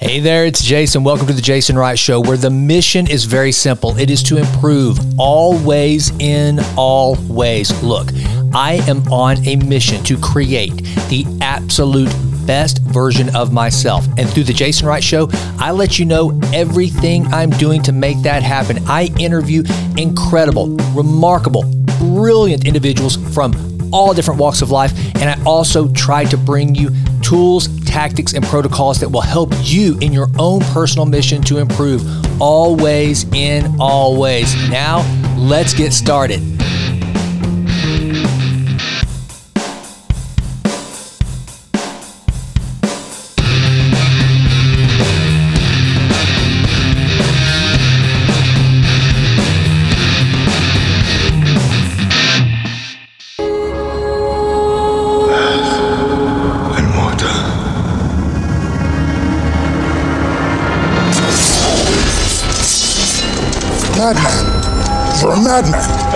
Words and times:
Hey 0.00 0.18
there, 0.18 0.46
it's 0.46 0.64
Jason. 0.64 1.04
Welcome 1.04 1.26
to 1.26 1.34
the 1.34 1.42
Jason 1.42 1.76
Wright 1.76 1.98
Show, 1.98 2.22
where 2.22 2.38
the 2.38 2.48
mission 2.48 3.06
is 3.06 3.26
very 3.26 3.52
simple 3.52 3.98
it 3.98 4.08
is 4.08 4.22
to 4.22 4.38
improve 4.38 4.98
always 5.20 6.10
in 6.18 6.58
all 6.74 7.16
ways. 7.28 7.70
Look, 7.82 8.08
I 8.54 8.82
am 8.88 9.06
on 9.12 9.46
a 9.46 9.56
mission 9.56 10.02
to 10.04 10.18
create 10.18 10.74
the 11.10 11.26
absolute 11.42 12.10
best 12.46 12.78
version 12.78 13.36
of 13.36 13.52
myself. 13.52 14.06
And 14.16 14.26
through 14.30 14.44
the 14.44 14.54
Jason 14.54 14.88
Wright 14.88 15.04
Show, 15.04 15.28
I 15.58 15.70
let 15.70 15.98
you 15.98 16.06
know 16.06 16.40
everything 16.54 17.26
I'm 17.26 17.50
doing 17.50 17.82
to 17.82 17.92
make 17.92 18.22
that 18.22 18.42
happen. 18.42 18.78
I 18.86 19.10
interview 19.18 19.64
incredible, 19.98 20.68
remarkable, 20.94 21.64
brilliant 21.98 22.66
individuals 22.66 23.16
from 23.34 23.52
all 23.92 24.14
different 24.14 24.40
walks 24.40 24.62
of 24.62 24.70
life. 24.70 24.92
And 25.16 25.28
I 25.28 25.38
also 25.44 25.92
try 25.92 26.24
to 26.24 26.38
bring 26.38 26.74
you 26.74 26.88
tools, 27.20 27.68
tactics, 27.90 28.34
and 28.34 28.44
protocols 28.44 29.00
that 29.00 29.08
will 29.08 29.20
help 29.20 29.52
you 29.62 29.98
in 30.00 30.12
your 30.12 30.28
own 30.38 30.60
personal 30.72 31.06
mission 31.06 31.42
to 31.42 31.58
improve 31.58 32.02
always 32.40 33.24
in 33.34 33.80
all 33.80 34.18
ways. 34.18 34.54
Now, 34.70 35.04
let's 35.36 35.74
get 35.74 35.92
started. 35.92 36.59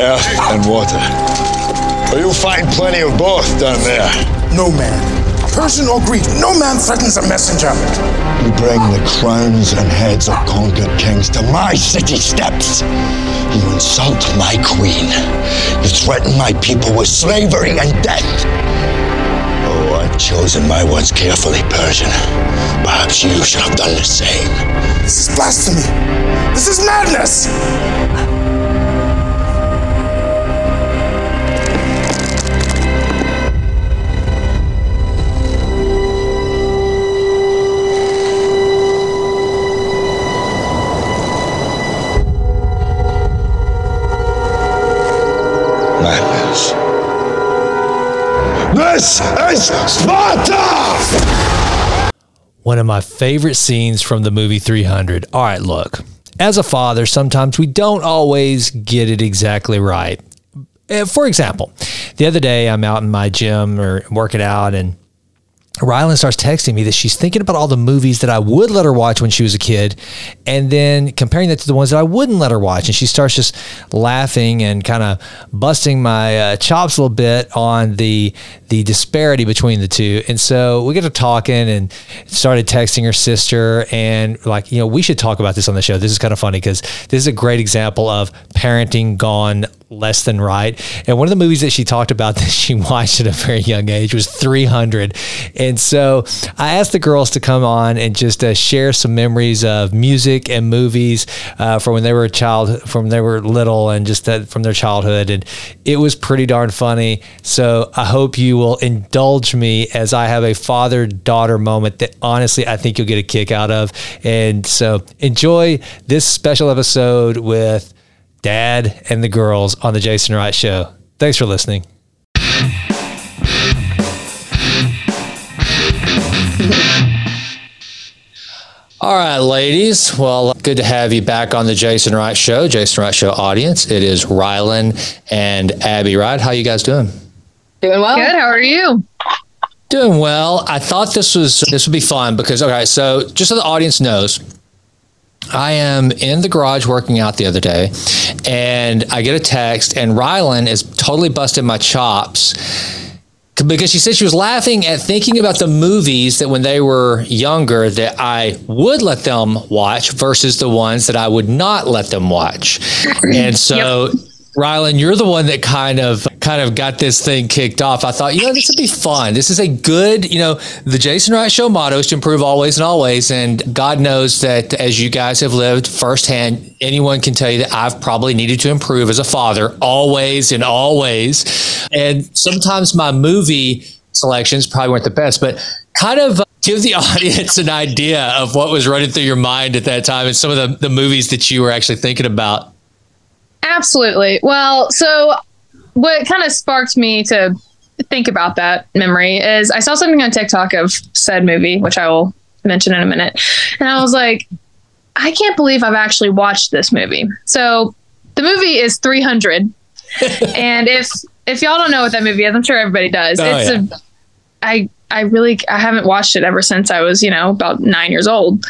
Air 0.04 0.18
and 0.52 0.68
water. 0.68 1.00
But 2.10 2.20
you'll 2.20 2.34
find 2.34 2.68
plenty 2.76 3.00
of 3.00 3.16
both 3.16 3.48
down 3.58 3.80
there. 3.84 4.04
No 4.52 4.70
man. 4.70 5.00
Persian 5.54 5.88
or 5.88 5.98
Greek, 6.04 6.24
no 6.36 6.52
man 6.58 6.76
threatens 6.76 7.16
a 7.16 7.22
messenger. 7.26 7.72
You 8.44 8.52
bring 8.60 8.80
the 8.92 9.00
crowns 9.06 9.72
and 9.72 9.88
heads 9.88 10.28
of 10.28 10.34
conquered 10.44 10.92
kings 10.98 11.30
to 11.30 11.42
my 11.44 11.72
city 11.72 12.16
steps. 12.16 12.82
You 12.82 13.64
insult 13.72 14.20
my 14.36 14.60
queen. 14.60 15.08
You 15.80 15.88
threaten 15.88 16.36
my 16.36 16.52
people 16.60 16.94
with 16.94 17.08
slavery 17.08 17.78
and 17.78 17.90
death. 18.04 18.44
Oh, 19.64 20.04
I've 20.04 20.18
chosen 20.18 20.68
my 20.68 20.84
words 20.84 21.12
carefully, 21.12 21.62
Persian. 21.70 22.10
Perhaps 22.84 23.24
you 23.24 23.42
should 23.42 23.62
have 23.62 23.76
done 23.76 23.94
the 23.94 24.04
same. 24.04 24.48
This 25.00 25.28
is 25.30 25.34
blasphemy. 25.34 25.88
This 26.52 26.68
is 26.68 26.84
madness. 26.84 27.46
Madness. 27.46 28.53
This 48.94 49.20
is 49.20 49.92
Sparta! 49.92 50.54
One 52.62 52.78
of 52.78 52.86
my 52.86 53.00
favorite 53.00 53.56
scenes 53.56 54.02
from 54.02 54.22
the 54.22 54.30
movie 54.30 54.60
300. 54.60 55.26
All 55.32 55.42
right, 55.42 55.60
look, 55.60 55.98
as 56.38 56.58
a 56.58 56.62
father, 56.62 57.04
sometimes 57.04 57.58
we 57.58 57.66
don't 57.66 58.04
always 58.04 58.70
get 58.70 59.10
it 59.10 59.20
exactly 59.20 59.80
right. 59.80 60.20
Uh, 60.88 61.06
For 61.06 61.26
example, 61.26 61.72
the 62.18 62.26
other 62.26 62.38
day 62.38 62.68
I'm 62.68 62.84
out 62.84 63.02
in 63.02 63.10
my 63.10 63.30
gym 63.30 63.80
or 63.80 64.04
working 64.12 64.40
out 64.40 64.74
and 64.74 64.94
Rylan 65.80 66.16
starts 66.16 66.36
texting 66.36 66.74
me 66.74 66.84
that 66.84 66.92
she's 66.92 67.16
thinking 67.16 67.42
about 67.42 67.56
all 67.56 67.66
the 67.66 67.76
movies 67.76 68.20
that 68.20 68.30
I 68.30 68.38
would 68.38 68.70
let 68.70 68.84
her 68.84 68.92
watch 68.92 69.20
when 69.20 69.30
she 69.30 69.42
was 69.42 69.54
a 69.54 69.58
kid, 69.58 69.96
and 70.46 70.70
then 70.70 71.10
comparing 71.10 71.48
that 71.48 71.58
to 71.60 71.66
the 71.66 71.74
ones 71.74 71.90
that 71.90 71.98
I 71.98 72.04
wouldn't 72.04 72.38
let 72.38 72.52
her 72.52 72.60
watch. 72.60 72.86
And 72.86 72.94
she 72.94 73.06
starts 73.06 73.34
just 73.34 73.56
laughing 73.92 74.62
and 74.62 74.84
kind 74.84 75.02
of 75.02 75.20
busting 75.52 76.00
my 76.00 76.38
uh, 76.38 76.56
chops 76.56 76.96
a 76.96 77.02
little 77.02 77.14
bit 77.14 77.50
on 77.56 77.96
the 77.96 78.32
the 78.68 78.84
disparity 78.84 79.44
between 79.44 79.80
the 79.80 79.88
two. 79.88 80.22
And 80.28 80.40
so 80.40 80.84
we 80.84 80.94
get 80.94 81.02
to 81.02 81.10
talking 81.10 81.68
and 81.68 81.92
started 82.26 82.68
texting 82.68 83.04
her 83.04 83.12
sister, 83.12 83.84
and 83.90 84.44
like 84.46 84.70
you 84.70 84.78
know 84.78 84.86
we 84.86 85.02
should 85.02 85.18
talk 85.18 85.40
about 85.40 85.56
this 85.56 85.68
on 85.68 85.74
the 85.74 85.82
show. 85.82 85.98
This 85.98 86.12
is 86.12 86.18
kind 86.20 86.32
of 86.32 86.38
funny 86.38 86.58
because 86.58 86.82
this 87.08 87.14
is 87.14 87.26
a 87.26 87.32
great 87.32 87.58
example 87.58 88.08
of 88.08 88.32
parenting 88.50 89.16
gone 89.16 89.66
less 89.90 90.24
than 90.24 90.40
right. 90.40 90.80
And 91.06 91.18
one 91.18 91.26
of 91.26 91.30
the 91.30 91.36
movies 91.36 91.60
that 91.60 91.70
she 91.70 91.84
talked 91.84 92.10
about 92.10 92.34
that 92.36 92.50
she 92.50 92.74
watched 92.74 93.20
at 93.20 93.26
a 93.26 93.30
very 93.30 93.60
young 93.60 93.88
age 93.88 94.14
was 94.14 94.26
300. 94.26 95.16
And 95.56 95.78
so 95.78 96.24
I 96.58 96.74
asked 96.74 96.92
the 96.92 96.98
girls 96.98 97.30
to 97.30 97.40
come 97.40 97.64
on 97.64 97.96
and 97.96 98.16
just 98.16 98.42
uh, 98.42 98.54
share 98.54 98.92
some 98.92 99.14
memories 99.14 99.64
of 99.64 99.92
music 99.92 100.48
and 100.48 100.68
movies 100.68 101.26
uh, 101.58 101.78
from 101.78 101.94
when 101.94 102.02
they 102.02 102.12
were 102.12 102.24
a 102.24 102.30
child, 102.30 102.82
from 102.88 103.08
they 103.08 103.20
were 103.20 103.40
little, 103.40 103.90
and 103.90 104.06
just 104.06 104.24
that 104.24 104.48
from 104.48 104.62
their 104.62 104.72
childhood. 104.72 105.30
And 105.30 105.44
it 105.84 105.96
was 105.96 106.14
pretty 106.14 106.46
darn 106.46 106.70
funny. 106.70 107.22
So 107.42 107.90
I 107.94 108.04
hope 108.04 108.38
you 108.38 108.56
will 108.56 108.76
indulge 108.76 109.54
me 109.54 109.88
as 109.94 110.12
I 110.12 110.26
have 110.26 110.44
a 110.44 110.54
father 110.54 111.06
daughter 111.06 111.58
moment 111.58 111.98
that 112.00 112.16
honestly 112.20 112.66
I 112.66 112.76
think 112.76 112.98
you'll 112.98 113.06
get 113.06 113.18
a 113.18 113.22
kick 113.22 113.50
out 113.50 113.70
of. 113.70 113.92
And 114.24 114.66
so 114.66 115.04
enjoy 115.18 115.80
this 116.06 116.24
special 116.24 116.70
episode 116.70 117.36
with 117.36 117.93
Dad 118.44 119.02
and 119.08 119.24
the 119.24 119.28
girls 119.28 119.74
on 119.76 119.94
the 119.94 120.00
Jason 120.00 120.34
Wright 120.34 120.54
Show. 120.54 120.92
Thanks 121.18 121.38
for 121.38 121.46
listening. 121.46 121.82
All 129.00 129.14
right, 129.14 129.38
ladies. 129.38 130.18
Well, 130.18 130.52
good 130.62 130.76
to 130.76 130.84
have 130.84 131.10
you 131.14 131.22
back 131.22 131.54
on 131.54 131.64
the 131.64 131.74
Jason 131.74 132.14
Wright 132.14 132.36
Show, 132.36 132.68
Jason 132.68 133.02
Wright 133.02 133.14
Show 133.14 133.30
audience. 133.30 133.90
It 133.90 134.02
is 134.02 134.26
Rylan 134.26 135.22
and 135.30 135.72
Abby 135.82 136.14
Wright. 136.16 136.38
How 136.38 136.50
you 136.50 136.64
guys 136.64 136.82
doing? 136.82 137.08
Doing 137.80 138.00
well. 138.02 138.16
Good. 138.16 138.28
How 138.28 138.46
are 138.46 138.60
you? 138.60 139.02
Doing 139.88 140.18
well. 140.18 140.66
I 140.68 140.78
thought 140.78 141.14
this 141.14 141.34
was 141.34 141.60
this 141.70 141.86
would 141.86 141.94
be 141.94 142.00
fun 142.00 142.36
because 142.36 142.62
okay, 142.62 142.84
so 142.84 143.26
just 143.28 143.48
so 143.48 143.54
the 143.54 143.62
audience 143.62 144.02
knows, 144.02 144.38
I 145.52 145.72
am 145.72 146.10
in 146.12 146.40
the 146.40 146.48
garage 146.48 146.86
working 146.86 147.18
out 147.18 147.36
the 147.36 147.46
other 147.46 147.60
day, 147.60 147.92
and 148.46 149.04
I 149.10 149.22
get 149.22 149.34
a 149.34 149.40
text, 149.40 149.96
and 149.96 150.12
Rylan 150.12 150.66
is 150.66 150.82
totally 150.82 151.28
busting 151.28 151.64
my 151.64 151.78
chops 151.78 152.54
because 153.66 153.90
she 153.90 153.98
said 153.98 154.16
she 154.16 154.24
was 154.24 154.34
laughing 154.34 154.84
at 154.84 155.00
thinking 155.00 155.38
about 155.38 155.58
the 155.58 155.68
movies 155.68 156.40
that 156.40 156.48
when 156.48 156.62
they 156.62 156.80
were 156.80 157.22
younger 157.22 157.88
that 157.88 158.16
I 158.18 158.58
would 158.66 159.00
let 159.00 159.20
them 159.20 159.56
watch 159.68 160.10
versus 160.12 160.58
the 160.58 160.68
ones 160.68 161.06
that 161.06 161.16
I 161.16 161.28
would 161.28 161.48
not 161.48 161.86
let 161.86 162.06
them 162.06 162.30
watch. 162.30 162.80
And 163.32 163.56
so 163.56 164.08
Rylan, 164.56 164.98
you're 164.98 165.16
the 165.16 165.26
one 165.26 165.46
that 165.46 165.62
kind 165.62 166.00
of 166.00 166.26
kind 166.44 166.60
of 166.60 166.74
got 166.74 166.98
this 166.98 167.24
thing 167.24 167.48
kicked 167.48 167.80
off. 167.80 168.04
I 168.04 168.12
thought, 168.12 168.34
you 168.34 168.42
know, 168.42 168.52
this 168.52 168.68
would 168.68 168.76
be 168.76 168.86
fun. 168.86 169.32
This 169.32 169.48
is 169.48 169.58
a 169.58 169.66
good, 169.66 170.30
you 170.30 170.38
know, 170.38 170.60
the 170.84 170.98
Jason 170.98 171.32
Wright 171.32 171.50
Show 171.50 171.70
motto 171.70 171.98
is 171.98 172.06
to 172.08 172.14
improve 172.14 172.42
always 172.42 172.76
and 172.76 172.84
always. 172.84 173.30
And 173.30 173.74
God 173.74 173.98
knows 173.98 174.42
that 174.42 174.74
as 174.74 175.00
you 175.00 175.08
guys 175.08 175.40
have 175.40 175.54
lived 175.54 175.88
firsthand, 175.88 176.76
anyone 176.82 177.22
can 177.22 177.32
tell 177.32 177.50
you 177.50 177.58
that 177.58 177.72
I've 177.72 177.98
probably 178.02 178.34
needed 178.34 178.60
to 178.60 178.70
improve 178.70 179.08
as 179.08 179.18
a 179.18 179.24
father 179.24 179.74
always 179.80 180.52
and 180.52 180.62
always. 180.62 181.88
And 181.90 182.24
sometimes 182.36 182.94
my 182.94 183.10
movie 183.10 183.86
selections 184.12 184.66
probably 184.66 184.90
weren't 184.90 185.04
the 185.04 185.10
best, 185.10 185.40
but 185.40 185.58
kind 185.94 186.20
of 186.20 186.42
give 186.60 186.82
the 186.82 186.94
audience 186.94 187.56
an 187.56 187.70
idea 187.70 188.28
of 188.32 188.54
what 188.54 188.70
was 188.70 188.86
running 188.86 189.08
through 189.08 189.22
your 189.22 189.34
mind 189.34 189.76
at 189.76 189.84
that 189.84 190.04
time 190.04 190.26
and 190.26 190.36
some 190.36 190.50
of 190.50 190.56
the, 190.56 190.76
the 190.76 190.90
movies 190.90 191.30
that 191.30 191.50
you 191.50 191.62
were 191.62 191.70
actually 191.70 191.96
thinking 191.96 192.26
about. 192.26 192.72
Absolutely. 193.62 194.40
Well, 194.42 194.90
so 194.90 195.36
what 195.94 196.26
kind 196.26 196.42
of 196.42 196.52
sparked 196.52 196.96
me 196.96 197.24
to 197.24 197.54
think 198.10 198.28
about 198.28 198.56
that 198.56 198.86
memory 198.94 199.38
is 199.38 199.70
I 199.70 199.80
saw 199.80 199.94
something 199.94 200.20
on 200.22 200.30
TikTok 200.30 200.72
of 200.74 200.92
said 201.12 201.44
movie, 201.44 201.80
which 201.80 201.96
I 201.96 202.08
will 202.08 202.34
mention 202.64 202.94
in 202.94 203.00
a 203.00 203.06
minute. 203.06 203.40
And 203.80 203.88
I 203.88 204.00
was 204.00 204.12
like, 204.12 204.48
I 205.16 205.32
can't 205.32 205.56
believe 205.56 205.82
I've 205.82 205.94
actually 205.94 206.30
watched 206.30 206.70
this 206.70 206.92
movie. 206.92 207.24
So 207.44 207.94
the 208.34 208.42
movie 208.42 208.78
is 208.78 208.98
300. 208.98 209.62
and 210.56 210.88
if 210.88 211.08
if 211.46 211.60
y'all 211.60 211.76
don't 211.76 211.90
know 211.90 212.02
what 212.02 212.12
that 212.12 212.22
movie 212.22 212.44
is, 212.44 212.54
I'm 212.54 212.62
sure 212.62 212.78
everybody 212.78 213.10
does. 213.10 213.38
Oh, 213.38 213.44
it's 213.44 213.70
yeah. 213.70 213.96
a 213.96 214.00
I 214.62 214.88
I 215.10 215.20
really 215.20 215.58
I 215.68 215.78
haven't 215.78 216.06
watched 216.06 216.36
it 216.36 216.42
ever 216.42 216.62
since 216.62 216.90
I 216.90 217.00
was, 217.00 217.22
you 217.22 217.30
know, 217.30 217.50
about 217.50 217.80
9 217.80 218.10
years 218.10 218.26
old 218.26 218.64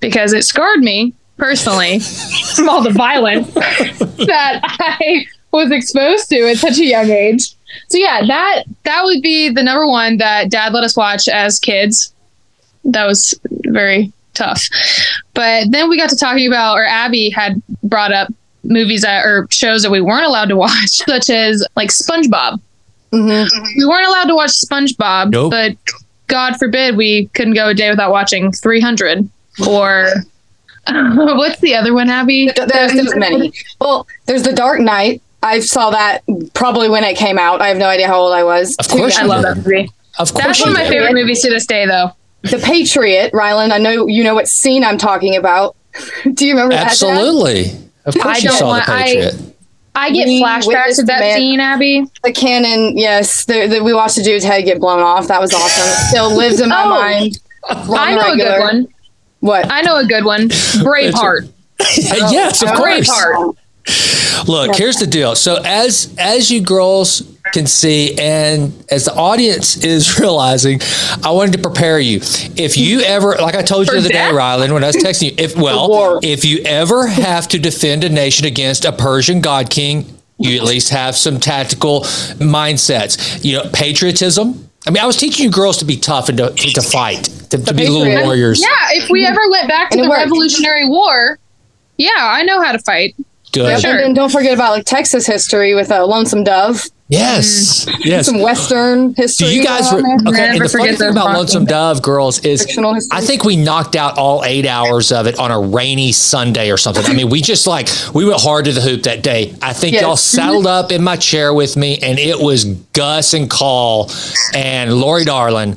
because 0.00 0.32
it 0.32 0.44
scarred 0.44 0.80
me 0.80 1.14
personally 1.36 2.00
from 2.54 2.68
all 2.68 2.82
the 2.82 2.90
violence 2.90 3.52
that 3.54 4.60
I 4.62 5.26
was 5.58 5.70
exposed 5.70 6.28
to 6.30 6.48
at 6.48 6.56
such 6.56 6.78
a 6.78 6.84
young 6.84 7.10
age. 7.10 7.54
So 7.88 7.98
yeah, 7.98 8.24
that 8.26 8.64
that 8.84 9.04
would 9.04 9.22
be 9.22 9.50
the 9.50 9.62
number 9.62 9.86
one 9.86 10.16
that 10.18 10.50
dad 10.50 10.72
let 10.72 10.84
us 10.84 10.96
watch 10.96 11.28
as 11.28 11.58
kids. 11.58 12.12
That 12.84 13.06
was 13.06 13.38
very 13.64 14.12
tough. 14.34 14.68
But 15.34 15.70
then 15.70 15.90
we 15.90 15.98
got 15.98 16.10
to 16.10 16.16
talking 16.16 16.46
about, 16.46 16.74
or 16.74 16.84
Abby 16.84 17.30
had 17.30 17.60
brought 17.82 18.12
up 18.12 18.32
movies 18.64 19.02
that, 19.02 19.24
or 19.24 19.46
shows 19.50 19.82
that 19.82 19.90
we 19.90 20.00
weren't 20.00 20.26
allowed 20.26 20.48
to 20.48 20.56
watch, 20.56 20.90
such 21.06 21.30
as 21.30 21.66
like 21.76 21.90
SpongeBob. 21.90 22.60
Mm-hmm. 23.12 23.78
We 23.78 23.86
weren't 23.86 24.06
allowed 24.06 24.26
to 24.26 24.34
watch 24.34 24.50
SpongeBob, 24.50 25.30
Nope. 25.30 25.50
but 25.50 25.76
God 26.26 26.56
forbid 26.58 26.96
we 26.96 27.26
couldn't 27.28 27.54
go 27.54 27.68
a 27.68 27.74
day 27.74 27.90
without 27.90 28.10
watching 28.10 28.52
300 28.52 29.28
or 29.66 30.12
what's 31.14 31.60
the 31.60 31.74
other 31.74 31.94
one, 31.94 32.08
Abby? 32.08 32.50
There's, 32.54 32.92
there's 32.92 33.16
many. 33.16 33.52
Well, 33.80 34.06
there's 34.26 34.42
The 34.42 34.52
Dark 34.52 34.80
Knight. 34.80 35.22
I 35.42 35.60
saw 35.60 35.90
that 35.90 36.22
probably 36.54 36.88
when 36.88 37.04
it 37.04 37.16
came 37.16 37.38
out. 37.38 37.60
I 37.60 37.68
have 37.68 37.76
no 37.78 37.86
idea 37.86 38.06
how 38.08 38.18
old 38.20 38.32
I 38.32 38.42
was. 38.44 38.74
Of 38.76 38.88
course 38.88 39.16
I 39.18 39.22
you 39.22 39.28
love 39.28 39.42
that 39.42 39.56
movie. 39.58 39.90
Of 40.18 40.32
course, 40.32 40.44
That's 40.46 40.60
one 40.60 40.70
of 40.70 40.74
my 40.74 40.82
did. 40.84 40.90
favorite 40.92 41.14
movies 41.14 41.42
to 41.42 41.50
this 41.50 41.64
day, 41.66 41.86
though. 41.86 42.10
The 42.42 42.58
Patriot, 42.58 43.32
Rylan. 43.32 43.70
I 43.70 43.78
know 43.78 44.06
you 44.08 44.24
know 44.24 44.34
what 44.34 44.48
scene 44.48 44.82
I'm 44.84 44.98
talking 44.98 45.36
about. 45.36 45.76
Do 46.34 46.46
you 46.46 46.54
remember 46.54 46.74
that? 46.74 46.80
Dad? 46.80 46.86
Absolutely. 46.90 47.66
Of 48.04 48.14
course, 48.14 48.38
I 48.38 48.38
you 48.38 48.50
saw 48.50 48.66
want- 48.68 48.86
the 48.86 48.92
Patriot. 48.92 49.34
I 49.94 50.10
get 50.12 50.26
We 50.28 50.40
flashbacks 50.42 51.00
of 51.00 51.06
that 51.08 51.18
man- 51.20 51.36
scene, 51.38 51.58
Abby. 51.58 52.04
The 52.22 52.32
cannon, 52.32 52.96
yes. 52.96 53.44
The, 53.46 53.66
the, 53.66 53.80
we 53.82 53.92
watched 53.92 54.16
a 54.18 54.22
dude's 54.22 54.44
head 54.44 54.64
get 54.64 54.78
blown 54.78 55.00
off. 55.00 55.26
That 55.26 55.40
was 55.40 55.52
awesome. 55.52 56.06
Still 56.08 56.36
lives 56.36 56.60
in 56.60 56.68
my 56.68 56.82
Oh. 56.84 56.88
mind. 56.88 57.38
I 57.68 58.14
know 58.14 58.32
a 58.32 58.36
good 58.36 58.60
one. 58.60 58.88
What? 59.40 59.66
I 59.70 59.80
know 59.82 59.96
a 59.96 60.06
good 60.06 60.24
one. 60.24 60.48
Braveheart. 60.84 61.50
yes, 62.30 62.62
of 62.62 62.68
course. 62.74 63.08
Braveheart. 63.10 63.56
Look, 64.46 64.76
here's 64.76 64.96
the 64.96 65.06
deal. 65.06 65.34
So 65.34 65.60
as 65.64 66.14
as 66.18 66.50
you 66.50 66.60
girls 66.60 67.22
can 67.52 67.66
see, 67.66 68.14
and 68.18 68.72
as 68.90 69.06
the 69.06 69.14
audience 69.14 69.82
is 69.84 70.18
realizing, 70.20 70.80
I 71.24 71.30
wanted 71.30 71.52
to 71.52 71.58
prepare 71.58 71.98
you. 71.98 72.18
If 72.56 72.76
you 72.76 73.00
ever, 73.00 73.36
like 73.36 73.54
I 73.54 73.62
told 73.62 73.86
you 73.86 73.92
the 73.92 73.92
For 73.92 73.98
other 73.98 74.08
day, 74.08 74.14
death? 74.14 74.34
Rylan, 74.34 74.72
when 74.72 74.84
I 74.84 74.88
was 74.88 74.96
texting 74.96 75.30
you, 75.30 75.34
if 75.38 75.56
well, 75.60 76.20
if 76.22 76.44
you 76.44 76.58
ever 76.64 77.06
have 77.06 77.48
to 77.48 77.58
defend 77.58 78.04
a 78.04 78.08
nation 78.08 78.46
against 78.46 78.84
a 78.84 78.92
Persian 78.92 79.40
god 79.40 79.70
king, 79.70 80.18
you 80.38 80.56
at 80.56 80.64
least 80.64 80.90
have 80.90 81.16
some 81.16 81.40
tactical 81.40 82.02
mindsets. 82.38 83.44
You 83.44 83.58
know, 83.58 83.70
patriotism. 83.72 84.64
I 84.86 84.90
mean, 84.90 85.02
I 85.02 85.06
was 85.06 85.16
teaching 85.16 85.44
you 85.44 85.50
girls 85.50 85.78
to 85.78 85.84
be 85.84 85.96
tough 85.96 86.28
and 86.28 86.38
to, 86.38 86.50
to 86.50 86.80
fight, 86.80 87.24
to, 87.50 87.58
to 87.58 87.74
be 87.74 87.88
little 87.88 88.24
warriors. 88.24 88.60
Yeah, 88.60 88.68
if 88.92 89.10
we 89.10 89.26
ever 89.26 89.40
went 89.50 89.68
back 89.68 89.90
to 89.90 89.98
And 89.98 90.06
the. 90.06 90.14
Revolutionary 90.14 90.88
War, 90.88 91.38
yeah, 91.98 92.10
I 92.16 92.44
know 92.44 92.62
how 92.62 92.72
to 92.72 92.78
fight. 92.78 93.14
Good. 93.52 93.80
Sure. 93.80 93.90
And 93.90 94.00
then 94.00 94.14
don't 94.14 94.30
forget 94.30 94.54
about 94.54 94.72
like 94.72 94.84
Texas 94.84 95.26
history 95.26 95.74
with 95.74 95.90
a 95.90 96.04
Lonesome 96.04 96.44
Dove. 96.44 96.84
Yes. 97.10 97.86
Mm-hmm. 97.86 98.02
Yes. 98.04 98.26
Some 98.26 98.40
Western 98.40 99.14
history. 99.14 99.48
Do 99.48 99.54
you 99.54 99.64
guys? 99.64 99.90
Re- 99.90 99.98
on 99.98 100.02
there. 100.02 100.14
okay, 100.34 100.48
and 100.48 100.52
Never 100.58 100.64
the 100.64 100.68
funny 100.68 100.84
forget 100.84 100.98
thing 100.98 101.10
about 101.10 101.32
Lonesome 101.34 101.64
Dove, 101.64 102.02
girls, 102.02 102.38
is 102.44 102.66
I 103.10 103.22
think 103.22 103.44
we 103.44 103.56
knocked 103.56 103.96
out 103.96 104.18
all 104.18 104.44
eight 104.44 104.66
hours 104.66 105.10
of 105.10 105.26
it 105.26 105.38
on 105.38 105.50
a 105.50 105.58
rainy 105.58 106.12
Sunday 106.12 106.70
or 106.70 106.76
something. 106.76 107.04
I 107.06 107.14
mean, 107.14 107.30
we 107.30 107.40
just 107.40 107.66
like 107.66 107.88
we 108.14 108.26
went 108.26 108.40
hard 108.42 108.66
to 108.66 108.72
the 108.72 108.82
hoop 108.82 109.04
that 109.04 109.22
day. 109.22 109.54
I 109.62 109.72
think 109.72 109.94
Yes. 109.94 110.02
y'all 110.02 110.12
mm-hmm. 110.16 110.36
saddled 110.36 110.66
up 110.66 110.92
in 110.92 111.02
my 111.02 111.16
chair 111.16 111.54
with 111.54 111.78
me, 111.78 111.96
and 112.02 112.18
it 112.18 112.38
was 112.38 112.64
Gus 112.92 113.32
and 113.32 113.48
Call 113.48 114.10
and 114.54 114.92
Lori 114.92 115.24
Darling 115.24 115.76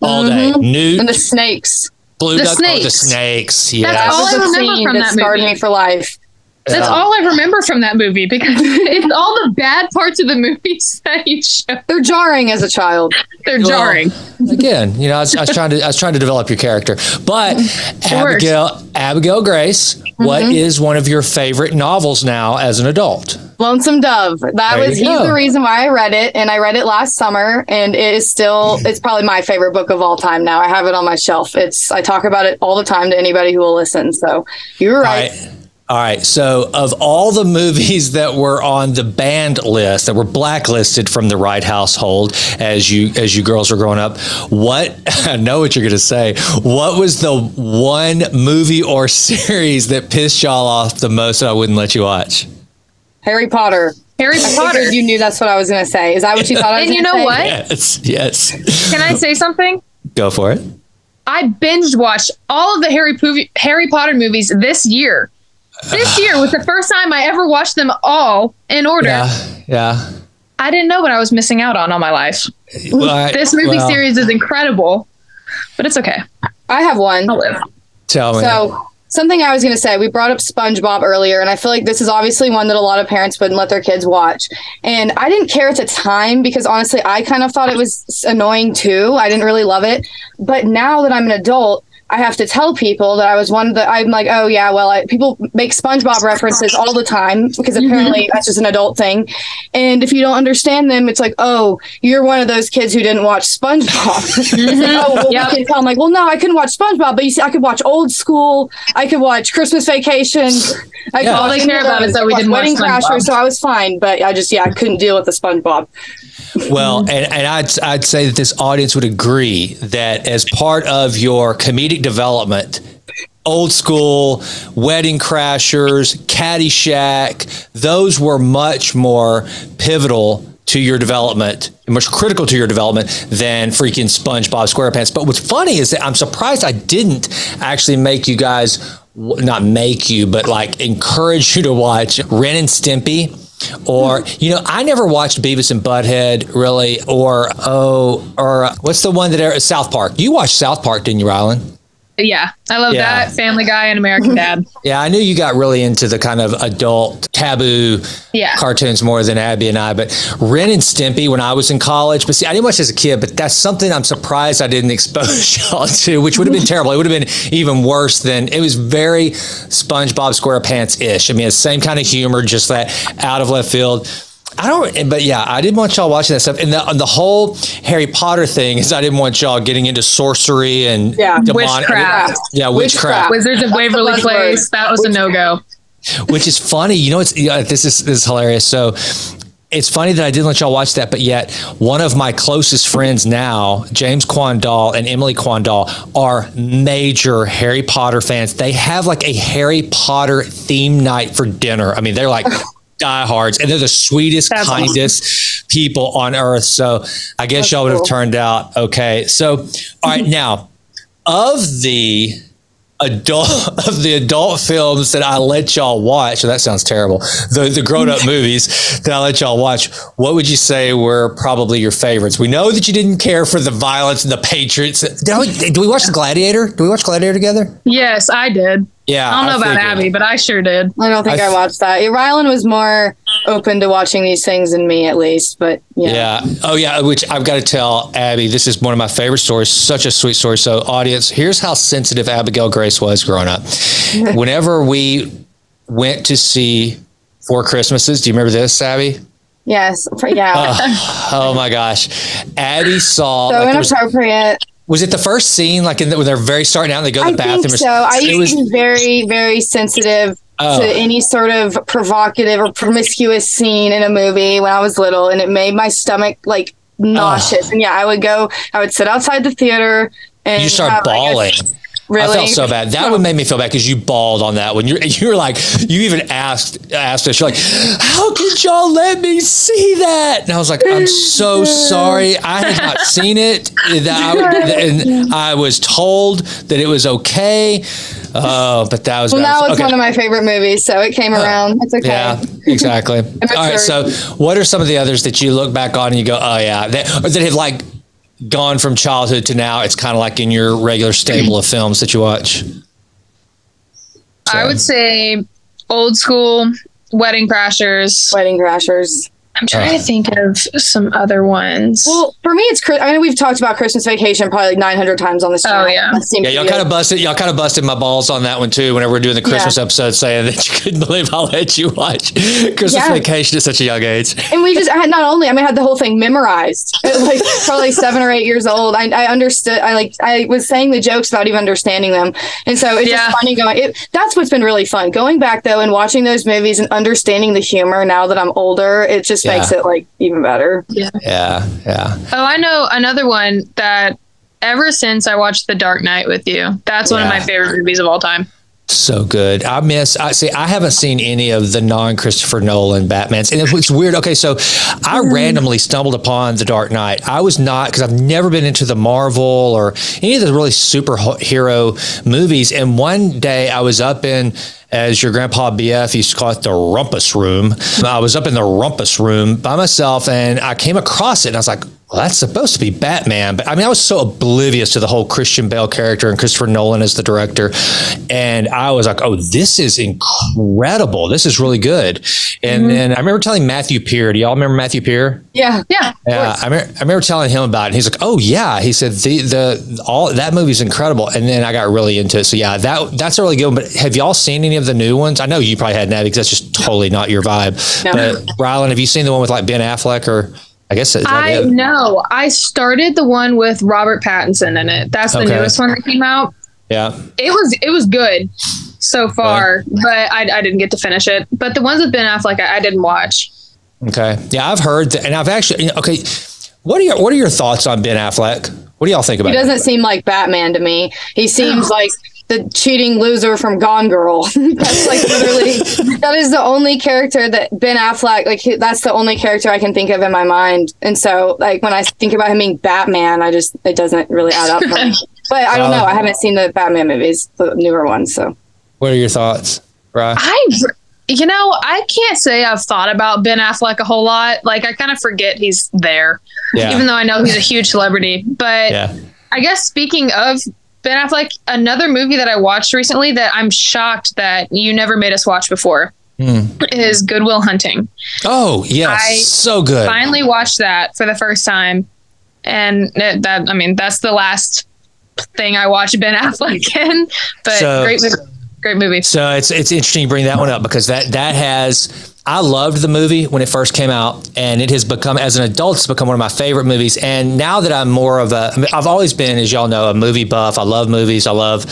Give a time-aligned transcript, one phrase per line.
[0.00, 0.50] all day.
[0.50, 0.60] Mm-hmm.
[0.62, 1.90] Newt, And the snakes.
[2.18, 2.94] Blue the Duck, oh, the snakes.
[2.94, 3.72] snakes.
[3.74, 3.92] Yeah.
[3.92, 5.52] That's all I the remember from that that scarred movie.
[5.52, 6.18] me for life.
[6.66, 6.94] That's Yeah.
[6.94, 11.00] all I remember from that movie because it's all the bad parts of the movies
[11.06, 11.74] that you show.
[11.88, 13.14] They're jarring as a child.
[13.46, 14.12] They're Well, jarring.
[14.50, 16.58] Again, you know, I was, I was trying to I was trying to develop your
[16.58, 16.96] character.
[17.24, 17.56] But
[18.10, 20.52] Abigail Abigail Grace, what Mm-hmm.
[20.52, 23.38] is one of your favorite novels now as an adult?
[23.58, 24.40] Lonesome Dove.
[24.40, 25.26] That There was he's go.
[25.26, 28.30] the reason why I read it, and I read it last summer, and it is
[28.30, 30.44] still it's probably my favorite book of all time.
[30.44, 31.54] Now I have it on my shelf.
[31.56, 34.12] It's I talk about it all the time to anybody who will listen.
[34.12, 34.44] So
[34.78, 35.30] you're All right.
[35.30, 35.50] right.
[35.90, 36.24] All right.
[36.24, 41.28] So, of all the movies that were on the banned list that were blacklisted from
[41.28, 44.16] the right household as you as you girls were growing up,
[44.52, 44.96] what
[45.26, 46.34] I know what you're going to say.
[46.62, 51.52] What was the one movie or series that pissed y'all off the most that I
[51.52, 52.46] wouldn't let you watch?
[53.22, 53.92] Harry Potter.
[54.20, 54.92] Harry Potter.
[54.92, 56.14] you knew that's what I was going to say.
[56.14, 57.24] Is that what you thought I was And you know say?
[57.24, 57.44] what?
[57.46, 58.00] Yes.
[58.04, 58.90] Yes.
[58.92, 59.82] Can I say something?
[60.14, 60.60] Go for it.
[61.26, 65.30] I binge watched all of the Harry Po- Harry Potter movies this year.
[65.90, 69.08] This year was the first time I ever watched them all in order.
[69.08, 69.30] Yeah.
[69.66, 70.10] Yeah.
[70.58, 72.46] I didn't know what I was missing out on all my life.
[72.92, 75.08] Well, I- This movie well, series is incredible,
[75.76, 76.18] but it's okay.
[76.68, 77.28] I have one.
[77.30, 77.62] I'll live.
[78.08, 78.40] Tell me.
[78.40, 81.70] So something I was going to say, we brought up SpongeBob earlier, and I feel
[81.70, 84.48] like this is obviously one that a lot of parents wouldn't let their kids watch.
[84.84, 88.24] And I didn't care at the time because honestly, I kind of thought it was
[88.28, 89.14] annoying too.
[89.14, 90.06] I didn't really love it.
[90.38, 93.68] But now that I'm an adult, I have to tell people that I was one
[93.68, 93.88] of the.
[93.88, 97.86] I'm like, oh yeah, well, I, people make SpongeBob references all the time because mm-hmm.
[97.86, 99.28] apparently that's just an adult thing.
[99.74, 103.00] And if you don't understand them, it's like, oh, you're one of those kids who
[103.00, 104.54] didn't watch SpongeBob.
[104.88, 105.50] oh, well, Yep.
[105.50, 105.78] we can tell.
[105.78, 108.10] I'm like, well, no, I couldn't watch SpongeBob, but you see, I could watch Old
[108.10, 108.70] School.
[108.96, 110.46] I could watch Christmas Vacation.
[111.14, 111.32] I could Yeah.
[111.32, 113.00] watch All they care about is that I we didn't watch Wedding SpongeBob.
[113.02, 113.98] Crashers, so I was fine.
[114.00, 115.86] But I just, yeah, I couldn't deal with the SpongeBob.
[116.70, 121.16] Well, and, and I'd, I'd say that this audience would agree that as part of
[121.16, 122.80] your comedic development,
[123.44, 124.42] old school,
[124.74, 129.46] Wedding Crashers, Caddyshack, those were much more
[129.78, 135.12] pivotal to your development, much critical to your development than freaking SpongeBob SquarePants.
[135.12, 137.28] But what's funny is that I'm surprised I didn't
[137.60, 142.68] actually make you guys, not make you, but like encourage you to watch Ren and
[142.68, 143.36] Stimpy.
[143.88, 149.02] Or you know, I never watched Beavis and Butthead really, or oh, or uh, what's
[149.02, 150.12] the one that South Park?
[150.16, 151.78] You watched South Park, didn't you, Rylan?
[152.24, 153.24] Yeah, I love Yeah.
[153.26, 153.32] that.
[153.34, 154.64] Family Guy and American Dad.
[154.84, 158.00] Yeah, I knew you got really into the kind of adult taboo
[158.32, 158.56] Yeah.
[158.56, 159.92] cartoons more than Abby and I.
[159.92, 160.10] But
[160.40, 162.94] Ren and Stimpy when I was in college, but see, I didn't watch as a
[162.94, 166.64] kid, but that's something I'm surprised I didn't expose y'all to, which would have been
[166.66, 166.92] terrible.
[166.92, 171.30] It would have been even worse than it was very SpongeBob SquarePants ish.
[171.30, 172.90] I mean, it's the same kind of humor, just that
[173.22, 174.08] out of left field.
[174.58, 176.58] I don't, but yeah, I didn't want y'all watching that stuff.
[176.58, 177.54] And the, and the whole
[177.84, 181.38] Harry Potter thing is I didn't want y'all getting into sorcery and Yeah.
[181.40, 182.38] demonic- Witchcraft.
[182.52, 183.30] Yeah, witchcraft.
[183.30, 184.20] Wizards of Waverly.
[184.20, 184.68] Place.
[184.70, 185.60] That was a no go.
[186.28, 186.94] which is funny.
[186.94, 188.66] You know, it's yeah, this is this is hilarious.
[188.66, 188.94] So
[189.70, 192.88] it's funny that I didn't let y'all watch that, but yet one of my closest
[192.88, 198.54] friends now, James Quandall and Emily Quandall, are major Harry Potter fans.
[198.54, 201.92] They have like a Harry Potter theme night for dinner.
[201.94, 202.46] I mean, they're like
[203.00, 204.86] diehards, and they're the sweetest, That's awesome.
[204.86, 206.64] kindest people on earth.
[206.64, 207.04] So
[207.38, 208.06] I guess y'all would have cool.
[208.06, 209.24] turned out okay.
[209.24, 209.66] So,
[210.02, 210.68] all right, now
[211.26, 212.34] of the
[213.00, 213.48] adult
[213.88, 216.42] of the adult films that I let y'all watch.
[216.42, 217.18] That sounds terrible.
[217.18, 219.92] The the grown up movies that I let y'all watch.
[220.16, 222.38] What would you say were probably your favorites?
[222.38, 225.00] We know that you didn't care for the violence and the Patriots.
[225.00, 226.68] Did we, did we watch the Gladiator?
[226.68, 227.80] Do we watch Gladiator together?
[227.84, 228.86] Yes, I did.
[229.10, 229.98] Yeah, I don't know about figured.
[229.98, 230.92] Abby, but I sure did.
[230.98, 232.00] I don't think I watched that.
[232.00, 235.58] Rylan was more open to watching these things than me, at least.
[235.58, 236.12] But yeah,
[236.44, 236.54] Yeah.
[236.64, 237.00] Oh, yeah.
[237.00, 239.68] Which I've got to tell Abby, this is one of my favorite stories.
[239.68, 240.58] Such a sweet story.
[240.58, 243.62] So, audience, here's how sensitive Abigail Grace was growing up.
[244.34, 245.32] Whenever we
[245.88, 246.98] went to see
[247.46, 249.18] Four Christmases, do you remember this, Abby?
[249.64, 250.52] yes, pr- yeah.
[250.56, 250.76] Uh,
[251.32, 252.08] oh my gosh.
[252.56, 253.50] Abby saw.
[253.50, 254.64] so like, inappropriate.
[254.90, 257.12] Was it the first scene, like in the, when they're very starting out and they
[257.12, 257.62] go to I the bathroom?
[257.62, 257.88] think so.
[257.88, 260.78] I it used was, to be very, very sensitive Oh.
[260.78, 265.28] to any sort of provocative or promiscuous scene in a movie when I was little,
[265.30, 267.70] and it made my stomach like nauseous.
[267.70, 268.50] And yeah, I would go.
[268.74, 270.12] I would sit outside the theater
[270.44, 271.52] and you start have, like, bawling.
[272.10, 272.90] Really, I felt so bad.
[272.90, 274.86] That would make me feel bad because you bawled on that one.
[274.86, 275.56] You're you were like
[275.88, 277.40] you even asked asked us.
[277.40, 280.40] You're like, how could y'all let me see that?
[280.42, 282.36] And I was like, I'm so sorry.
[282.38, 283.70] I had not seen it.
[284.04, 287.82] That I, and I was told that it was okay.
[288.34, 289.54] Oh, but that was Well, bad.
[289.54, 289.84] that was Okay.
[289.84, 291.82] one of my favorite movies, so it came uh, around.
[291.82, 292.08] It's okay.
[292.08, 293.18] Yeah, exactly.
[293.56, 293.80] All right.
[293.80, 296.38] So, what are some of the others that you look back on and you go,
[296.40, 297.82] oh yeah, that, or that have like
[298.48, 299.82] gone from childhood to now?
[299.82, 302.64] It's kind of like in your regular stable of films that you watch.
[304.52, 305.44] I would say
[305.88, 306.72] old school
[307.12, 308.32] Wedding Crashers.
[308.32, 309.30] Wedding Crashers.
[309.56, 309.98] I'm trying to uh.
[309.98, 312.04] think of some other ones.
[312.06, 312.82] Well, for me, it's.
[312.82, 315.62] Chri- I know we've talked about Christmas Vacation probably like 900 times on this.
[315.62, 315.70] Show.
[315.70, 316.12] Oh, yeah.
[316.32, 317.20] Yeah, y'all kind of busted.
[317.20, 318.94] Y'all kind of busted my balls on that one too.
[318.94, 319.82] Whenever we're doing the Christmas Yeah.
[319.82, 323.12] episode, saying that you couldn't believe I let you watch Christmas Yeah.
[323.12, 324.34] Vacation at such a young age.
[324.52, 326.98] And we just I had not only I mean I had the whole thing memorized
[327.04, 328.94] at like probably seven or eight years old.
[328.94, 329.78] I, I understood.
[329.80, 332.32] I like I was saying the jokes without even understanding them,
[332.66, 333.16] and so it's Yeah.
[333.26, 333.76] just funny going.
[333.78, 337.52] It, that's what's been really fun going back though and watching those movies and understanding
[337.52, 339.02] the humor now that I'm older.
[339.02, 339.58] It just Yeah.
[339.58, 340.84] makes it like even better.
[340.88, 341.68] Yeah, yeah.
[341.86, 342.16] Yeah.
[342.32, 344.18] oh, I know another one that
[344.62, 347.98] ever since I watched The Dark Knight with you, that's one of my favorite movies
[347.98, 348.46] of all time.
[348.90, 349.62] So good.
[349.62, 350.16] I miss.
[350.16, 350.50] I see.
[350.50, 354.16] I haven't seen any of the non-Christopher Nolan Batman's, and it's, it's weird.
[354.16, 355.32] Okay, so I mm-hmm.
[355.32, 357.26] randomly stumbled upon The Dark Knight.
[357.28, 360.70] I was not because I've never been into the Marvel or any of the really
[360.70, 362.72] superhero movies.
[362.72, 364.52] And one day I was up in.
[364.92, 367.74] As your grandpa BF used to call it the rumpus room.
[368.04, 371.56] I was up in the rumpus room by myself and I came across it and
[371.56, 373.54] I was like, well, that's supposed to be Batman.
[373.54, 376.66] But I mean, I was so oblivious to the whole Christian Bale character and Christopher
[376.66, 377.70] Nolan as the director.
[378.28, 381.28] And I was like, oh, this is incredible.
[381.28, 382.16] This is really good.
[382.64, 382.88] And mm-hmm.
[382.88, 385.44] then I remember telling Matthew Peer, do y'all remember Matthew Peer?
[385.52, 386.12] Yeah, Yeah.
[386.28, 387.94] Yeah, I remember, I remember telling him about it.
[387.94, 391.28] He's like, "Oh yeah," he said the the all that movie's incredible.
[391.28, 392.44] And then I got really into it.
[392.44, 393.74] So yeah, that that's a really good one.
[393.74, 395.40] But have y'all seen any of the new ones?
[395.40, 398.04] I know you probably hadn't, because that's just totally not your vibe.
[398.04, 398.12] No.
[398.12, 400.54] But Rylan, have you seen the one with like Ben Affleck or?
[400.92, 402.24] I guess I know.
[402.32, 405.12] I started the one with Robert Pattinson in it.
[405.12, 405.54] That's the Okay.
[405.56, 406.52] newest one that came out.
[406.90, 408.50] Yeah, It was it was good
[408.98, 411.46] so far, but I, I didn't get to finish it.
[411.52, 413.52] But the ones with Ben Affleck, I, I didn't watch.
[414.08, 416.18] Okay, yeah, I've heard that, and I've actually okay.
[416.82, 418.70] What are your What are your thoughts on Ben Affleck?
[418.98, 419.50] What do y'all think about?
[419.50, 421.12] he doesn't seem like Batman to me.
[421.34, 422.10] He seems like
[422.48, 424.42] the cheating loser from Gone Girl.
[424.54, 425.78] that's like literally
[426.18, 429.78] that is the only character that Ben Affleck like he- that's the only character I
[429.78, 430.94] can think of in my mind.
[431.02, 434.52] And so like when I think about him being Batman, I just it doesn't really
[434.52, 434.82] add up.
[434.82, 435.14] For me.
[435.50, 436.04] But I don't uh, know.
[436.04, 438.32] I haven't seen the Batman movies, the newer ones.
[438.32, 438.56] So
[438.98, 439.80] What are your thoughts,
[440.14, 440.36] Rylan?
[440.38, 440.68] I,
[441.30, 444.64] you know, I can't say I've thought about Ben Affleck a whole lot.
[444.64, 446.40] Like I kind of forget he's there,
[446.74, 448.44] Yeah, even though I know he's a huge celebrity.
[448.46, 449.16] But yeah.
[449.52, 450.58] I guess speaking of
[451.02, 455.32] Ben Affleck, another movie that I watched recently that I'm shocked that you never made
[455.32, 456.66] us watch before Hmm.
[456.92, 458.08] is Good Will Hunting.
[458.44, 460.06] Oh yes, I so good.
[460.06, 462.08] Finally watched that for the first time,
[462.64, 464.86] and it, that I mean that's the last
[465.56, 467.28] thing I watched Ben Affleck in.
[467.64, 468.34] But So- great, movie.
[468.80, 469.22] Great movie.
[469.22, 473.02] So it's it's interesting you bring that one up because that that has I loved
[473.02, 476.06] the movie when it first came out, and it has become, as an adult, it's
[476.06, 477.18] become one of my favorite movies.
[477.18, 480.10] And now that I'm more of a, I mean, I've always been, as y'all know,
[480.10, 480.78] a movie buff.
[480.78, 481.46] I love movies.
[481.46, 481.82] I love,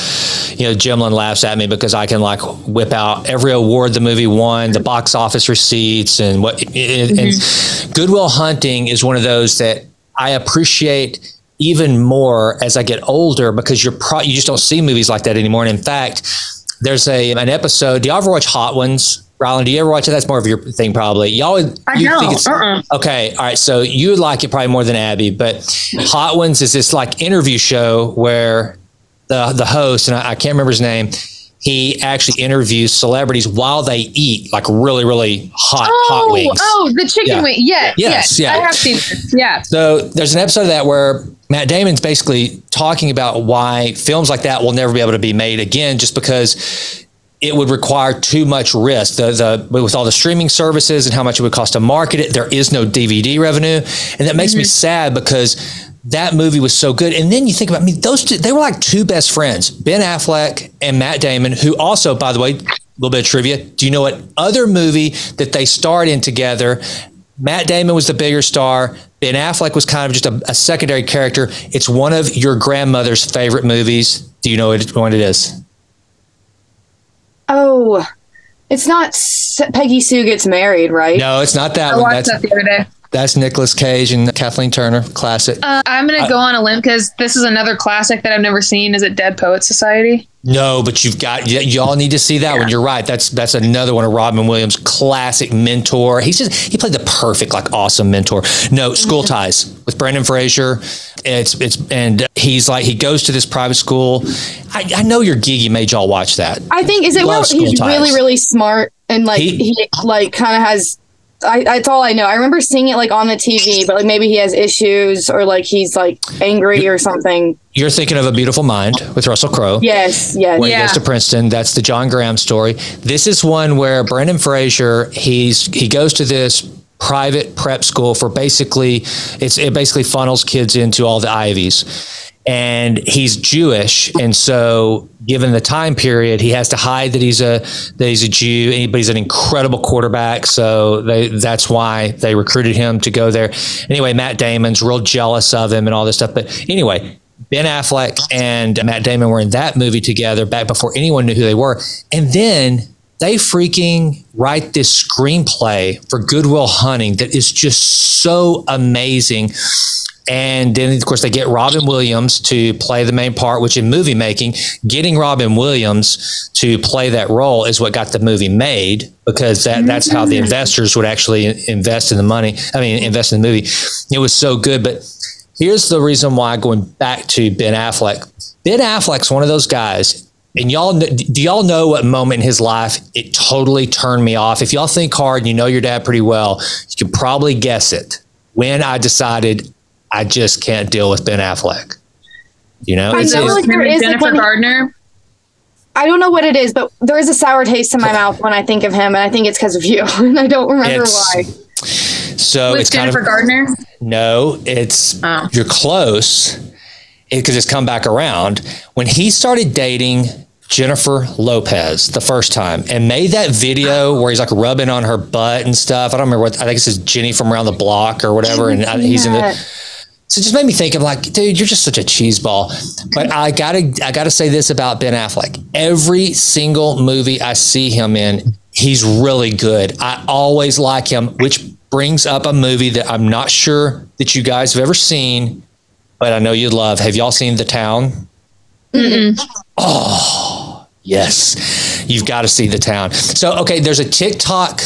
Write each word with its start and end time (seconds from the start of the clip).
you 0.57 0.67
know, 0.67 0.75
Jimlin 0.75 1.13
laughs 1.13 1.45
at 1.45 1.59
me 1.59 1.67
because 1.67 1.93
I 1.93 2.07
can 2.07 2.23
like 2.23 2.41
whip 2.67 2.93
out 2.93 3.29
every 3.29 3.53
award 3.53 3.93
the 3.93 4.01
movie 4.01 4.27
won, 4.27 4.73
the 4.73 4.81
box 4.81 5.15
office 5.15 5.51
receipts, 5.51 6.19
and 6.19 6.43
what. 6.43 6.61
And, 6.63 7.11
and 7.11 7.19
mm-hmm. 7.19 7.93
Good 7.93 8.09
Will 8.09 8.31
Hunting 8.31 8.89
is 8.89 9.05
one 9.05 9.17
of 9.17 9.23
those 9.23 9.59
that 9.59 9.85
I 10.17 10.31
appreciate 10.31 11.37
even 11.59 12.01
more 12.01 12.63
as 12.65 12.77
I 12.77 12.83
get 12.83 13.07
older 13.07 13.53
because 13.53 13.85
you're 13.85 13.95
pro- 13.95 14.23
you 14.23 14.35
just 14.35 14.47
don't 14.47 14.59
see 14.59 14.81
movies 14.81 15.11
like 15.11 15.25
that 15.25 15.37
anymore. 15.37 15.65
And 15.67 15.77
in 15.77 15.85
fact, 15.85 16.23
there's 16.81 17.09
a 17.09 17.33
an 17.33 17.49
episode. 17.49 18.03
Do 18.03 18.09
y'all 18.09 18.19
ever 18.19 18.31
watch 18.31 18.47
Hot 18.47 18.75
Ones? 18.75 19.25
Rylan, 19.41 19.65
do 19.65 19.71
you 19.71 19.79
ever 19.81 19.89
watch 19.89 20.09
it? 20.09 20.11
That's 20.11 20.27
more 20.27 20.39
of 20.39 20.47
your 20.49 20.59
thing, 20.73 20.93
probably. 20.93 21.29
Y'all, 21.31 21.53
would- 21.53 21.79
I 21.87 21.95
you 21.95 22.09
it's 22.33 22.45
Uh-uh. 22.47 22.83
okay. 22.93 23.31
All 23.37 23.45
right, 23.45 23.57
so 23.59 23.83
you 23.83 24.11
would 24.11 24.19
like 24.19 24.43
it 24.43 24.51
probably 24.51 24.67
more 24.67 24.83
than 24.83 24.97
Abby, 24.97 25.31
but 25.31 25.65
Hot 26.09 26.37
Ones 26.37 26.61
is 26.61 26.73
this 26.73 26.93
like 26.93 27.23
interview 27.23 27.57
show 27.57 28.11
where 28.13 28.77
the 29.29 29.53
the 29.57 29.65
host 29.67 30.09
and 30.09 30.17
I, 30.17 30.31
I 30.31 30.35
can't 30.35 30.55
remember 30.55 30.73
his 30.73 30.81
name. 30.81 31.11
He 31.61 32.01
actually 32.03 32.43
interviews 32.43 32.93
celebrities 32.93 33.47
while 33.47 33.83
they 33.83 33.99
eat 34.15 34.53
like 34.53 34.65
really 34.69 35.05
really 35.05 35.51
hot 35.55 35.89
hot 35.91 36.25
Oh, 36.29 36.33
wings. 36.33 36.59
oh, 36.61 36.93
the 36.97 37.05
chicken 37.07 37.37
Yeah. 37.37 37.43
wing. 37.43 37.55
Yeah, 37.59 37.95
Yes, 37.97 38.39
yes, 38.39 38.41
yeah. 38.41 38.53
I 38.55 38.57
have 38.59 38.75
seen 38.75 38.95
this. 38.95 39.35
Yeah. 39.37 39.63
So 39.63 40.01
there's 40.01 40.35
an 40.35 40.41
episode 40.41 40.63
of 40.63 40.67
that 40.69 40.87
where 40.87 41.25
Matt 41.51 41.69
Damon's 41.69 42.01
basically 42.01 42.63
talking 42.71 43.11
about 43.11 43.45
why 43.45 43.95
films 43.95 44.29
like 44.29 44.43
that 44.43 44.63
will 44.63 44.73
never 44.73 44.93
be 44.93 45.01
able 45.01 45.13
to 45.13 45.19
be 45.19 45.33
made 45.33 45.61
again, 45.61 45.99
just 45.99 46.15
because 46.15 47.07
it 47.41 47.55
would 47.55 47.71
require 47.71 48.19
too 48.19 48.45
much 48.45 48.75
risk. 48.75 49.17
The, 49.17 49.31
the 49.33 49.83
with 49.83 49.95
all 49.95 50.05
the 50.05 50.13
streaming 50.13 50.49
services 50.49 51.07
and 51.07 51.15
how 51.15 51.23
much 51.23 51.39
it 51.41 51.43
would 51.43 51.53
cost 51.53 51.75
to 51.75 51.81
market 51.81 52.21
it, 52.21 52.35
there 52.35 52.49
is 52.49 52.73
no 52.73 52.85
DVD 52.85 53.39
revenue, 53.39 53.81
and 54.19 54.29
that 54.29 54.37
makes 54.37 54.55
me 54.55 54.63
mm-hmm. 54.63 54.67
sad 54.67 55.15
because 55.15 55.89
that 56.05 56.35
movie 56.35 56.61
was 56.61 56.77
so 56.77 56.93
good. 56.93 57.13
And 57.13 57.31
then 57.31 57.47
you 57.47 57.55
think 57.55 57.71
about, 57.71 57.83
I 57.83 57.85
mean, 57.85 58.01
those 58.01 58.25
two, 58.25 58.39
they 58.39 58.53
were 58.53 58.61
like 58.61 58.81
two 58.81 59.05
best 59.05 59.33
friends, 59.33 59.71
Ben 59.71 60.01
Affleck 60.01 60.73
and 60.81 60.99
Matt 60.99 61.21
Damon, 61.21 61.53
who 61.53 61.77
also, 61.77 62.15
by 62.15 62.33
the 62.33 62.41
way, 62.41 62.53
a 62.53 62.63
little 62.99 63.11
bit 63.11 63.21
of 63.21 63.27
trivia. 63.27 63.63
Do 63.63 63.87
you 63.87 63.93
know 63.93 64.03
what 64.03 64.21
other 64.37 64.67
movie 64.67 65.11
that 65.37 65.53
they 65.53 65.65
starred 65.65 66.09
in 66.09 66.21
together? 66.21 66.81
Matt 67.39 67.67
Damon 67.67 67.95
was 67.95 68.07
the 68.07 68.15
bigger 68.15 68.43
star. 68.43 68.97
Ben 69.21 69.35
Affleck 69.35 69.75
was 69.75 69.85
kind 69.85 70.07
of 70.11 70.13
just 70.13 70.27
a, 70.27 70.41
a 70.51 70.55
secondary 70.55 71.03
character. 71.03 71.49
It's 71.73 71.89
one 71.89 72.13
of 72.13 72.37
your 72.37 72.57
grandmother's 72.57 73.25
favorite 73.25 73.65
movies. 73.65 74.21
Do 74.43 74.51
you 74.51 74.57
know 74.57 74.69
what 74.69 74.81
it, 74.81 75.21
is? 75.21 75.61
Oh, 77.49 78.07
it's 78.71 78.87
not 78.87 79.09
S- 79.09 79.61
Peggy 79.73 80.01
Sue 80.01 80.25
gets 80.25 80.47
married, 80.47 80.91
right? 80.91 81.19
No, 81.19 81.41
it's 81.41 81.55
not 81.55 81.75
that 81.75 81.95
I 81.95 81.97
one. 81.97 82.03
watched 82.03 82.27
That's 82.27 82.43
that 82.43 82.43
the 82.43 82.53
other 82.53 82.63
day. 82.63 82.87
That's 83.11 83.37
Nicolas 83.37 83.73
Cage 83.73 84.13
and 84.13 84.33
Kathleen 84.35 84.71
Turner, 84.71 85.03
classic. 85.15 85.59
Uh, 85.63 85.81
I'm 85.87 86.07
gonna 86.07 86.29
go 86.29 86.37
on 86.37 86.55
a 86.55 86.63
limb 86.63 86.79
because 86.81 87.11
this 87.19 87.37
is 87.37 87.43
another 87.43 87.75
classic 87.75 88.23
that 88.23 88.33
I've 88.33 88.43
never 88.43 88.61
seen. 88.61 88.95
Is 88.95 89.03
it 89.03 89.15
Dead 89.17 89.39
Poet 89.39 89.65
Society? 89.65 90.29
No, 90.45 90.83
but 90.85 91.05
you've 91.05 91.19
got 91.19 91.43
y- 91.47 91.61
y'all 91.61 91.97
need 91.97 92.11
to 92.11 92.19
see 92.19 92.39
that 92.39 92.59
one. 92.59 92.69
You're 92.69 92.83
right. 92.83 93.07
That's 93.07 93.31
that's 93.31 93.55
another 93.55 93.95
one 93.95 94.05
of 94.05 94.13
Robin 94.13 94.47
Williams' 94.47 94.77
classic 94.77 95.53
mentor. 95.55 96.21
He's 96.21 96.37
just 96.39 96.53
he 96.71 96.77
played 96.77 96.93
the 96.93 97.03
perfect 97.21 97.55
like 97.55 97.73
awesome 97.73 98.11
mentor. 98.11 98.43
No, 98.71 98.93
School 98.93 99.23
Ties 99.23 99.75
with 99.87 99.97
Brendan 99.97 100.25
Fraser. 100.25 100.79
It's 101.25 101.59
it's 101.63 101.79
and 101.91 102.27
he's 102.37 102.69
like 102.69 102.85
he 102.85 102.95
goes 102.95 103.23
to 103.25 103.33
this 103.33 103.47
private 103.47 103.75
school. 103.77 104.23
I, 104.75 104.85
I 104.97 105.03
know 105.03 105.23
you're 105.23 105.35
geeky 105.37 105.71
made 105.71 105.93
y'all 105.93 106.09
watch 106.09 106.37
that. 106.37 106.61
I 106.71 106.83
think 106.83 107.07
is 107.07 107.17
it 107.17 107.25
Love 107.25 107.47
where 107.51 107.61
he's 107.61 107.79
Ties. 107.79 107.99
really 107.99 108.15
really 108.15 108.37
smart 108.37 108.93
and 109.09 109.25
like 109.25 109.41
He- 109.41 109.57
he, 109.57 109.89
like 110.05 110.33
kind 110.33 110.55
of 110.63 110.69
has. 110.69 110.99
I, 111.43 111.63
that's 111.63 111.89
all 111.89 112.03
I 112.03 112.13
know. 112.13 112.25
I 112.25 112.35
remember 112.35 112.61
seeing 112.61 112.89
it 112.89 112.97
like 112.97 113.11
on 113.11 113.29
the 113.29 113.35
TV, 113.35 113.87
but 113.87 113.97
like 113.97 114.07
maybe 114.07 114.27
he 114.27 114.37
has 114.37 114.53
issues 114.53 115.31
or 115.31 115.45
like 115.45 115.65
he's 115.65 115.95
like 115.95 116.19
angry 116.41 116.87
or 116.89 116.99
something. 116.99 117.59
You're 117.73 117.91
thinking 117.91 118.17
of 118.17 118.27
A 118.27 118.33
Beautiful 118.33 118.65
Mind 118.65 118.97
with 119.15 119.27
Russell 119.27 119.51
Crowe. 119.51 119.79
Yes, 119.81 120.35
yes. 120.37 120.59
When 120.59 120.71
he 120.71 120.77
goes 120.77 120.93
to 120.93 121.01
Princeton, 121.01 121.49
that's 121.49 121.75
the 121.75 121.83
John 121.83 122.09
Graham 122.09 122.37
story. 122.37 122.73
This 123.01 123.27
is 123.27 123.45
one 123.45 123.77
where 123.77 124.03
Brendan 124.03 124.39
Fraser 124.39 125.11
he's 125.11 125.67
he 125.67 125.87
goes 125.89 126.13
to 126.15 126.25
this 126.25 126.63
private 127.01 127.57
prep 127.57 127.85
school 127.85 128.15
for 128.15 128.29
basically 128.29 128.97
it's 129.41 129.59
it 129.59 129.73
basically 129.73 130.03
funnels 130.03 130.45
kids 130.45 130.77
into 130.77 131.05
all 131.05 131.21
the 131.21 131.31
Ivies. 131.31 132.25
And 132.47 132.97
he's 133.07 133.37
Jewish, 133.37 134.11
and 134.19 134.35
so 134.35 135.11
given 135.27 135.53
the 135.53 135.61
time 135.61 135.95
period, 135.95 136.41
he 136.41 136.49
has 136.51 136.71
to 136.71 136.77
hide 136.77 137.13
that 137.13 137.21
he's 137.21 137.43
a 137.43 137.59
that 137.97 138.07
he's 138.07 138.23
a 138.23 138.29
Jew. 138.29 138.89
But 138.89 138.97
he's 138.97 139.11
an 139.11 139.19
incredible 139.19 139.81
quarterback, 139.81 140.47
so 140.47 141.03
they, 141.03 141.29
that's 141.29 141.69
why 141.69 142.13
they 142.13 142.35
recruited 142.35 142.75
him 142.75 143.01
to 143.01 143.11
go 143.11 143.31
there. 143.31 143.53
Anyway, 143.91 144.15
Matt 144.15 144.39
Damon's 144.39 144.81
real 144.81 145.01
jealous 145.01 145.53
of 145.53 145.71
him 145.71 145.87
and 145.87 145.93
all 145.93 146.07
this 146.07 146.17
stuff. 146.17 146.33
But 146.33 146.65
anyway, 146.71 147.19
Ben 147.51 147.67
Affleck 147.67 148.19
and 148.33 148.83
Matt 148.83 149.05
Damon 149.05 149.29
were 149.29 149.41
in 149.41 149.51
that 149.51 149.77
movie 149.77 150.01
together 150.01 150.47
back 150.47 150.67
before 150.67 150.93
anyone 150.97 151.27
knew 151.27 151.35
who 151.35 151.43
they 151.43 151.55
were. 151.55 151.81
And 152.13 152.33
then 152.33 152.81
they 153.21 153.35
freaking 153.35 154.25
write 154.35 154.73
this 154.73 155.03
screenplay 155.03 156.09
for 156.09 156.19
Good 156.19 156.47
Will 156.47 156.69
Hunting 156.69 157.17
that 157.17 157.35
is 157.35 157.51
just 157.51 158.23
so 158.23 158.65
amazing. 158.69 159.51
And 160.31 160.75
then, 160.75 160.95
of 160.95 161.05
course, 161.07 161.23
they 161.23 161.31
get 161.31 161.49
Robin 161.49 161.87
Williams 161.87 162.39
to 162.43 162.75
play 162.75 163.03
the 163.05 163.13
main 163.13 163.33
part, 163.33 163.63
which 163.63 163.79
in 163.79 163.89
movie 163.89 164.15
making, 164.15 164.55
getting 164.87 165.17
Robin 165.17 165.57
Williams 165.57 166.51
to 166.55 166.79
play 166.79 167.09
that 167.11 167.31
role 167.31 167.65
is 167.65 167.81
what 167.81 167.95
got 167.95 168.09
the 168.09 168.19
movie 168.19 168.51
made 168.51 169.11
because 169.25 169.65
that, 169.65 169.87
that's 169.87 170.11
how 170.11 170.27
the 170.27 170.35
mm-hmm. 170.35 170.45
investors 170.45 170.95
would 170.97 171.07
actually 171.07 171.47
invest 171.69 172.13
in 172.13 172.19
the 172.19 172.23
money. 172.23 172.57
I 172.75 172.81
mean, 172.81 173.03
invest 173.03 173.33
in 173.33 173.41
the 173.41 173.49
movie. 173.49 173.67
It 174.11 174.19
was 174.19 174.35
so 174.35 174.59
good. 174.59 174.85
But 174.85 175.03
here's 175.59 175.89
the 175.89 176.01
reason 176.01 176.37
why 176.37 176.59
going 176.59 176.83
back 176.83 177.27
to 177.29 177.51
Ben 177.51 177.73
Affleck. 177.73 178.31
Ben 178.65 178.81
Affleck's 178.81 179.31
one 179.31 179.43
of 179.43 179.49
those 179.49 179.67
guys, 179.67 180.28
and 180.57 180.71
y'all 180.73 180.99
do 180.99 181.43
y'all 181.43 181.63
know 181.63 181.89
what 181.89 182.05
moment 182.05 182.41
in 182.41 182.47
his 182.47 182.61
life 182.61 182.99
it 183.15 183.33
totally 183.35 183.87
turned 183.87 184.25
me 184.25 184.35
off? 184.37 184.63
If 184.63 184.73
y'all 184.73 184.87
think 184.87 185.13
hard 185.15 185.43
and 185.43 185.49
you 185.49 185.55
know 185.55 185.67
your 185.67 185.81
dad 185.81 186.05
pretty 186.05 186.21
well, 186.21 186.61
you 186.89 186.97
can 187.07 187.13
probably 187.13 187.55
guess 187.55 187.93
it. 187.93 188.21
When 188.55 188.83
I 188.83 188.99
decided 188.99 189.73
I 190.11 190.25
just 190.25 190.63
can't 190.65 190.91
deal 190.91 191.11
with 191.11 191.25
Ben 191.25 191.39
Affleck. 191.39 191.97
You 192.85 192.97
know, 192.97 193.09
I 193.11 193.21
It's- 193.21 193.33
know, 193.35 193.41
it's- 193.43 193.55
like, 193.57 193.67
there 193.67 193.79
Maybe 193.79 193.91
is, 193.91 194.03
like, 194.03 194.11
Jennifer 194.13 194.25
when- 194.27 194.37
Gardner. 194.37 194.95
I 195.97 196.07
don't 196.07 196.21
know 196.21 196.31
what 196.31 196.45
it 196.45 196.57
is, 196.57 196.73
but 196.73 196.91
there 197.01 197.19
is 197.19 197.29
a 197.29 197.35
sour 197.35 197.65
taste 197.65 197.93
in 197.93 198.01
my 198.01 198.13
mouth 198.13 198.41
when 198.41 198.53
I 198.53 198.63
think 198.63 198.85
of 198.85 198.93
him, 198.95 199.15
and 199.15 199.19
I 199.19 199.29
think 199.29 199.47
it's 199.49 199.59
because 199.59 199.75
of 199.77 199.85
you, 199.85 200.03
and 200.19 200.39
I 200.39 200.47
don't 200.47 200.71
remember 200.71 201.03
It's- 201.03 201.35
why. 201.35 201.43
so 202.37 202.73
With 202.73 202.83
it's 202.83 202.91
kind 202.91 203.03
Jennifer 203.13 203.19
of 203.21 203.27
Gardner. 203.27 203.67
No, 204.01 204.59
it's 204.65 205.19
Oh. 205.23 205.49
you're 205.53 205.65
close 205.65 206.57
because 207.31 207.57
it's 207.57 207.69
come 207.69 207.87
back 207.87 208.07
around. 208.07 208.61
When 208.95 209.07
he 209.07 209.31
started 209.31 209.75
dating 209.75 210.25
Jennifer 210.69 211.27
Lopez 211.39 212.09
the 212.09 212.21
first 212.21 212.53
time 212.53 212.85
and 212.91 213.09
made 213.09 213.31
that 213.31 213.51
video 213.51 214.21
where 214.21 214.31
he's 214.31 214.39
like 214.39 214.51
rubbing 214.51 214.91
on 214.91 215.03
her 215.05 215.17
butt 215.17 215.65
and 215.65 215.75
stuff. 215.77 216.13
I 216.13 216.19
don't 216.19 216.27
remember 216.27 216.43
what 216.43 216.61
I 216.61 216.65
think 216.67 216.77
it 216.77 216.81
says 216.81 216.99
Jenny 216.99 217.33
from 217.33 217.51
around 217.53 217.65
the 217.67 217.73
block 217.73 218.23
or 218.23 218.35
whatever. 218.35 218.69
And 218.71 218.85
I- 218.85 219.01
he's 219.01 219.25
in 219.25 219.33
the 219.33 219.39
so 220.31 220.41
it 220.41 220.43
just 220.43 220.53
made 220.55 220.67
me 220.67 220.75
think 220.75 220.95
of 220.95 221.01
like, 221.01 221.23
dude, 221.23 221.59
you're 221.59 221.67
just 221.67 221.83
such 221.85 221.97
a 221.97 222.05
cheese 222.05 222.39
ball. 222.39 222.71
But 223.15 223.33
I 223.33 223.51
gotta 223.51 223.95
I 224.05 224.13
gotta 224.13 224.31
say 224.31 224.51
this 224.51 224.69
about 224.69 225.01
Ben 225.01 225.15
Affleck. 225.15 225.59
Every 225.73 226.35
single 226.35 227.01
movie 227.01 227.41
I 227.41 227.55
see 227.55 227.89
him 227.89 228.15
in, 228.15 228.55
he's 228.71 229.03
really 229.05 229.51
good. 229.51 229.97
I 230.01 230.23
always 230.29 230.79
like 230.79 231.09
him, 231.09 231.29
which 231.39 231.65
brings 231.89 232.27
up 232.27 232.45
a 232.45 232.53
movie 232.53 232.91
that 232.91 233.11
I'm 233.11 233.27
not 233.27 233.51
sure 233.51 234.07
that 234.19 234.35
you 234.35 234.43
guys 234.43 234.75
have 234.75 234.83
ever 234.83 234.93
seen, 234.93 235.63
but 236.19 236.33
I 236.33 236.39
know 236.39 236.53
you'd 236.53 236.73
love. 236.73 236.99
Have 237.01 237.15
y'all 237.17 237.33
seen 237.33 237.57
The 237.57 237.65
Town? 237.65 238.29
Oh, 239.77 240.87
yes. 241.03 242.05
You've 242.09 242.27
got 242.27 242.43
to 242.43 242.49
see 242.49 242.67
The 242.69 242.79
Town. 242.79 243.13
So, 243.13 243.59
okay, 243.61 243.81
there's 243.81 244.01
a 244.01 244.09
TikTok 244.09 244.81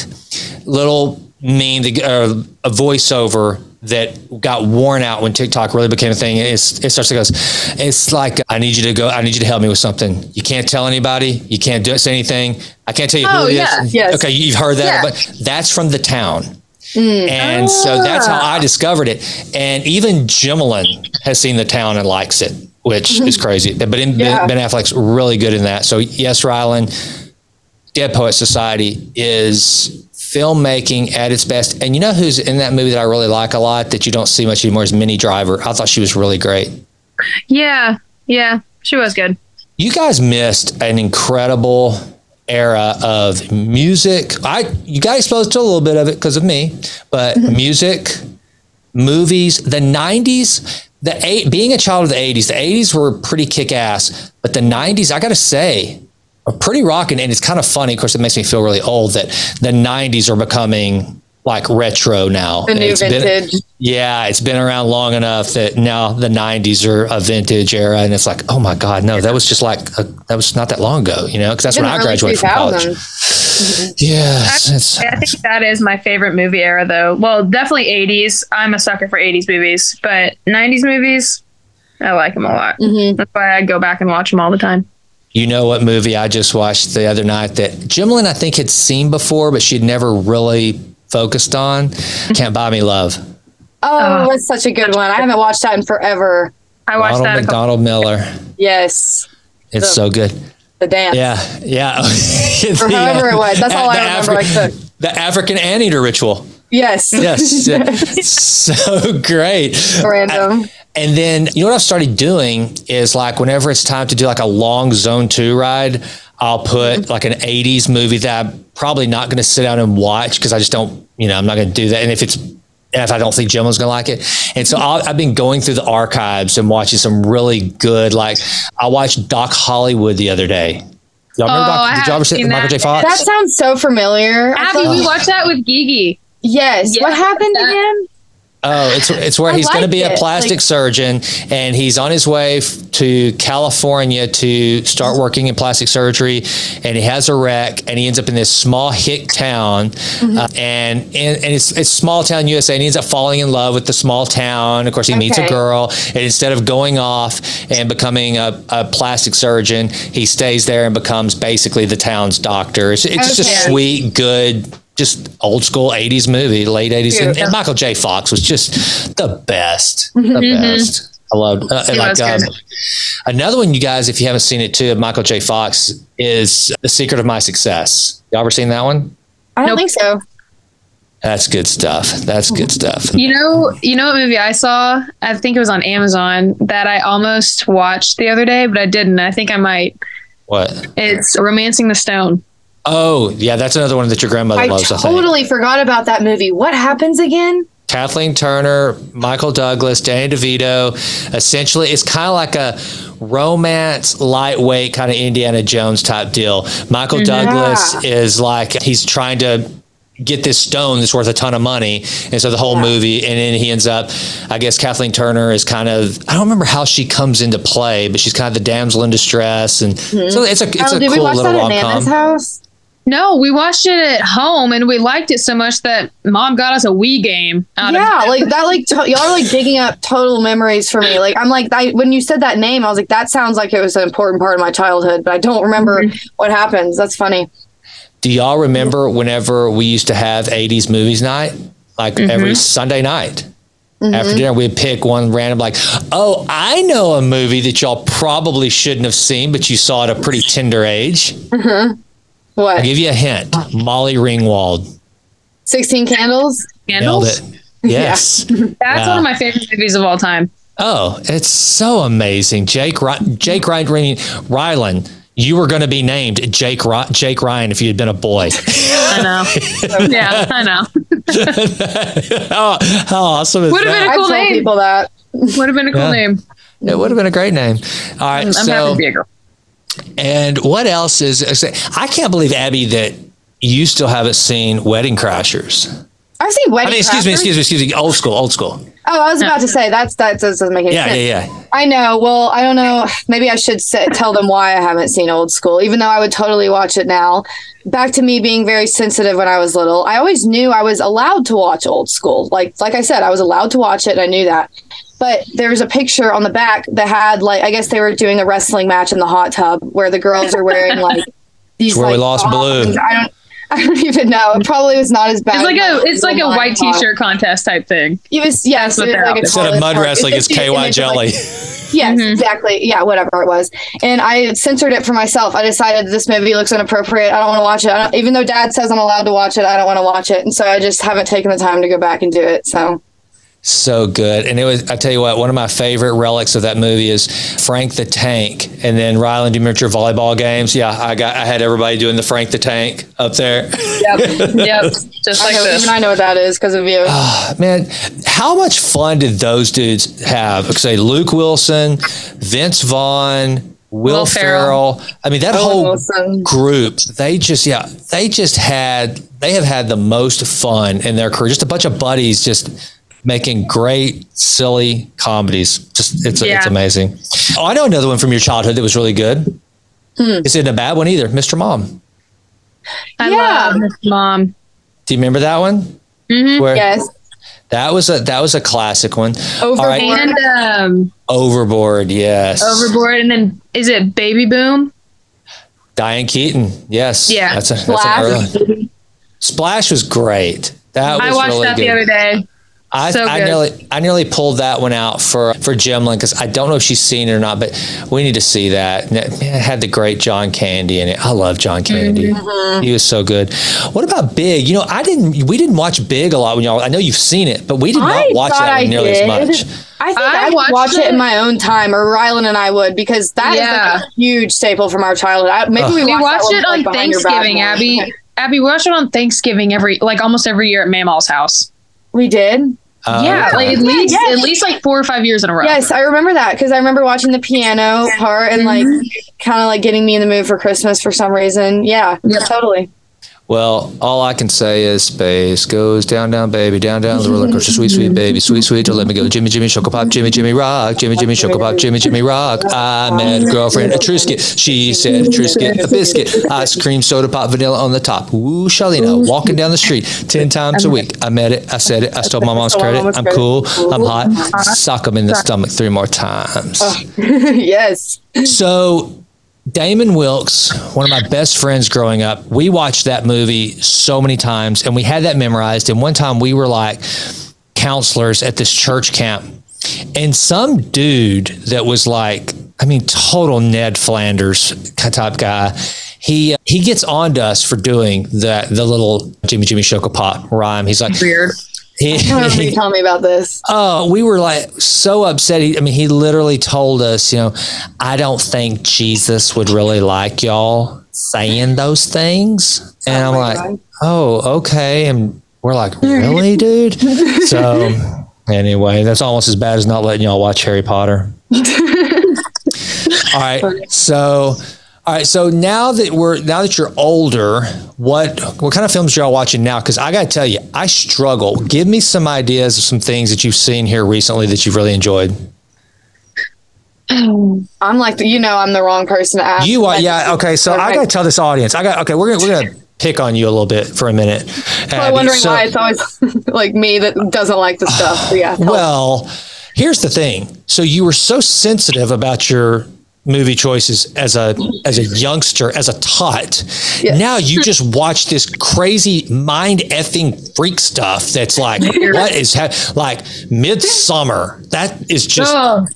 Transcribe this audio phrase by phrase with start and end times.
[0.64, 6.14] little meme, that- uh, a voiceover that got worn out when TikTok really became a
[6.14, 6.37] thing.
[6.37, 7.21] It's, it starts to go,
[7.83, 10.23] it's like, I need you to go, I need you to help me with something.
[10.35, 11.42] You can't tell anybody.
[11.49, 12.61] You can't do say anything.
[12.87, 13.57] I can't tell you Oh, who it is.
[13.59, 13.83] yeah.
[14.11, 14.14] Yes.
[14.14, 15.03] Okay, you've heard that, Yeah.
[15.03, 16.62] but that's from The Town.
[16.95, 17.29] Mm.
[17.29, 18.59] And so that's how I ah.
[18.61, 19.23] discovered it.
[19.55, 22.53] And even Jimlin has seen the town and likes it,
[22.83, 23.29] which mm-hmm.
[23.29, 23.75] is crazy.
[23.75, 24.47] But in, Yeah.
[24.47, 25.85] ben, ben Affleck's really good in that.
[25.85, 27.33] So yes, Rylan,
[27.95, 31.83] Dead Poet Society is filmmaking at its best.
[31.83, 34.13] And you know who's in that movie that I really like a lot that you
[34.13, 35.61] don't see much anymore is Minnie Driver.
[35.63, 36.71] I thought she was really great.
[37.49, 39.37] Yeah, yeah, she was good.
[39.77, 41.99] You guys missed an incredible
[42.53, 44.33] era of music.
[44.45, 46.79] I you got exposed to a little bit of it because of me,
[47.11, 47.57] but mm-hmm.
[47.57, 48.09] music,
[48.95, 50.88] movies, the '90s.
[51.05, 54.53] The eight, being a child of the '80s, the '80s were pretty kick ass, but
[54.53, 56.01] the '90s, I got to say,
[56.47, 57.21] are pretty rocking.
[57.21, 57.95] And it's kind of funny.
[57.95, 59.27] Of course, it makes me feel really old that
[59.61, 62.62] the '90s are becoming like retro now.
[62.67, 63.62] The new It's been- vintage.
[63.85, 68.14] Yeah, it's been around long enough that now the '90s are a vintage era, and
[68.14, 70.79] it's like, oh my god, no, that was just like a, that was not that
[70.79, 71.51] long ago, you know?
[71.51, 72.85] Because that's when I early graduated from college.
[72.85, 72.92] 2000s.
[72.92, 73.92] Mm-hmm.
[73.97, 77.16] Yes, it's, I think that is my favorite movie era, though.
[77.16, 78.45] Well, definitely 80s.
[78.53, 81.42] I'm a sucker for 80s movies, but 90s movies,
[82.01, 82.77] I like them a lot.
[82.79, 84.87] That's why I go back and watch them all the time.
[85.33, 88.71] you know what movie I just watched the other night that Jimlin I think had
[88.71, 91.88] seen before, but she'd never really focused on.
[92.35, 93.16] Can't buy me love.
[93.83, 95.11] Oh, that's such a good one.
[95.11, 96.53] I haven't watched that in forever.
[96.87, 97.31] I watched Ronald that.
[97.38, 98.35] A couple, McDonald Miller.
[98.59, 99.29] Yes,
[99.71, 100.33] It's so good.
[100.79, 101.16] the dance.
[101.16, 101.99] Yeah, yeah.
[102.83, 103.59] Or however it was.
[103.59, 104.33] That's all I The remember.
[104.33, 104.90] I Afri- could.
[105.01, 106.47] The African anteater ritual.
[106.71, 107.12] Yes.
[107.12, 109.77] Yes, so great.
[110.03, 110.64] Random.
[110.95, 114.27] And then you know what I've started doing is like whenever it's time to do
[114.27, 116.03] like a long zone two ride,
[116.38, 117.11] I'll put Mm-hmm.
[117.11, 120.53] like an 80s movie that I'm probably not going to sit down and watch because
[120.53, 122.03] I just don't, you know, I'm not going to do that.
[122.03, 122.37] And if it's,
[122.95, 124.21] if I don't think Jim was going to like it.
[124.57, 128.39] And so I'll, I've been going through the archives and watching some really good, like
[128.79, 130.83] I watched Doc Hollywood the other day.
[131.39, 131.91] Y'all remember Oh, Doc?
[131.91, 132.77] I Did y'all ever haven't see seen Michael J.
[132.77, 133.09] that Fox?
[133.09, 134.55] That sounds so familiar.
[134.55, 136.21] I Abby, thought- we watched that with Gigi.
[136.43, 136.95] yes.
[136.95, 138.09] Yeah, what happened to him?
[138.64, 141.20] Oh, it's it's where I he's going to be a plastic Like- surgeon,
[141.51, 146.44] and he's on his way f- to California to start working in plastic surgery,
[146.85, 150.38] and he has a wreck, and he ends up in this small hick town, Mm-hmm.
[150.38, 153.51] uh, and, and and it's it's small town USA, and he ends up falling in
[153.51, 154.87] love with the small town.
[154.87, 158.85] Of course, he meets a girl, and instead of going off and becoming a, a
[158.85, 162.92] plastic surgeon, he stays there and becomes basically the town's doctor.
[162.92, 164.72] It's, it's just a sweet, good.
[165.03, 167.38] Just old school '80s movie, late '80s, and, Cute.
[167.45, 167.93] and Michael J.
[167.93, 170.12] Fox was just the best.
[170.15, 171.21] The best.
[171.33, 172.41] I loved uh, like um,
[173.27, 173.75] another one.
[173.75, 175.41] You guys, if you haven't seen it too, Michael J.
[175.41, 179.17] Fox is "The Secret of My Success." Y'all ever seen that one?
[179.57, 179.79] I don't Nope.
[179.79, 180.21] think so.
[181.25, 182.09] That's good stuff.
[182.25, 183.12] That's good stuff.
[183.12, 185.03] You know, you know what movie I saw?
[185.21, 188.87] I think it was on Amazon that I almost watched the other day, but I
[188.87, 189.19] didn't.
[189.19, 189.97] I think I might.
[190.47, 190.87] What?
[190.97, 192.45] It's Romancing the Stone.
[192.85, 194.90] Oh, yeah, that's another one that your grandmother I loves.
[194.90, 196.51] I totally forgot about that movie.
[196.51, 197.66] What happens again?
[197.87, 200.95] Kathleen Turner, Michael Douglas, Danny DeVito.
[201.35, 202.79] Essentially, it's kind of like a
[203.23, 206.66] romance, lightweight kind of Indiana Jones type deal.
[206.88, 209.71] Michael Douglas is like he's trying to
[210.25, 211.99] get this stone that's worth a ton of money,
[212.31, 214.11] and so the whole movie, and then he ends up.
[214.51, 218.09] I guess Kathleen Turner is kind of I don't remember how she comes into play,
[218.09, 220.31] but she's kind of the damsel in distress, and mm-hmm.
[220.31, 222.05] so it's a it's oh, a did we cool watch little that at rom Nana's
[222.05, 222.12] com.
[222.12, 222.62] house?
[223.05, 226.73] No, we watched it at home and we liked it so much that mom got
[226.73, 227.67] us a Wii game.
[227.77, 228.62] Out Yeah, of like that.
[228.62, 231.19] Like to- y'all are like digging up total memories for me.
[231.19, 233.73] Like I'm like I, when you said that name, I was like, that sounds like
[233.73, 236.27] it was an important part of my childhood, but I don't remember mm-hmm.
[236.37, 236.97] what happens.
[236.97, 237.51] That's funny.
[238.21, 241.53] Do y'all remember whenever we used to have 80s movies night?
[241.99, 242.31] Like mm-hmm.
[242.31, 243.49] every Sunday night.
[244.01, 244.15] Mm-hmm.
[244.15, 245.77] After dinner, we'd pick one random, like,
[246.11, 250.11] oh, I know a movie that y'all probably shouldn't have seen, but you saw at
[250.11, 251.37] a pretty tender age.
[252.57, 254.99] I'll give you a hint Molly Ringwald.
[255.65, 256.67] Sixteen candles.
[256.88, 257.38] Nailed Candles.
[257.53, 257.61] it.
[257.85, 258.45] Yes.
[258.49, 259.09] That's Yeah.
[259.09, 260.51] one of my favorite movies of all time.
[260.79, 262.67] Oh, it's so amazing.
[262.67, 262.97] Jake,
[263.38, 266.81] Jake Ryan, Rylan, you were going to be named Jake,
[267.12, 268.49] Jake Ryan if you had been a boy.
[268.69, 270.07] I know.
[270.09, 270.87] yeah, I know.
[272.49, 274.01] how, oh, how awesome is Would have that?
[274.01, 274.53] been a I cool tell name.
[274.53, 275.11] people that.
[275.33, 276.11] Would have been a cool Yeah.
[276.12, 276.43] name.
[276.85, 277.77] It would have been a great name.
[278.21, 278.47] All right.
[278.47, 279.27] I'm so, happy to be a girl.
[280.19, 281.43] And what else is?
[281.97, 283.15] I can't believe Abby that
[283.61, 286.07] you still haven't seen Wedding Crashers.
[286.41, 286.89] I've seen Wedding.
[286.89, 286.91] I wedding.
[286.93, 287.95] mean, excuse me, excuse me, excuse me.
[287.95, 288.85] Old school, old school.
[289.07, 291.17] Oh, I was about to say that's that doesn't make any Yeah, sense.
[291.19, 291.47] yeah, yeah.
[291.47, 291.65] Yeah.
[291.73, 292.19] I know.
[292.19, 293.07] Well, I don't know.
[293.29, 296.19] Maybe I should say, tell them why I haven't seen Old School, even though I
[296.21, 297.43] would totally watch it now.
[297.85, 300.05] Back to me being very sensitive when I was little.
[300.05, 302.49] I always knew I was allowed to watch Old School.
[302.53, 304.19] Like, like I said, I was allowed to watch it.
[304.19, 304.71] I knew that.
[305.23, 308.41] But there's a picture on the back that had like I guess they were doing
[308.41, 311.25] a wrestling match in the hot tub where the girls are wearing like
[311.79, 311.93] these.
[311.93, 312.83] It's where we like, lost Blue.
[312.83, 312.97] thongs.
[312.97, 313.35] I don't.
[313.71, 314.55] I don't even know.
[314.55, 315.55] It probably was not as bad.
[315.55, 316.95] It's like a it's like a white thought.
[316.95, 318.19] t-shirt contest type thing.
[318.33, 318.99] It was yes.
[318.99, 319.39] what it was like a.
[319.39, 320.05] Instead of mud part.
[320.05, 321.69] wrestling, it's just KY image of, like, jelly.
[321.93, 322.33] Yes, mm-hmm.
[322.33, 322.85] exactly.
[322.85, 323.71] Yeah, whatever it was.
[324.03, 325.55] And I censored it for myself.
[325.55, 327.33] I decided this movie looks inappropriate.
[327.33, 327.91] I don't want to watch it.
[327.91, 330.03] I don't, even though dad says I'm allowed to watch it, I don't want to
[330.03, 330.43] watch it.
[330.43, 332.67] And so I just haven't taken the time to go back and do it.
[332.67, 333.03] So
[333.64, 334.46] So good.
[334.46, 337.09] And it was, I tell you what, one of my favorite relics of that movie
[337.09, 337.29] is
[337.64, 338.66] Frank the Tank.
[338.83, 340.75] And then Rylan, do you your volleyball games?
[340.75, 343.70] Yeah, I got, I had everybody doing the Frank the Tank up there.
[344.01, 344.55] Yep.
[344.57, 344.83] yep.
[345.22, 345.85] Just I like know, this.
[345.85, 347.05] even I know what that is because of you.
[347.07, 347.87] Oh, Man,
[348.27, 350.66] how much fun did those dudes have?
[350.77, 351.98] Say Luke Wilson,
[352.38, 354.94] Vince Vaughn, Will, Will Ferrell.
[354.94, 355.16] Ferrell.
[355.22, 356.42] I mean, that Owen whole Wilson.
[356.42, 361.31] group, they just, yeah, they just had, they have had the most fun in their
[361.31, 361.51] career.
[361.51, 365.79] Just a bunch of buddies just making great, silly comedies.
[365.79, 366.59] Just, it's, Yeah.
[366.59, 367.19] it's amazing.
[367.57, 369.59] Oh, I know another one from your childhood that was really good.
[370.19, 371.29] Isn't a bad one either.
[371.29, 371.57] Mr.
[371.57, 372.01] Mom.
[373.19, 373.37] I Yeah.
[373.37, 374.55] love Miss Mom.
[375.07, 375.99] Do you remember that one?
[376.31, 376.63] Mm-hmm.
[376.63, 377.07] Where yes.
[377.71, 379.35] that was a that was a classic one.
[379.63, 380.03] All right.
[380.03, 380.19] Overboard.
[380.21, 382.63] And um, Overboard, yes.
[382.63, 383.21] Overboard.
[383.21, 384.93] And then is it Baby Boom?
[385.95, 387.31] Diane Keaton, yes.
[387.31, 387.55] Yeah.
[387.55, 388.19] That's a that's Splash.
[388.55, 388.91] an early.
[389.41, 390.75] Splash was great.
[390.93, 391.83] That was I watched really that good.
[391.85, 392.47] the other day.
[392.95, 396.47] I, so I nearly I nearly pulled that one out for for Jimlin because I
[396.47, 397.73] don't know if she's seen it or not, but
[398.11, 399.05] we need to see that.
[399.09, 401.19] And it, man, it had the great John Candy in it.
[401.25, 402.33] I love John Candy.
[402.33, 402.83] Mm-hmm.
[402.83, 403.53] He was so good.
[403.93, 404.69] What about Big?
[404.69, 405.47] You know, I didn't.
[405.47, 406.81] We didn't watch Big a lot when y'all.
[406.81, 409.23] I know you've seen it, but we did not I watch thought that nearly did.
[409.31, 409.89] as much.
[409.99, 410.99] I think I I, would watched watch it.
[411.07, 411.13] it.
[411.13, 413.93] in my own time, or Rylan and I would, because that is Yeah.
[413.95, 415.51] like a huge staple from our childhood.
[415.51, 417.61] I, maybe we, We watched, watched it on like, behind your back Thanksgiving.
[417.63, 418.13] Abby.
[418.37, 421.71] Abby, we watched it on Thanksgiving every, like almost every year at Mamaw's house.
[422.13, 422.77] We did.
[423.05, 423.57] Uh, yeah, okay.
[423.57, 424.38] like at least Yes.
[424.38, 425.65] at least like four or five years in a row.
[425.65, 428.87] Yes, I remember that because I remember watching the piano part and like
[429.41, 431.83] kind of like getting me in the mood for Christmas for some reason.
[431.85, 432.91] Yeah, Yeah, totally.
[433.53, 437.53] Well, all I can say is space goes down, down, baby, down, down the roller
[437.53, 439.29] coaster, sweet, sweet baby, sweet, sweet, don't let me go.
[439.29, 442.62] Jimmy, Jimmy, Choco Pop, Jimmy, Jimmy, rock, Jimmy, Jimmy, Choco Pop, Jimmy, Jimmy, rock.
[442.71, 444.59] I met a girlfriend, a Trisket.
[444.59, 448.33] She said, a Trisket, a biscuit, ice cream, soda pop, vanilla on the top.
[448.33, 451.11] Woo, Shalina, walking down the street 10 times a week.
[451.21, 453.19] I met it, I said it, I stole my mom's credit.
[453.19, 454.31] I'm cool, I'm hot.
[454.65, 456.81] Sock them in the stomach three more times.
[457.19, 458.19] yes.
[458.47, 459.23] So,
[459.73, 464.37] Damon Wilkes, one of my best friends growing up, we watched that movie so many
[464.37, 465.89] times and we had that memorized.
[465.89, 467.01] And one time we were like
[467.75, 469.45] counselors at this church camp,
[470.15, 475.77] and some dude that was like, I mean, total Ned Flanders type guy.
[476.21, 480.13] He uh, he gets on to us for doing that the little Jimmy Jimmy Shoka
[480.13, 480.87] Pop rhyme.
[480.87, 481.53] He's like Weird.
[481.99, 483.63] He, I remember you telling me about this.
[483.69, 485.61] Oh, we were like so upset.
[485.61, 487.55] He, I mean, he literally told us, you know,
[488.01, 492.97] I don't think Jesus would really like y'all saying those things.
[493.07, 495.07] And oh I'm like, oh, okay.
[495.07, 496.99] And we're like, really, dude?
[497.47, 497.91] So,
[498.49, 501.33] anyway, that's almost as bad as not letting y'all watch Harry Potter.
[501.53, 503.91] all right.
[503.91, 504.57] So,
[505.05, 505.27] all right.
[505.27, 507.62] So now that we're now that you're older,
[507.97, 509.81] what what kind of films are y'all watching now?
[509.81, 511.57] Because I got to tell you, I struggle.
[511.57, 514.95] Give me some ideas of some things that you've seen here recently that you've really
[514.95, 515.35] enjoyed.
[517.11, 519.67] Um, I'm like, you know, I'm the wrong person to ask.
[519.67, 520.35] You are, yeah.
[520.35, 520.57] Okay.
[520.57, 521.75] So I got to tell this audience.
[521.75, 522.15] I got okay.
[522.15, 524.45] We're gonna we're gonna pick on you a little bit for a minute.
[524.93, 528.31] I'm wondering So- why it's always like me that doesn't like the stuff.
[528.33, 528.57] Yeah.
[528.61, 529.29] Well,
[529.75, 530.62] here's the thing.
[530.67, 532.87] So you were so sensitive about your
[533.25, 534.55] movie choices as a
[534.85, 536.65] as a youngster, as a tot.
[537.03, 537.19] Yes.
[537.19, 541.83] Now you just watch this crazy mind effing freak stuff that's like
[542.15, 544.69] what is ha- like Midsommar.
[544.71, 545.87] That is just Oh,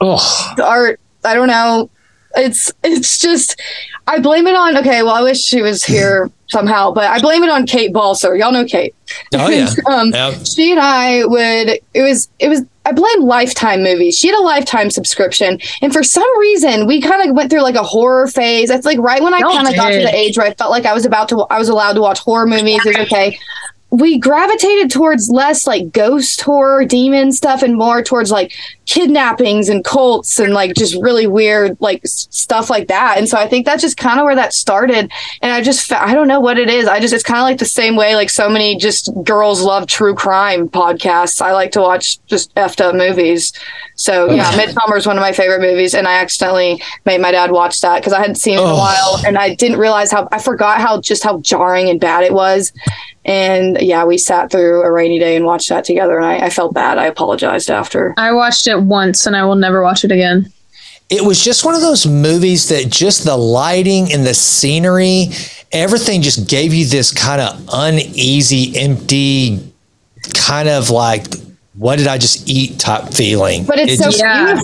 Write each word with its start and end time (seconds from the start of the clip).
oh 0.00 0.52
the 0.56 0.64
art 0.64 1.00
i 1.24 1.34
don't 1.34 1.48
know 1.48 1.88
it's 2.36 2.70
it's 2.84 3.18
just 3.18 3.60
i 4.06 4.18
blame 4.18 4.46
it 4.46 4.54
on 4.54 4.76
okay 4.76 5.02
well 5.02 5.14
i 5.14 5.22
wish 5.22 5.40
she 5.42 5.62
was 5.62 5.82
here 5.84 6.30
somehow 6.48 6.92
but 6.92 7.04
i 7.04 7.18
blame 7.18 7.42
it 7.42 7.48
on 7.50 7.66
kate 7.66 7.92
balser 7.92 8.38
y'all 8.38 8.52
know 8.52 8.64
kate 8.64 8.94
oh 9.34 9.48
yeah. 9.48 9.68
um 9.90 10.10
Yep. 10.10 10.46
she 10.46 10.70
and 10.70 10.80
i 10.80 11.24
would 11.24 11.80
it 11.94 12.02
was 12.02 12.28
it 12.38 12.48
was 12.48 12.60
i 12.86 12.92
blame 12.92 13.22
lifetime 13.22 13.82
movies. 13.82 14.16
She 14.16 14.28
had 14.28 14.38
a 14.38 14.42
lifetime 14.42 14.90
subscription 14.90 15.60
and 15.82 15.92
for 15.92 16.02
some 16.02 16.38
reason 16.38 16.86
we 16.86 17.00
kind 17.00 17.28
of 17.28 17.34
went 17.36 17.50
through 17.50 17.62
like 17.62 17.74
a 17.74 17.82
horror 17.82 18.26
phase. 18.28 18.70
It's 18.70 18.86
like 18.86 18.98
right 18.98 19.22
when 19.22 19.34
i 19.34 19.40
kind 19.40 19.68
of 19.68 19.74
got 19.74 19.90
to 19.90 19.98
the 19.98 20.14
age 20.14 20.38
where 20.38 20.46
i 20.46 20.54
felt 20.54 20.70
like 20.70 20.86
i 20.86 20.94
was 20.94 21.04
about 21.04 21.28
to 21.30 21.40
i 21.50 21.58
was 21.58 21.68
allowed 21.68 21.94
to 21.94 22.00
watch 22.00 22.20
horror 22.20 22.46
movies 22.46 22.80
it 22.84 22.96
was 22.96 23.06
okay. 23.06 23.38
We 23.90 24.18
gravitated 24.18 24.90
towards 24.90 25.30
less 25.30 25.66
like 25.66 25.92
ghost 25.92 26.40
horror, 26.40 26.84
demon 26.84 27.32
stuff, 27.32 27.62
and 27.62 27.76
more 27.76 28.02
towards 28.02 28.32
like 28.32 28.52
kidnappings 28.86 29.68
and 29.68 29.84
cults 29.84 30.38
and 30.38 30.54
like 30.54 30.74
just 30.74 30.94
really 31.02 31.26
weird 31.26 31.76
like 31.80 32.00
s- 32.04 32.28
stuff 32.30 32.70
like 32.70 32.88
that. 32.88 33.18
And 33.18 33.28
so 33.28 33.36
I 33.36 33.46
think 33.48 33.66
that's 33.66 33.82
just 33.82 33.96
kind 33.96 34.18
of 34.20 34.24
where 34.24 34.34
that 34.36 34.52
started. 34.54 35.10
And 35.42 35.52
I 35.52 35.60
just 35.60 35.86
fa- 35.88 36.02
I 36.02 36.14
don't 36.14 36.28
know 36.28 36.40
what 36.40 36.58
it 36.58 36.70
is. 36.70 36.86
I 36.88 37.00
just 37.00 37.12
it's 37.12 37.22
kind 37.24 37.40
of 37.40 37.44
like 37.44 37.58
the 37.58 37.64
same 37.64 37.96
way 37.96 38.14
like 38.14 38.30
so 38.30 38.48
many 38.48 38.76
just 38.76 39.10
girls 39.24 39.60
love 39.62 39.86
true 39.86 40.14
crime 40.14 40.68
podcasts. 40.68 41.42
I 41.42 41.52
like 41.52 41.72
to 41.72 41.80
watch 41.80 42.24
just 42.26 42.54
effed 42.54 42.80
up 42.80 42.94
movies. 42.94 43.52
So 43.96 44.28
oh, 44.30 44.34
yeah, 44.34 44.52
Midsommar 44.52 44.96
is 44.98 45.06
one 45.06 45.16
of 45.16 45.22
my 45.22 45.32
favorite 45.32 45.62
movies, 45.62 45.94
and 45.94 46.06
I 46.06 46.16
accidentally 46.20 46.82
made 47.06 47.18
my 47.20 47.32
dad 47.32 47.50
watch 47.50 47.80
that 47.80 47.96
because 48.00 48.12
I 48.12 48.18
hadn't 48.20 48.34
seen 48.34 48.58
it 48.58 48.60
in 48.60 48.66
a 48.66 48.70
Oh. 48.72 48.76
while, 48.76 49.20
and 49.26 49.38
I 49.38 49.54
didn't 49.54 49.78
realize 49.78 50.12
how 50.12 50.28
I 50.30 50.38
forgot 50.38 50.80
how 50.82 51.00
just 51.00 51.24
how 51.24 51.38
jarring 51.40 51.88
and 51.88 51.98
bad 51.98 52.22
it 52.22 52.32
was. 52.34 52.72
And 53.24 53.80
yeah, 53.80 54.04
we 54.04 54.18
sat 54.18 54.52
through 54.52 54.82
a 54.82 54.92
rainy 54.92 55.18
day 55.18 55.34
and 55.34 55.44
watched 55.46 55.68
that 55.70 55.84
together, 55.84 56.16
and 56.18 56.24
I, 56.26 56.46
I 56.46 56.50
felt 56.50 56.74
bad. 56.74 56.98
I 56.98 57.06
apologized 57.06 57.70
after. 57.70 58.14
I 58.18 58.32
watched 58.32 58.68
it 58.68 58.75
once 58.82 59.26
and 59.26 59.36
I 59.36 59.44
will 59.44 59.56
never 59.56 59.82
watch 59.82 60.04
it 60.04 60.12
again. 60.12 60.52
it 61.08 61.24
was 61.24 61.42
just 61.42 61.64
one 61.64 61.74
of 61.74 61.80
those 61.80 62.04
movies 62.06 62.68
that 62.68 62.90
just 62.90 63.24
the 63.24 63.36
lighting 63.36 64.12
and 64.12 64.26
the 64.26 64.34
scenery, 64.34 65.28
everything 65.70 66.20
just 66.22 66.48
gave 66.48 66.74
you 66.74 66.84
this 66.84 67.12
kind 67.12 67.40
of 67.40 67.68
uneasy, 67.72 68.76
empty, 68.76 69.72
kind 70.34 70.68
of 70.68 70.90
like, 70.90 71.26
what 71.74 71.98
did 71.98 72.08
I 72.08 72.18
just 72.18 72.48
eat 72.48 72.80
type 72.80 73.12
feeling. 73.14 73.64
But 73.66 73.78
it's 73.78 73.92
It 73.92 73.98
so 73.98 74.04
just- 74.06 74.18
Yeah. 74.18 74.60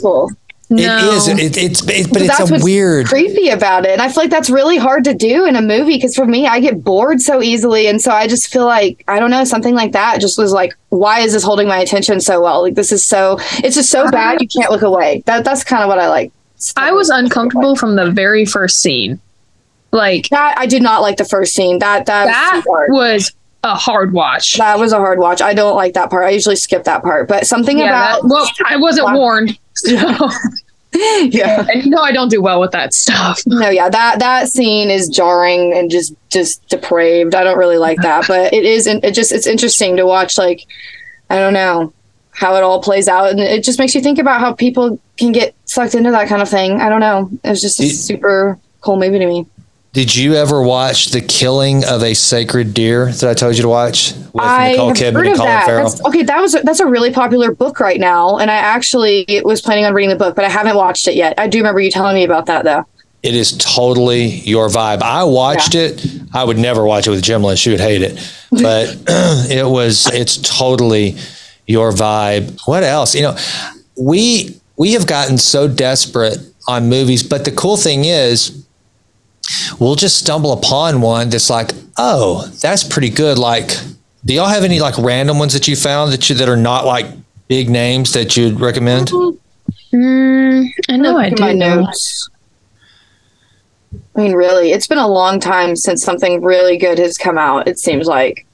Beautiful. 0.76 0.98
No. 0.98 1.12
It 1.12 1.14
is. 1.16 1.28
It, 1.28 1.56
it's 1.56 1.82
it, 1.88 2.08
but 2.12 2.22
it's 2.22 2.36
that's 2.38 2.50
a 2.50 2.52
what's 2.54 2.64
weird. 2.64 3.06
creepy 3.06 3.48
about 3.48 3.84
it. 3.84 3.90
And 3.92 4.02
I 4.02 4.08
feel 4.08 4.22
like 4.24 4.30
that's 4.30 4.50
really 4.50 4.76
hard 4.76 5.04
to 5.04 5.14
do 5.14 5.44
in 5.44 5.56
a 5.56 5.62
movie 5.62 5.94
because 5.96 6.14
for 6.14 6.26
me, 6.26 6.46
I 6.46 6.60
get 6.60 6.82
bored 6.82 7.20
so 7.20 7.42
easily. 7.42 7.86
And 7.86 8.00
so 8.00 8.10
I 8.12 8.26
just 8.26 8.52
feel 8.52 8.64
like, 8.64 9.04
I 9.08 9.18
don't 9.20 9.30
know, 9.30 9.44
something 9.44 9.74
like 9.74 9.92
that 9.92 10.20
just 10.20 10.38
was 10.38 10.52
like, 10.52 10.74
why 10.90 11.20
is 11.20 11.32
this 11.32 11.42
holding 11.42 11.68
my 11.68 11.78
attention 11.78 12.20
so 12.20 12.42
well? 12.42 12.62
Like, 12.62 12.74
this 12.74 12.92
is 12.92 13.04
so, 13.06 13.38
it's 13.64 13.76
just 13.76 13.90
so 13.90 14.10
bad 14.10 14.40
you 14.40 14.48
can't 14.48 14.70
look 14.70 14.82
away. 14.82 15.22
That 15.26 15.44
That's 15.44 15.64
kind 15.64 15.82
of 15.82 15.88
what 15.88 15.98
I 15.98 16.08
like. 16.08 16.32
I 16.76 16.92
was 16.92 17.10
uncomfortable 17.10 17.74
from 17.76 17.96
the 17.96 18.10
very 18.10 18.44
first 18.44 18.80
scene. 18.80 19.20
Like 19.90 20.28
That 20.30 20.54
I 20.56 20.66
did 20.66 20.82
not 20.82 21.02
like 21.02 21.16
the 21.18 21.24
first 21.24 21.54
scene. 21.54 21.78
That, 21.80 22.06
that, 22.06 22.26
that 22.26 22.62
was, 22.66 22.88
was 22.90 23.32
a 23.64 23.74
hard 23.74 24.12
watch. 24.12 24.54
that 24.58 24.78
was 24.78 24.92
a 24.92 24.96
hard 24.98 25.18
watch. 25.18 25.42
I 25.42 25.54
don't 25.54 25.76
like 25.76 25.94
that 25.94 26.08
part. 26.10 26.24
I 26.24 26.30
usually 26.30 26.56
skip 26.56 26.84
that 26.84 27.02
part. 27.02 27.28
But 27.28 27.46
something 27.46 27.78
Yeah, 27.78 27.86
about, 27.86 28.22
that- 28.22 28.28
well, 28.28 28.50
I 28.66 28.76
wasn't 28.76 29.12
warned. 29.12 29.58
So, 29.84 30.28
yeah. 31.22 31.66
and 31.72 31.84
you 31.84 31.90
know 31.90 32.02
I 32.02 32.12
don't 32.12 32.28
do 32.30 32.40
well 32.42 32.60
with 32.60 32.72
that 32.72 32.92
stuff. 32.94 33.40
No, 33.46 33.68
yeah, 33.70 33.88
that 33.88 34.18
that 34.18 34.48
scene 34.48 34.90
is 34.90 35.08
jarring 35.08 35.72
and 35.74 35.90
just 35.90 36.14
just 36.30 36.66
depraved. 36.68 37.34
I 37.34 37.44
don't 37.44 37.58
really 37.58 37.78
like 37.78 37.98
that, 38.02 38.26
but 38.28 38.52
it 38.52 38.64
is. 38.64 38.86
It 38.86 39.12
just 39.12 39.32
it's 39.32 39.46
interesting 39.46 39.96
to 39.96 40.06
watch. 40.06 40.36
Like 40.38 40.66
I 41.30 41.36
don't 41.38 41.54
know 41.54 41.92
how 42.30 42.54
it 42.56 42.62
all 42.62 42.82
plays 42.82 43.08
out, 43.08 43.30
and 43.30 43.40
it 43.40 43.64
just 43.64 43.78
makes 43.78 43.94
you 43.94 44.00
think 44.00 44.18
about 44.18 44.40
how 44.40 44.52
people 44.52 44.98
can 45.18 45.32
get 45.32 45.54
sucked 45.64 45.94
into 45.94 46.10
that 46.10 46.28
kind 46.28 46.42
of 46.42 46.48
thing. 46.48 46.80
I 46.80 46.88
don't 46.88 47.00
know. 47.00 47.30
It 47.44 47.48
was 47.50 47.60
just 47.60 47.80
a 47.80 47.84
It- 47.84 47.90
super 47.94 48.58
cool 48.80 48.98
movie 48.98 49.18
to 49.18 49.26
me. 49.26 49.46
Did 49.92 50.16
you 50.16 50.36
ever 50.36 50.62
watch 50.62 51.08
the 51.08 51.20
killing 51.20 51.84
of 51.84 52.02
a 52.02 52.14
sacred 52.14 52.72
deer 52.72 53.12
that 53.12 53.28
I 53.28 53.34
told 53.34 53.56
you 53.56 53.62
to 53.62 53.68
watch 53.68 54.14
with 54.32 54.42
I 54.42 54.70
Nicole 54.70 54.88
have 54.88 54.96
Kidman 54.96 55.12
heard 55.12 55.26
and 55.26 55.32
of 55.32 55.36
Colin 55.36 55.52
that. 55.52 55.66
Farrell? 55.66 55.88
That's, 55.90 56.04
okay, 56.06 56.22
that 56.22 56.40
was 56.40 56.52
that's 56.52 56.80
a 56.80 56.86
really 56.86 57.12
popular 57.12 57.52
book 57.52 57.78
right 57.78 58.00
now, 58.00 58.38
and 58.38 58.50
I 58.50 58.54
actually 58.54 59.26
was 59.44 59.60
planning 59.60 59.84
on 59.84 59.92
reading 59.92 60.08
the 60.08 60.16
book, 60.16 60.34
but 60.34 60.46
I 60.46 60.48
haven't 60.48 60.76
watched 60.76 61.08
it 61.08 61.14
yet. 61.14 61.38
I 61.38 61.46
do 61.46 61.58
remember 61.58 61.80
you 61.80 61.90
telling 61.90 62.14
me 62.14 62.24
about 62.24 62.46
that 62.46 62.64
though. 62.64 62.86
It 63.22 63.34
is 63.34 63.54
totally 63.58 64.28
your 64.28 64.68
vibe. 64.68 65.02
I 65.02 65.24
watched 65.24 65.74
it. 65.74 66.04
I 66.32 66.42
would 66.42 66.58
never 66.58 66.86
watch 66.86 67.06
it 67.06 67.10
with 67.10 67.22
Jimlin. 67.22 67.58
She 67.58 67.68
would 67.68 67.78
hate 67.78 68.00
it. 68.00 68.14
But 68.50 68.96
it 69.50 69.68
was 69.68 70.06
it's 70.06 70.38
totally 70.38 71.16
your 71.66 71.92
vibe. 71.92 72.58
What 72.64 72.82
else? 72.82 73.14
You 73.14 73.22
know, 73.22 73.36
we 73.98 74.58
we 74.78 74.94
have 74.94 75.06
gotten 75.06 75.36
so 75.36 75.68
desperate 75.68 76.38
on 76.66 76.88
movies, 76.88 77.22
but 77.22 77.44
the 77.44 77.50
cool 77.50 77.76
thing 77.76 78.06
is 78.06 78.61
we'll 79.78 79.94
just 79.94 80.18
stumble 80.18 80.52
upon 80.52 81.00
one 81.00 81.30
that's 81.30 81.50
like, 81.50 81.72
"Oh, 81.96 82.46
that's 82.60 82.84
pretty 82.84 83.10
good." 83.10 83.38
Like 83.38 83.76
do 84.24 84.34
y'all 84.34 84.48
have 84.48 84.62
any 84.64 84.78
like 84.80 84.96
random 84.98 85.38
ones 85.38 85.52
that 85.52 85.66
you 85.66 85.74
found 85.74 86.12
that 86.12 86.28
you 86.30 86.36
that 86.36 86.48
are 86.48 86.56
not 86.56 86.84
like 86.84 87.06
big 87.48 87.68
names 87.68 88.12
that 88.12 88.36
you'd 88.36 88.60
recommend? 88.60 89.10
Mm, 89.92 90.68
I 90.88 90.96
know 90.96 91.18
I 91.18 91.28
Look 91.28 91.32
at 91.32 91.36
do. 91.36 91.42
my 91.42 91.52
notes. 91.52 92.28
I 94.14 94.20
mean, 94.20 94.32
really, 94.34 94.72
it's 94.72 94.86
been 94.86 94.98
a 94.98 95.08
long 95.08 95.40
time 95.40 95.74
since 95.74 96.04
something 96.04 96.40
really 96.42 96.76
good 96.76 96.98
has 96.98 97.18
come 97.18 97.38
out. 97.38 97.66
It 97.66 97.78
seems 97.78 98.06
like. 98.06 98.46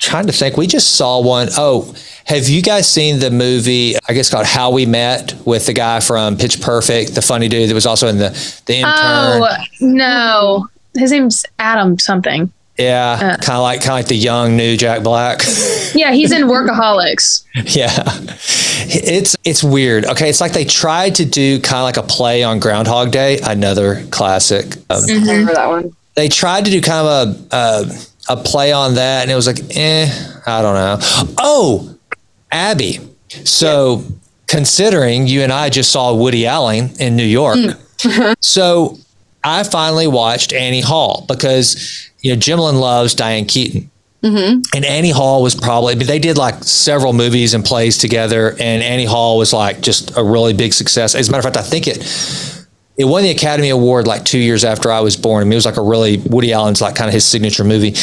Trying 0.00 0.26
to 0.26 0.32
think. 0.32 0.56
We 0.56 0.66
just 0.66 0.96
saw 0.96 1.20
one. 1.22 1.48
Oh, 1.56 1.94
have 2.24 2.48
you 2.48 2.62
guys 2.62 2.88
seen 2.88 3.18
the 3.20 3.30
movie? 3.30 3.94
I 4.08 4.12
guess 4.14 4.30
called 4.30 4.46
How 4.46 4.70
We 4.70 4.86
Met 4.86 5.34
with 5.46 5.66
the 5.66 5.72
guy 5.72 6.00
from 6.00 6.36
Pitch 6.36 6.60
Perfect, 6.60 7.14
the 7.14 7.22
funny 7.22 7.48
dude 7.48 7.68
that 7.70 7.74
was 7.74 7.86
also 7.86 8.08
in 8.08 8.18
the 8.18 8.30
the 8.66 8.74
intern. 8.76 8.92
Oh 8.94 9.56
no, 9.80 10.68
his 10.94 11.12
name's 11.12 11.44
Adam 11.58 11.98
something. 11.98 12.52
yeah, 12.78 13.12
uh. 13.20 13.36
kind 13.42 13.56
of 13.56 13.62
like 13.62 13.80
kind 13.80 13.90
of 13.90 13.96
like 13.96 14.08
the 14.08 14.16
young 14.16 14.56
new 14.56 14.76
Jack 14.76 15.02
Black. 15.02 15.42
Yeah, 15.92 16.12
he's 16.12 16.30
in 16.30 16.42
Workaholics. 16.42 17.42
yeah, 17.76 18.04
it's 18.86 19.36
it's 19.44 19.62
weird. 19.64 20.04
Okay, 20.04 20.30
it's 20.30 20.40
like 20.40 20.52
they 20.52 20.64
tried 20.64 21.16
to 21.16 21.24
do 21.24 21.60
kind 21.60 21.78
of 21.78 21.82
like 21.84 21.96
a 21.96 22.02
play 22.06 22.44
on 22.44 22.60
Groundhog 22.60 23.10
Day, 23.10 23.40
another 23.42 24.04
classic. 24.10 24.76
Um, 24.88 25.00
Mm-hmm. 25.02 25.28
I 25.28 25.32
remember 25.32 25.54
that 25.54 25.68
one. 25.68 25.96
they 26.14 26.28
tried 26.28 26.64
to 26.66 26.70
do 26.70 26.80
kind 26.80 27.06
of 27.06 27.46
a, 27.52 27.56
a 27.56 27.84
a 28.28 28.36
play 28.36 28.72
on 28.72 28.94
that, 28.94 29.22
and 29.22 29.30
it 29.30 29.34
was 29.34 29.46
like, 29.46 29.60
eh, 29.76 30.08
I 30.46 30.62
don't 30.62 30.74
know. 30.74 30.98
Oh, 31.38 31.96
Abby. 32.52 32.98
So 33.44 34.04
considering 34.46 35.26
you 35.26 35.42
and 35.42 35.52
I 35.52 35.70
just 35.70 35.92
saw 35.92 36.14
Woody 36.14 36.46
Allen 36.46 36.90
in 36.98 37.16
New 37.16 37.24
York, 37.24 37.58
so 38.40 38.98
I 39.44 39.62
finally 39.62 40.06
watched 40.06 40.52
Annie 40.52 40.80
Hall 40.80 41.24
because 41.28 42.10
you 42.20 42.32
know 42.32 42.38
Jimlin 42.38 42.80
loves 42.80 43.14
Diane 43.14 43.46
Keaton. 43.46 43.90
And 44.74 44.84
Annie 44.84 45.12
Hall 45.12 45.42
was 45.42 45.54
probably, 45.54 45.94
mean, 45.94 46.06
they 46.06 46.18
did 46.18 46.36
like 46.36 46.62
several 46.62 47.14
movies 47.14 47.54
and 47.54 47.64
plays 47.64 47.96
together, 47.96 48.50
and 48.50 48.82
Annie 48.82 49.06
Hall 49.06 49.38
was 49.38 49.52
like 49.52 49.80
just 49.80 50.14
a 50.16 50.22
really 50.22 50.52
big 50.52 50.74
success. 50.74 51.14
As 51.14 51.28
a 51.28 51.32
matter 51.32 51.48
of 51.48 51.54
fact, 51.54 51.56
I 51.56 51.68
think 51.68 51.86
it 51.86 52.02
it 52.96 53.04
won 53.04 53.22
the 53.22 53.30
Academy 53.30 53.70
Award 53.70 54.06
like 54.06 54.24
two 54.24 54.38
years 54.38 54.64
after 54.64 54.92
I 54.92 55.00
was 55.00 55.16
born. 55.16 55.40
I 55.40 55.44
mean, 55.44 55.52
it 55.52 55.56
was 55.56 55.64
like 55.64 55.78
a 55.78 55.82
really 55.82 56.18
Woody 56.18 56.52
Allen's 56.52 56.82
like 56.82 56.94
kind 56.94 57.08
of 57.08 57.14
his 57.14 57.24
signature 57.24 57.64
movie. 57.64 57.94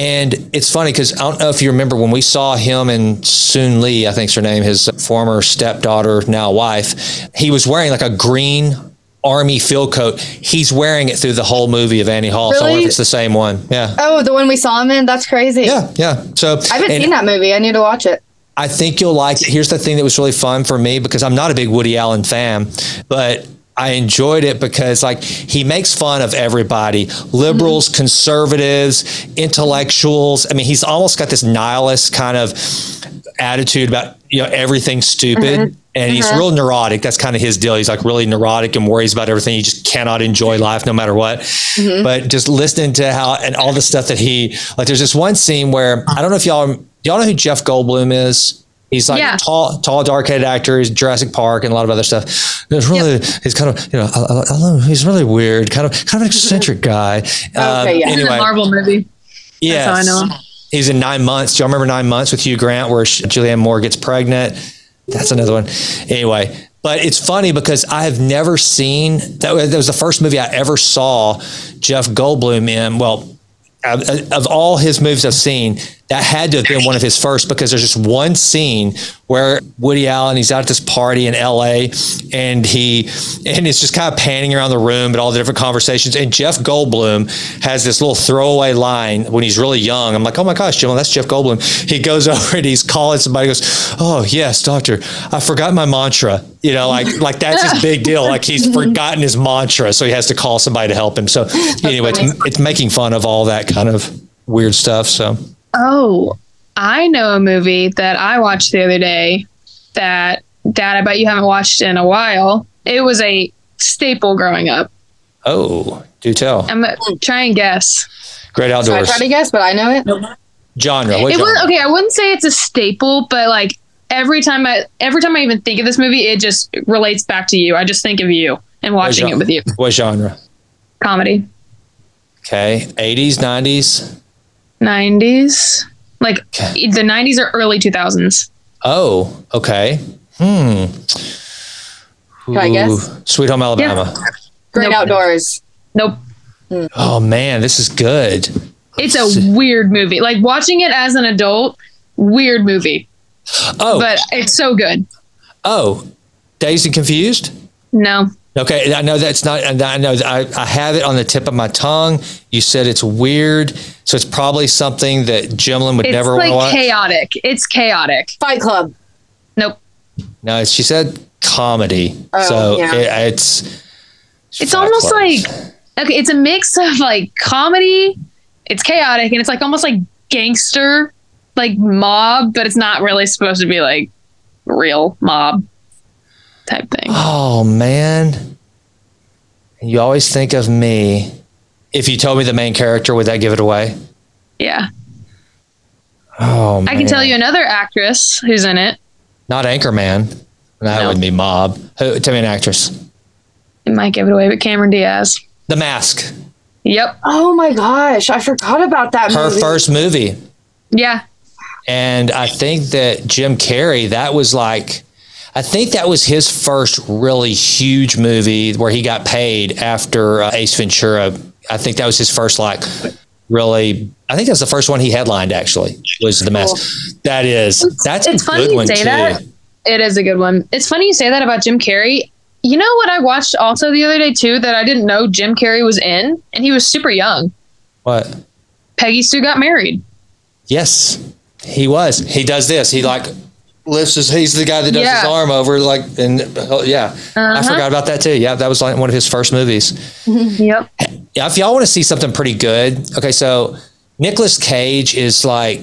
And 0.00 0.34
it's 0.52 0.72
funny 0.72 0.90
because 0.90 1.12
I 1.14 1.18
don't 1.30 1.38
know 1.38 1.50
if 1.50 1.62
you 1.62 1.70
remember 1.70 1.94
when 1.94 2.10
we 2.10 2.20
saw 2.20 2.56
him 2.56 2.88
and 2.88 3.24
Soon-Yi, 3.24 4.08
I 4.08 4.12
think's 4.12 4.34
her 4.34 4.42
name, 4.42 4.62
his 4.64 4.88
former 5.06 5.40
stepdaughter, 5.42 6.22
now 6.26 6.50
wife. 6.50 7.28
He 7.36 7.50
was 7.52 7.66
wearing 7.66 7.90
like 7.90 8.02
a 8.02 8.10
green 8.10 8.74
army 9.22 9.58
field 9.58 9.92
coat. 9.92 10.18
He's 10.20 10.72
wearing 10.72 11.10
it 11.10 11.18
through 11.18 11.34
the 11.34 11.44
whole 11.44 11.68
movie 11.68 12.00
of 12.00 12.08
Annie 12.08 12.30
Hall. 12.30 12.52
So 12.52 12.64
I 12.64 12.70
wonder 12.70 12.80
if 12.80 12.86
it's 12.88 12.96
the 12.96 13.04
same 13.04 13.34
one. 13.34 13.62
Yeah. 13.70 13.94
Oh, 13.98 14.22
the 14.22 14.32
one 14.32 14.48
we 14.48 14.56
saw 14.56 14.82
him 14.82 14.90
in? 14.90 15.06
That's 15.06 15.26
crazy. 15.26 15.62
Yeah, 15.62 15.92
yeah. 15.96 16.24
So 16.34 16.58
I 16.72 16.74
haven't 16.78 16.90
and- 16.90 17.02
seen 17.02 17.10
that 17.10 17.24
movie. 17.24 17.52
I 17.52 17.58
need 17.58 17.74
to 17.74 17.80
watch 17.80 18.06
it. 18.06 18.22
I 18.56 18.66
think 18.68 19.00
you'll 19.00 19.14
like 19.14 19.40
it. 19.40 19.48
Here's 19.48 19.68
the 19.68 19.78
thing 19.78 19.96
that 19.96 20.02
was 20.04 20.18
really 20.18 20.32
fun 20.32 20.64
for 20.64 20.76
me 20.76 20.98
because 20.98 21.22
I'm 21.22 21.34
not 21.34 21.50
a 21.50 21.54
big 21.54 21.68
Woody 21.68 21.96
Allen 21.96 22.24
fan, 22.24 22.68
but 23.08 23.46
I 23.80 23.92
enjoyed 23.92 24.44
it 24.44 24.60
because 24.60 25.02
like 25.02 25.22
he 25.22 25.64
makes 25.64 25.94
fun 25.94 26.20
of 26.20 26.34
everybody, 26.34 27.06
liberals, 27.32 27.88
mm-hmm. 27.88 27.96
conservatives, 27.96 29.26
intellectuals. 29.36 30.46
I 30.50 30.54
mean, 30.54 30.66
he's 30.66 30.84
almost 30.84 31.18
got 31.18 31.30
this 31.30 31.42
nihilist 31.42 32.12
kind 32.12 32.36
of 32.36 32.52
attitude 33.38 33.88
about, 33.88 34.18
you 34.28 34.42
know, 34.42 34.48
everything's 34.50 35.06
stupid. 35.06 35.58
Mm-hmm. 35.60 35.76
And 35.94 36.12
he's 36.12 36.26
mm-hmm. 36.26 36.38
real 36.38 36.50
neurotic. 36.50 37.00
That's 37.00 37.16
kind 37.16 37.34
of 37.34 37.40
his 37.40 37.56
deal. 37.56 37.74
He's 37.74 37.88
like 37.88 38.04
really 38.04 38.26
neurotic 38.26 38.76
and 38.76 38.86
worries 38.86 39.14
about 39.14 39.30
everything. 39.30 39.54
He 39.54 39.62
just 39.62 39.86
cannot 39.86 40.20
enjoy 40.20 40.58
life 40.58 40.84
no 40.84 40.92
matter 40.92 41.14
what. 41.14 41.38
But 41.76 42.28
just 42.28 42.48
listening 42.48 42.92
to 42.94 43.12
how 43.12 43.38
and 43.42 43.56
all 43.56 43.72
the 43.72 43.82
stuff 43.82 44.08
that 44.08 44.18
he 44.18 44.56
like, 44.76 44.86
there's 44.88 45.00
this 45.00 45.14
one 45.14 45.34
scene 45.34 45.72
where 45.72 46.04
uh-huh. 46.04 46.14
I 46.18 46.22
don't 46.22 46.30
know 46.30 46.36
if 46.36 46.46
y'all 46.46 46.84
y'all 47.02 47.18
know 47.18 47.24
who 47.24 47.34
Jeff 47.34 47.64
Goldblum 47.64 48.12
is. 48.12 48.59
He's 48.90 49.08
like 49.08 49.18
Yeah. 49.20 49.36
tall, 49.36 49.78
tall, 49.80 50.02
dark-headed 50.02 50.44
actor. 50.44 50.78
He's 50.78 50.90
Jurassic 50.90 51.32
Park 51.32 51.62
and 51.64 51.72
a 51.72 51.74
lot 51.74 51.84
of 51.84 51.90
other 51.90 52.02
stuff. 52.02 52.24
It's 52.70 52.88
really, 52.88 53.18
he's 53.42 53.54
kind 53.54 53.70
of, 53.70 53.92
you 53.92 53.98
know, 54.00 54.10
I, 54.12 54.18
I, 54.20 54.42
I 54.50 54.56
love 54.58 54.82
he's 54.84 55.06
really 55.06 55.22
weird, 55.24 55.70
kind 55.70 55.86
of, 55.86 55.92
kind 55.92 56.14
of 56.16 56.22
an 56.22 56.26
eccentric 56.26 56.80
guy. 56.82 57.18
Um, 57.18 57.24
yeah. 57.54 57.84
He's 57.92 58.02
in 58.02 58.08
Anyway, 58.10 58.30
the 58.30 58.36
Marvel 58.36 58.70
movie. 58.70 59.06
yes. 59.60 59.86
how 59.86 59.94
I 59.94 60.02
know. 60.28 60.34
He's 60.70 60.88
in 60.88 60.98
Nine 61.00 61.24
Months. 61.24 61.56
Do 61.56 61.62
y'all 61.62 61.68
remember 61.68 61.86
Nine 61.86 62.08
Months 62.08 62.32
with 62.32 62.42
Hugh 62.42 62.56
Grant, 62.56 62.90
where 62.90 63.04
Julianne 63.04 63.58
Moore 63.58 63.80
gets 63.80 63.96
pregnant? 63.96 64.54
That's 65.08 65.30
another 65.32 65.52
one. 65.52 65.66
Anyway, 66.08 66.56
but 66.82 67.04
it's 67.04 67.24
funny 67.24 67.50
because 67.52 67.84
I 67.84 68.04
have 68.04 68.20
never 68.20 68.56
seen 68.56 69.18
that. 69.38 69.52
was- 69.52 69.70
That 69.70 69.76
was 69.76 69.86
the 69.88 69.92
first 69.92 70.22
movie 70.22 70.38
I 70.38 70.46
ever 70.46 70.76
saw 70.76 71.40
Jeff 71.80 72.06
Goldblum 72.08 72.68
in. 72.68 72.98
Well, 72.98 73.36
of, 73.84 74.08
of 74.32 74.46
all 74.46 74.76
his 74.76 75.00
movies 75.00 75.24
I've 75.24 75.34
seen, 75.34 75.78
that 76.10 76.24
had 76.24 76.50
to 76.50 76.56
have 76.56 76.66
been 76.66 76.84
one 76.84 76.96
of 76.96 77.02
his 77.02 77.16
first 77.16 77.48
because 77.48 77.70
there's 77.70 77.82
just 77.82 77.96
one 77.96 78.34
scene 78.34 78.94
where 79.28 79.60
Woody 79.78 80.08
Allen 80.08 80.36
he's 80.36 80.50
out 80.50 80.58
at 80.58 80.66
this 80.66 80.80
party 80.80 81.28
in 81.28 81.36
L.A. 81.36 81.92
and 82.32 82.66
he 82.66 83.02
and 83.46 83.64
it's 83.64 83.80
just 83.80 83.94
kind 83.94 84.12
of 84.12 84.18
panning 84.18 84.52
around 84.52 84.70
the 84.70 84.78
room 84.78 85.12
and 85.12 85.16
all 85.16 85.30
the 85.30 85.38
different 85.38 85.58
conversations. 85.58 86.16
And 86.16 86.32
Jeff 86.32 86.58
Goldblum 86.58 87.30
has 87.62 87.84
this 87.84 88.00
little 88.00 88.16
throwaway 88.16 88.72
line 88.72 89.30
when 89.30 89.44
he's 89.44 89.56
really 89.56 89.78
young. 89.78 90.16
I'm 90.16 90.24
like, 90.24 90.36
oh 90.36 90.42
my 90.42 90.52
gosh, 90.52 90.78
Jim, 90.78 90.94
that's 90.96 91.12
Jeff 91.12 91.26
Goldblum. 91.26 91.62
He 91.88 92.00
goes 92.00 92.26
over 92.28 92.56
and 92.56 92.66
he's 92.66 92.82
calling 92.82 93.20
somebody. 93.20 93.46
Goes, 93.46 93.62
oh 94.00 94.24
yes, 94.26 94.64
doctor, 94.64 94.98
I 95.30 95.38
forgot 95.38 95.72
my 95.74 95.86
mantra. 95.86 96.44
You 96.60 96.74
know, 96.74 96.88
like 96.88 97.20
like 97.20 97.38
that's 97.38 97.70
his 97.70 97.80
big 97.80 98.02
deal. 98.02 98.24
Like 98.24 98.44
he's 98.44 98.66
forgotten 98.74 99.22
his 99.22 99.36
mantra, 99.36 99.92
so 99.92 100.06
he 100.06 100.10
has 100.10 100.26
to 100.26 100.34
call 100.34 100.58
somebody 100.58 100.88
to 100.88 100.94
help 100.94 101.16
him. 101.16 101.28
So 101.28 101.46
anyway, 101.84 102.10
it's, 102.10 102.46
it's 102.46 102.58
making 102.58 102.90
fun 102.90 103.12
of 103.12 103.24
all 103.24 103.44
that 103.44 103.68
kind 103.68 103.88
of 103.88 104.20
weird 104.46 104.74
stuff. 104.74 105.06
So. 105.06 105.36
Oh, 105.74 106.38
I 106.76 107.08
know 107.08 107.34
a 107.36 107.40
movie 107.40 107.88
that 107.96 108.16
I 108.16 108.38
watched 108.40 108.72
the 108.72 108.82
other 108.84 108.98
day 108.98 109.46
that 109.94 110.42
Dad, 110.72 110.96
I 110.96 111.02
bet 111.02 111.18
you 111.18 111.26
haven't 111.26 111.44
watched 111.44 111.80
in 111.82 111.96
a 111.96 112.06
while. 112.06 112.66
It 112.84 113.00
was 113.02 113.20
a 113.20 113.52
staple 113.78 114.36
growing 114.36 114.68
up. 114.68 114.90
Oh, 115.46 116.04
do 116.20 116.34
tell. 116.34 116.62
I'm 116.70 116.82
gonna 116.82 116.96
try 117.20 117.42
and 117.44 117.54
guess. 117.54 118.06
Great 118.52 118.70
So 118.84 118.94
I 118.94 119.02
try 119.04 119.18
to 119.18 119.28
guess, 119.28 119.50
but 119.50 119.62
I 119.62 119.72
know 119.72 119.90
it. 119.90 120.06
genre. 120.78 121.18
What 121.20 121.32
It 121.32 121.38
genre? 121.38 121.52
was 121.52 121.64
okay. 121.64 121.78
I 121.78 121.86
wouldn't 121.86 122.12
say 122.12 122.32
it's 122.32 122.44
a 122.44 122.50
staple, 122.50 123.26
but 123.30 123.48
like 123.48 123.78
every 124.10 124.42
time 124.42 124.66
I 124.66 124.84
every 125.00 125.22
time 125.22 125.34
I 125.36 125.40
even 125.40 125.60
think 125.62 125.80
of 125.80 125.86
this 125.86 125.98
movie, 125.98 126.26
it 126.26 126.40
just 126.40 126.74
relates 126.86 127.22
back 127.24 127.46
to 127.48 127.56
you. 127.56 127.74
I 127.76 127.84
just 127.84 128.02
think 128.02 128.20
of 128.20 128.30
you 128.30 128.58
and 128.82 128.94
watching 128.94 129.28
it 129.28 129.36
with 129.38 129.48
you. 129.48 129.62
What 129.76 129.92
genre? 129.92 130.36
Comedy, 131.02 131.48
Okay. 132.40 132.86
80s, 132.98 133.38
90s. 134.80 135.84
like 136.20 136.38
the 136.52 137.02
nineties 137.04 137.38
or 137.38 137.50
early 137.50 137.78
two 137.78 137.90
thousands. 137.90 138.50
Oh, 138.84 139.44
okay. 139.52 139.96
Hmm. 140.38 140.86
Can 142.46 142.56
I 142.56 142.70
guess? 142.70 143.22
Sweet 143.26 143.50
Home 143.50 143.62
Alabama. 143.62 144.14
Great 144.72 144.90
Nope. 144.90 144.94
Outdoors. 144.94 145.62
Nope. 145.94 146.14
Oh 146.96 147.20
man, 147.20 147.60
this 147.60 147.78
is 147.78 147.88
good. 147.88 148.48
It's 148.98 149.16
a 149.16 149.52
weird 149.56 149.90
movie. 149.92 150.20
Like 150.20 150.42
watching 150.42 150.80
it 150.80 150.92
as 150.92 151.14
an 151.14 151.24
adult, 151.24 151.78
weird 152.16 152.64
movie, 152.64 153.08
Oh, 153.80 153.98
but 154.00 154.18
it's 154.32 154.54
so 154.54 154.74
good. 154.74 155.06
oh, 155.64 156.06
Dazed 156.58 156.86
and 156.86 156.94
Confused. 156.94 157.52
No. 157.92 158.28
Okay, 158.58 158.92
I 158.92 159.02
know 159.02 159.16
that's 159.16 159.44
not. 159.44 159.62
I 159.64 159.96
know 159.96 160.16
that 160.16 160.26
I, 160.26 160.60
I 160.60 160.66
have 160.66 160.96
it 160.96 161.04
on 161.04 161.14
the 161.14 161.22
tip 161.24 161.46
of 161.46 161.54
my 161.54 161.68
tongue. 161.68 162.18
You 162.50 162.60
said 162.60 162.88
it's 162.88 163.02
weird, 163.02 163.70
so 164.04 164.16
it's 164.16 164.24
probably 164.24 164.66
something 164.66 165.26
that 165.26 165.50
Jimlin 165.50 165.96
would 165.96 166.06
It's 166.06 166.12
never 166.12 166.30
want 166.36 166.38
like 166.40 166.50
to 166.50 166.56
watch. 166.56 166.72
chaotic. 166.72 167.32
It's 167.44 167.66
chaotic. 167.66 168.32
Fight 168.40 168.60
Club. 168.60 168.92
Nope. 169.56 169.78
No, 170.42 170.64
she 170.64 170.82
said 170.82 171.20
comedy. 171.40 172.16
Oh, 172.32 172.42
so 172.42 172.78
yeah. 172.78 172.94
it, 172.94 173.32
it's 173.34 173.84
It's 174.60 174.72
Fight 174.72 174.84
almost 174.84 175.08
Club. 175.08 175.14
like 175.20 175.46
okay, 176.06 176.14
it's 176.18 176.28
a 176.30 176.34
mix 176.34 176.76
of 176.76 176.98
like 176.98 177.32
comedy, 177.36 178.16
it's 178.66 178.82
chaotic, 178.82 179.30
and 179.30 179.40
it's 179.40 179.48
like 179.48 179.62
almost 179.62 179.84
like 179.84 180.00
gangster, 180.28 181.12
like 181.54 181.78
mob, 181.78 182.52
but 182.52 182.66
it's 182.66 182.76
not 182.76 183.00
really 183.00 183.26
supposed 183.26 183.60
to 183.60 183.68
be 183.68 183.80
like 183.80 184.10
real 184.66 185.16
mob 185.20 185.64
type 186.66 186.90
thing. 186.90 186.99
Oh 187.32 187.64
man. 187.64 188.56
You 189.82 190.00
always 190.00 190.30
think 190.32 190.52
of 190.52 190.68
me. 190.68 191.32
If 191.92 192.08
you 192.08 192.16
told 192.16 192.38
me 192.38 192.44
the 192.44 192.52
main 192.52 192.74
character, 192.74 193.14
would 193.14 193.26
that 193.26 193.38
give 193.38 193.52
it 193.52 193.60
away? 193.60 193.96
Yeah. 194.58 194.88
Oh, 196.38 196.84
I 196.88 196.96
can 196.96 197.06
tell 197.06 197.24
you 197.24 197.34
another 197.34 197.62
actress 197.64 198.38
who's 198.38 198.64
in 198.64 198.78
it. 198.78 198.98
Not 199.48 199.64
Anchorman. 199.64 200.28
That 200.80 201.00
No. 201.00 201.06
wouldn't 201.08 201.20
be 201.20 201.30
Mob. 201.30 201.78
Who, 201.98 202.18
tell 202.20 202.32
me 202.34 202.38
an 202.40 202.44
actress. 202.46 202.90
It 203.84 203.92
might 203.94 204.12
give 204.12 204.26
it 204.28 204.32
away, 204.32 204.48
but 204.48 204.60
Cameron 204.60 204.90
Diaz. 204.90 205.38
The 205.68 205.76
Mask. 205.76 206.32
Yep. 206.84 207.18
Oh 207.24 207.54
my 207.54 207.72
gosh, 207.72 208.30
I 208.30 208.40
forgot 208.40 208.82
about 208.82 209.12
that 209.12 209.32
Her 209.32 209.48
movie. 209.50 209.60
first 209.60 209.90
movie. 209.90 210.36
Yeah. 210.90 211.22
And 211.86 212.30
I 212.30 212.46
think 212.46 212.84
that 212.90 213.26
Jim 213.26 213.56
Carrey, 213.56 214.08
that 214.10 214.32
was 214.34 214.54
like, 214.54 215.02
I 215.54 215.62
think 215.62 215.92
that 215.92 216.08
was 216.08 216.24
his 216.24 216.48
first 216.48 217.00
really 217.08 217.52
huge 217.52 218.16
movie 218.16 218.74
where 218.74 218.90
he 218.90 219.02
got 219.02 219.26
paid 219.26 219.78
after 219.78 220.42
uh, 220.42 220.50
Ace 220.54 220.76
Ventura. 220.76 221.36
I 221.68 221.76
think 221.76 221.96
that 221.96 222.06
was 222.06 222.18
his 222.18 222.30
first, 222.30 222.58
like, 222.58 222.82
really, 223.48 224.10
I 224.28 224.36
think 224.36 224.46
that's 224.46 224.60
the 224.60 224.66
first 224.66 224.88
one 224.88 225.00
he 225.00 225.10
headlined, 225.10 225.52
actually, 225.52 225.96
was 226.22 226.40
The 226.40 226.50
Mask. 226.50 227.20
That 227.24 227.44
is, 227.44 227.80
that's 228.04 228.26
it's 228.28 228.42
a 228.42 228.46
funny 228.46 228.64
good 228.64 228.70
you 228.70 228.76
one, 228.76 228.86
say 228.86 228.96
too. 228.96 229.04
that. 229.04 229.42
It 229.86 230.00
is 230.00 230.16
a 230.16 230.22
good 230.22 230.38
one. 230.38 230.68
It's 230.72 230.88
funny 230.88 231.06
you 231.06 231.14
say 231.14 231.30
that 231.30 231.42
about 231.42 231.64
Jim 231.64 231.78
Carrey. 231.78 232.30
You 232.62 232.76
know 232.76 232.94
what 232.96 233.08
I 233.08 233.18
watched 233.18 233.56
also 233.56 233.90
the 233.90 234.04
other 234.04 234.18
day 234.18 234.32
too 234.32 234.58
that 234.60 234.74
I 234.74 234.84
didn't 234.84 235.06
know 235.06 235.26
Jim 235.26 235.54
Carrey 235.54 235.84
was 235.84 235.98
in, 235.98 236.40
and 236.52 236.62
he 236.62 236.70
was 236.70 236.86
super 236.86 237.10
young. 237.10 237.52
What? 238.02 238.44
Peggy 238.96 239.22
Sue 239.22 239.40
got 239.40 239.58
married. 239.58 240.02
Yes, 240.66 241.34
he 241.64 241.88
was. 241.88 242.18
He 242.18 242.44
does 242.44 242.68
this. 242.68 242.90
He, 242.90 243.02
like, 243.02 243.26
lifts 243.90 244.14
his, 244.14 244.30
he's 244.30 244.52
the 244.54 244.64
guy 244.64 244.80
that 244.82 244.92
does 244.92 245.06
his 245.08 245.24
arm 245.28 245.50
over, 245.50 245.78
like, 245.80 246.02
and 246.18 246.38
yeah. 246.86 247.14
I 247.36 247.40
Uh-huh. 247.58 247.62
forgot 247.62 247.88
about 247.90 248.06
that, 248.06 248.20
too. 248.20 248.32
Yeah, 248.38 248.54
that 248.54 248.68
was 248.68 248.80
like 248.80 248.96
one 248.96 249.10
of 249.10 249.14
his 249.14 249.26
first 249.26 249.52
movies. 249.52 249.92
Yep. 250.26 250.90
Yeah, 251.34 251.46
if 251.46 251.56
y'all 251.58 251.72
want 251.72 251.82
to 251.82 251.86
see 251.90 252.02
something 252.02 252.32
pretty 252.32 252.54
good, 252.54 253.16
okay, 253.18 253.32
so 253.32 253.76
Nicolas 254.18 254.58
Cage 254.58 255.14
is 255.16 255.44
like, 255.44 255.80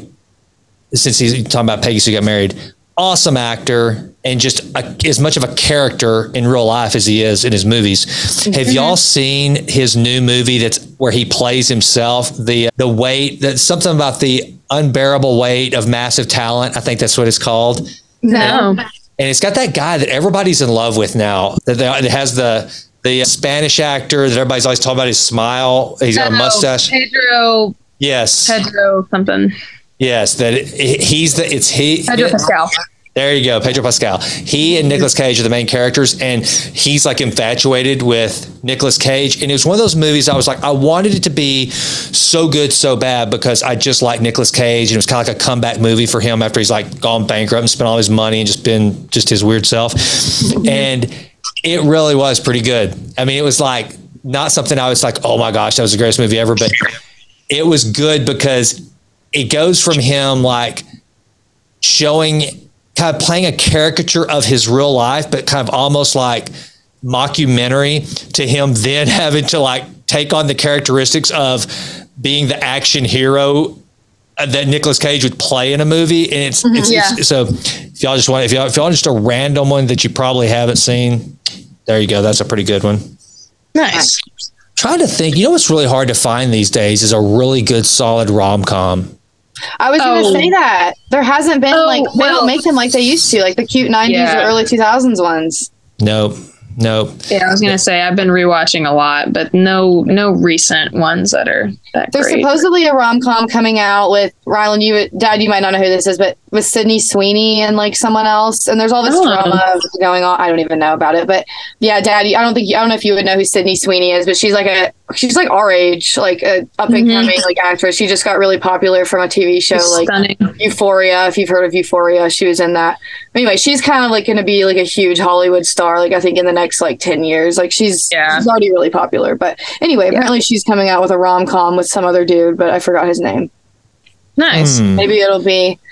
since 0.94 1.20
he's 1.20 1.44
talking 1.44 1.62
about 1.70 1.82
Peggy 1.84 2.00
Sue 2.00 2.12
got 2.14 2.24
married, 2.24 2.56
awesome 2.98 3.38
actor 3.38 4.14
and 4.26 4.40
just 4.40 4.76
a, 4.76 4.98
as 5.08 5.20
much 5.20 5.38
of 5.38 5.44
a 5.44 5.54
character 5.56 6.32
in 6.34 6.48
real 6.48 6.66
life 6.66 6.96
as 6.96 7.06
he 7.06 7.24
is 7.24 7.46
in 7.46 7.54
his 7.54 7.66
movies. 7.66 8.46
Have 8.46 8.72
y'all 8.72 8.94
mm-hmm. 8.94 8.96
seen 8.96 9.68
his 9.68 9.96
new 9.96 10.22
movie 10.22 10.58
that's 10.58 10.84
where 10.98 11.12
he 11.12 11.26
plays 11.26 11.68
himself? 11.68 12.36
The 12.36 12.70
the 12.76 12.88
weight 12.88 13.42
that 13.42 13.60
something 13.60 13.94
about 13.94 14.20
the 14.20 14.54
unbearable 14.70 15.40
weight 15.40 15.74
of 15.74 15.88
massive 15.88 16.28
talent. 16.28 16.76
I 16.76 16.82
think 16.82 17.00
that's 17.00 17.18
what 17.18 17.28
it's 17.28 17.40
called. 17.40 17.90
No. 18.22 18.76
And 19.20 19.28
it's 19.28 19.40
got 19.40 19.56
that 19.56 19.74
guy 19.74 19.98
that 19.98 20.10
everybody's 20.10 20.62
in 20.62 20.70
love 20.70 20.98
with 20.98 21.16
now. 21.16 21.56
That 21.66 21.78
that 21.78 22.04
has 22.06 22.36
the 22.36 22.74
the 23.04 23.24
Spanish 23.24 23.80
actor 23.80 24.28
that 24.28 24.38
everybody's 24.38 24.66
always 24.66 24.80
talking 24.80 24.98
about 24.98 25.08
his 25.08 25.20
smile. 25.20 25.98
He's 26.00 26.18
got 26.18 26.32
a 26.32 26.36
oh, 26.36 26.38
mustache. 26.38 26.90
Pedro 26.90 27.76
Yes, 28.00 28.48
Pedro 28.48 29.08
something. 29.10 29.52
Yes. 30.00 30.36
That 30.36 30.54
it, 30.54 31.02
he's 31.02 31.36
the 31.36 31.46
it's 31.46 31.70
he. 31.70 32.04
Pedro 32.06 32.28
it- 32.28 32.32
Pascal. 32.32 32.70
there 33.14 33.36
you 33.36 33.46
go, 33.46 33.60
Pedro 33.60 33.84
Pascal. 33.84 34.20
He 34.20 34.78
and 34.78 34.84
mm-hmm. 34.84 34.90
Nicolas 34.90 35.14
Cage 35.14 35.40
are 35.40 35.44
the 35.44 35.50
main 35.50 35.68
characters, 35.68 36.22
and 36.22 36.46
he's 36.46 37.06
like 37.06 37.22
infatuated 37.22 38.02
with 38.02 38.64
Nicolas 38.64 38.98
Cage. 38.98 39.42
And 39.42 39.52
it 39.52 39.56
was 39.56 39.66
one 39.66 39.74
of 39.74 39.80
those 39.80 39.96
movies 39.96 40.30
I 40.30 40.36
was 40.36 40.48
like, 40.48 40.64
I 40.64 40.72
wanted 40.72 41.16
it 41.16 41.24
to 41.24 41.30
be 41.30 41.70
so 41.72 42.48
good, 42.48 42.72
so 42.72 42.96
bad 42.96 43.30
because 43.30 43.64
I 43.64 43.76
just 43.76 44.02
like 44.02 44.22
Nicolas 44.22 44.52
Cage, 44.52 44.90
and 44.90 44.96
it 44.96 44.98
was 44.98 45.06
kind 45.06 45.22
of 45.22 45.28
like 45.28 45.42
a 45.42 45.44
comeback 45.44 45.80
movie 45.80 46.06
for 46.06 46.20
him 46.20 46.42
after 46.42 46.60
he's 46.60 46.72
like 46.72 47.02
gone 47.02 47.26
bankrupt 47.28 47.62
and 47.62 47.70
spent 47.70 47.88
all 47.88 47.98
his 47.98 48.10
money 48.10 48.40
and 48.40 48.48
just 48.48 48.64
been 48.64 49.10
just 49.10 49.30
his 49.30 49.44
weird 49.44 49.66
self. 49.66 49.94
Mm-hmm. 49.94 50.68
and 50.68 51.28
it 51.64 51.82
really 51.82 52.16
was 52.16 52.40
pretty 52.40 52.62
good. 52.62 52.96
I 53.18 53.26
mean, 53.26 53.38
it 53.38 53.44
was 53.44 53.60
like 53.60 53.96
not 54.24 54.52
something 54.52 54.78
I 54.78 54.90
was 54.90 55.04
like, 55.04 55.18
oh 55.24 55.38
my 55.38 55.52
gosh, 55.52 55.76
that 55.78 55.82
was 55.82 55.92
the 55.92 55.98
greatest 55.98 56.20
movie 56.20 56.38
ever, 56.38 56.56
but 56.56 56.72
it 57.50 57.66
was 57.66 57.92
good 57.92 58.26
because 58.26 58.92
it 59.34 59.52
goes 59.52 59.84
from 59.84 60.00
him 60.00 60.42
like 60.42 60.84
showing 61.82 62.42
kind 62.96 63.16
of 63.16 63.22
playing 63.22 63.46
a 63.46 63.52
caricature 63.52 64.30
of 64.30 64.44
his 64.46 64.68
real 64.68 64.94
life, 64.94 65.30
but 65.30 65.46
kind 65.46 65.68
of 65.68 65.74
almost 65.74 66.16
like 66.16 66.50
mockumentary 67.04 68.32
to 68.34 68.48
him 68.48 68.74
then 68.74 69.08
having 69.24 69.46
to 69.46 69.60
like 69.60 69.84
take 70.08 70.34
on 70.34 70.48
the 70.48 70.56
characteristics 70.56 71.32
of 71.32 71.66
being 72.20 72.48
the 72.48 72.62
action 72.64 73.06
hero 73.06 73.78
uh, 74.38 74.46
that 74.46 74.68
Nicolas 74.68 74.98
Cage 75.00 75.24
would 75.24 75.38
play 75.38 75.74
in 75.74 75.82
a 75.82 75.86
movie. 75.86 76.26
And 76.26 76.42
it's, 76.44 76.64
it's, 76.66 76.92
Yeah. 76.92 77.02
it's 77.18 77.28
so 77.28 77.48
if 77.50 78.02
y'all 78.04 78.16
just 78.16 78.30
want, 78.30 78.46
if 78.46 78.52
y'all, 78.52 78.68
if 78.68 78.76
y'all 78.76 78.90
just 78.90 79.08
a 79.08 79.12
random 79.12 79.70
one 79.70 79.88
that 79.88 80.04
you 80.04 80.10
probably 80.10 80.48
haven't 80.48 80.78
seen, 80.78 81.38
there 81.86 82.00
you 82.00 82.08
go. 82.08 82.22
That's 82.22 82.40
a 82.40 82.46
pretty 82.46 82.64
good 82.64 82.84
one. 82.84 83.00
Nice. 83.76 84.20
Trying 84.76 85.00
to 85.00 85.08
think, 85.08 85.36
you 85.36 85.44
know 85.44 85.52
what's 85.52 85.70
really 85.70 85.88
hard 85.88 86.08
to 86.10 86.14
find 86.14 86.54
these 86.54 86.70
days 86.70 87.02
is 87.04 87.12
a 87.14 87.20
really 87.20 87.62
good 87.62 87.86
solid 87.86 88.30
rom 88.30 88.64
com. 88.64 89.17
I 89.80 89.92
was 89.92 90.02
Oh. 90.02 90.06
gonna 90.24 90.32
say 90.40 90.48
oh. 90.48 90.52
that 90.52 90.94
there 91.12 91.24
hasn't 91.24 91.62
been 91.62 91.74
Oh, 91.74 91.86
like 91.86 92.04
they 92.04 92.10
well- 92.16 92.38
don't 92.38 92.48
make 92.48 92.64
them 92.64 92.76
like 92.76 92.92
they 92.92 93.02
used 93.02 93.30
to, 93.32 93.42
like 93.42 93.56
the 93.56 93.66
cute 93.66 93.90
'90s 93.92 94.10
Yeah. 94.10 94.44
or 94.44 94.48
early 94.48 94.64
2000s 94.64 95.22
ones. 95.22 95.72
Nope. 96.02 96.36
Nope. 96.80 97.10
Yeah, 97.30 97.48
I 97.48 97.52
was 97.52 97.60
gonna 97.60 97.80
say 97.80 98.02
I've 98.02 98.16
been 98.16 98.28
rewatching 98.28 98.88
a 98.88 98.94
lot, 98.94 99.34
but 99.34 99.52
no 99.52 100.04
no 100.06 100.30
recent 100.32 100.94
ones 100.94 101.32
that 101.32 101.48
are 101.48 101.72
that 101.96 102.12
There's 102.12 102.28
great. 102.28 102.44
supposedly 102.44 102.86
a 102.86 102.94
rom 102.94 103.20
com 103.20 103.48
coming 103.48 103.80
out 103.80 104.12
with 104.12 104.32
Rylan. 104.46 104.84
You, 104.84 105.10
Dad, 105.18 105.42
you 105.42 105.50
might 105.50 105.62
not 105.62 105.74
know 105.74 105.80
who 105.80 105.86
this 105.90 106.06
is, 106.06 106.20
but 106.20 106.38
with 106.58 106.66
Sydney 106.66 107.00
Sweeney 107.00 107.62
and 107.62 107.78
like 107.78 107.96
someone 107.96 108.26
else, 108.26 108.68
and 108.68 108.82
there's 108.82 108.92
all 108.92 109.04
this 109.04 109.14
Oh. 109.16 109.24
drama 109.24 109.80
going 110.02 110.24
on. 110.24 110.40
I 110.42 110.50
don't 110.50 110.60
even 110.60 110.80
know 110.80 110.94
about 110.94 111.14
it, 111.14 111.28
but 111.28 111.46
yeah, 111.80 112.02
Dad, 112.02 112.26
I 112.26 112.42
don't 112.44 112.56
think 112.56 112.74
I 112.76 112.80
don't 112.80 112.90
know 112.90 112.96
if 112.96 113.06
you 113.06 113.14
would 113.14 113.26
know 113.26 113.36
who 113.36 113.46
Sydney 113.46 113.76
Sweeney 113.76 114.12
is, 114.12 114.26
but 114.26 114.36
she's 114.36 114.54
like 114.54 114.66
a 114.66 114.92
she's 115.16 115.36
like 115.36 115.50
our 115.52 115.72
age, 115.72 116.18
like 116.18 116.42
a 116.42 116.68
up 116.80 116.90
and 116.90 117.08
coming 117.08 117.40
like 117.46 117.58
actress. 117.64 117.96
She 117.96 118.08
just 118.08 118.26
got 118.26 118.40
really 118.40 118.58
popular 118.58 119.06
from 119.06 119.22
a 119.22 119.28
TV 119.28 119.62
show 119.62 119.76
like 119.92 120.08
Stunning. 120.08 120.36
Euphoria. 120.60 121.28
If 121.28 121.38
you've 121.38 121.48
heard 121.50 121.64
of 121.66 121.74
Euphoria, 121.76 122.30
she 122.32 122.48
was 122.48 122.60
in 122.60 122.74
that. 122.74 122.98
Anyway, 123.36 123.56
she's 123.56 123.80
kind 123.82 124.04
of 124.04 124.10
like 124.10 124.26
going 124.26 124.38
to 124.38 124.44
be 124.44 124.66
like 124.66 124.78
a 124.78 124.84
huge 124.84 125.20
Hollywood 125.20 125.66
star. 125.68 126.00
Like 126.00 126.12
I 126.14 126.20
think 126.20 126.38
in 126.40 126.46
the 126.46 126.52
next 126.52 126.82
like 126.82 127.00
ten 127.00 127.24
years, 127.24 127.58
like 127.58 127.72
she's 127.72 128.10
Yeah. 128.12 128.38
she's 128.38 128.48
already 128.48 128.72
really 128.72 128.90
popular. 128.90 129.36
But 129.36 129.60
anyway, 129.80 130.10
apparently 130.10 130.42
she's 130.42 130.64
coming 130.64 130.90
out 130.90 131.02
with 131.04 131.12
a 131.12 131.18
rom 131.18 131.46
com 131.46 131.78
with 131.78 131.88
some 131.88 132.04
other 132.04 132.26
dude, 132.26 132.58
but 132.58 132.72
I 132.72 132.80
forgot 132.80 133.08
his 133.08 133.20
name. 133.20 133.52
Nice. 134.36 134.78
Hmm. 134.80 134.96
Maybe 134.96 135.20
it'll 135.20 135.44
be 135.44 135.80
the 135.80 135.87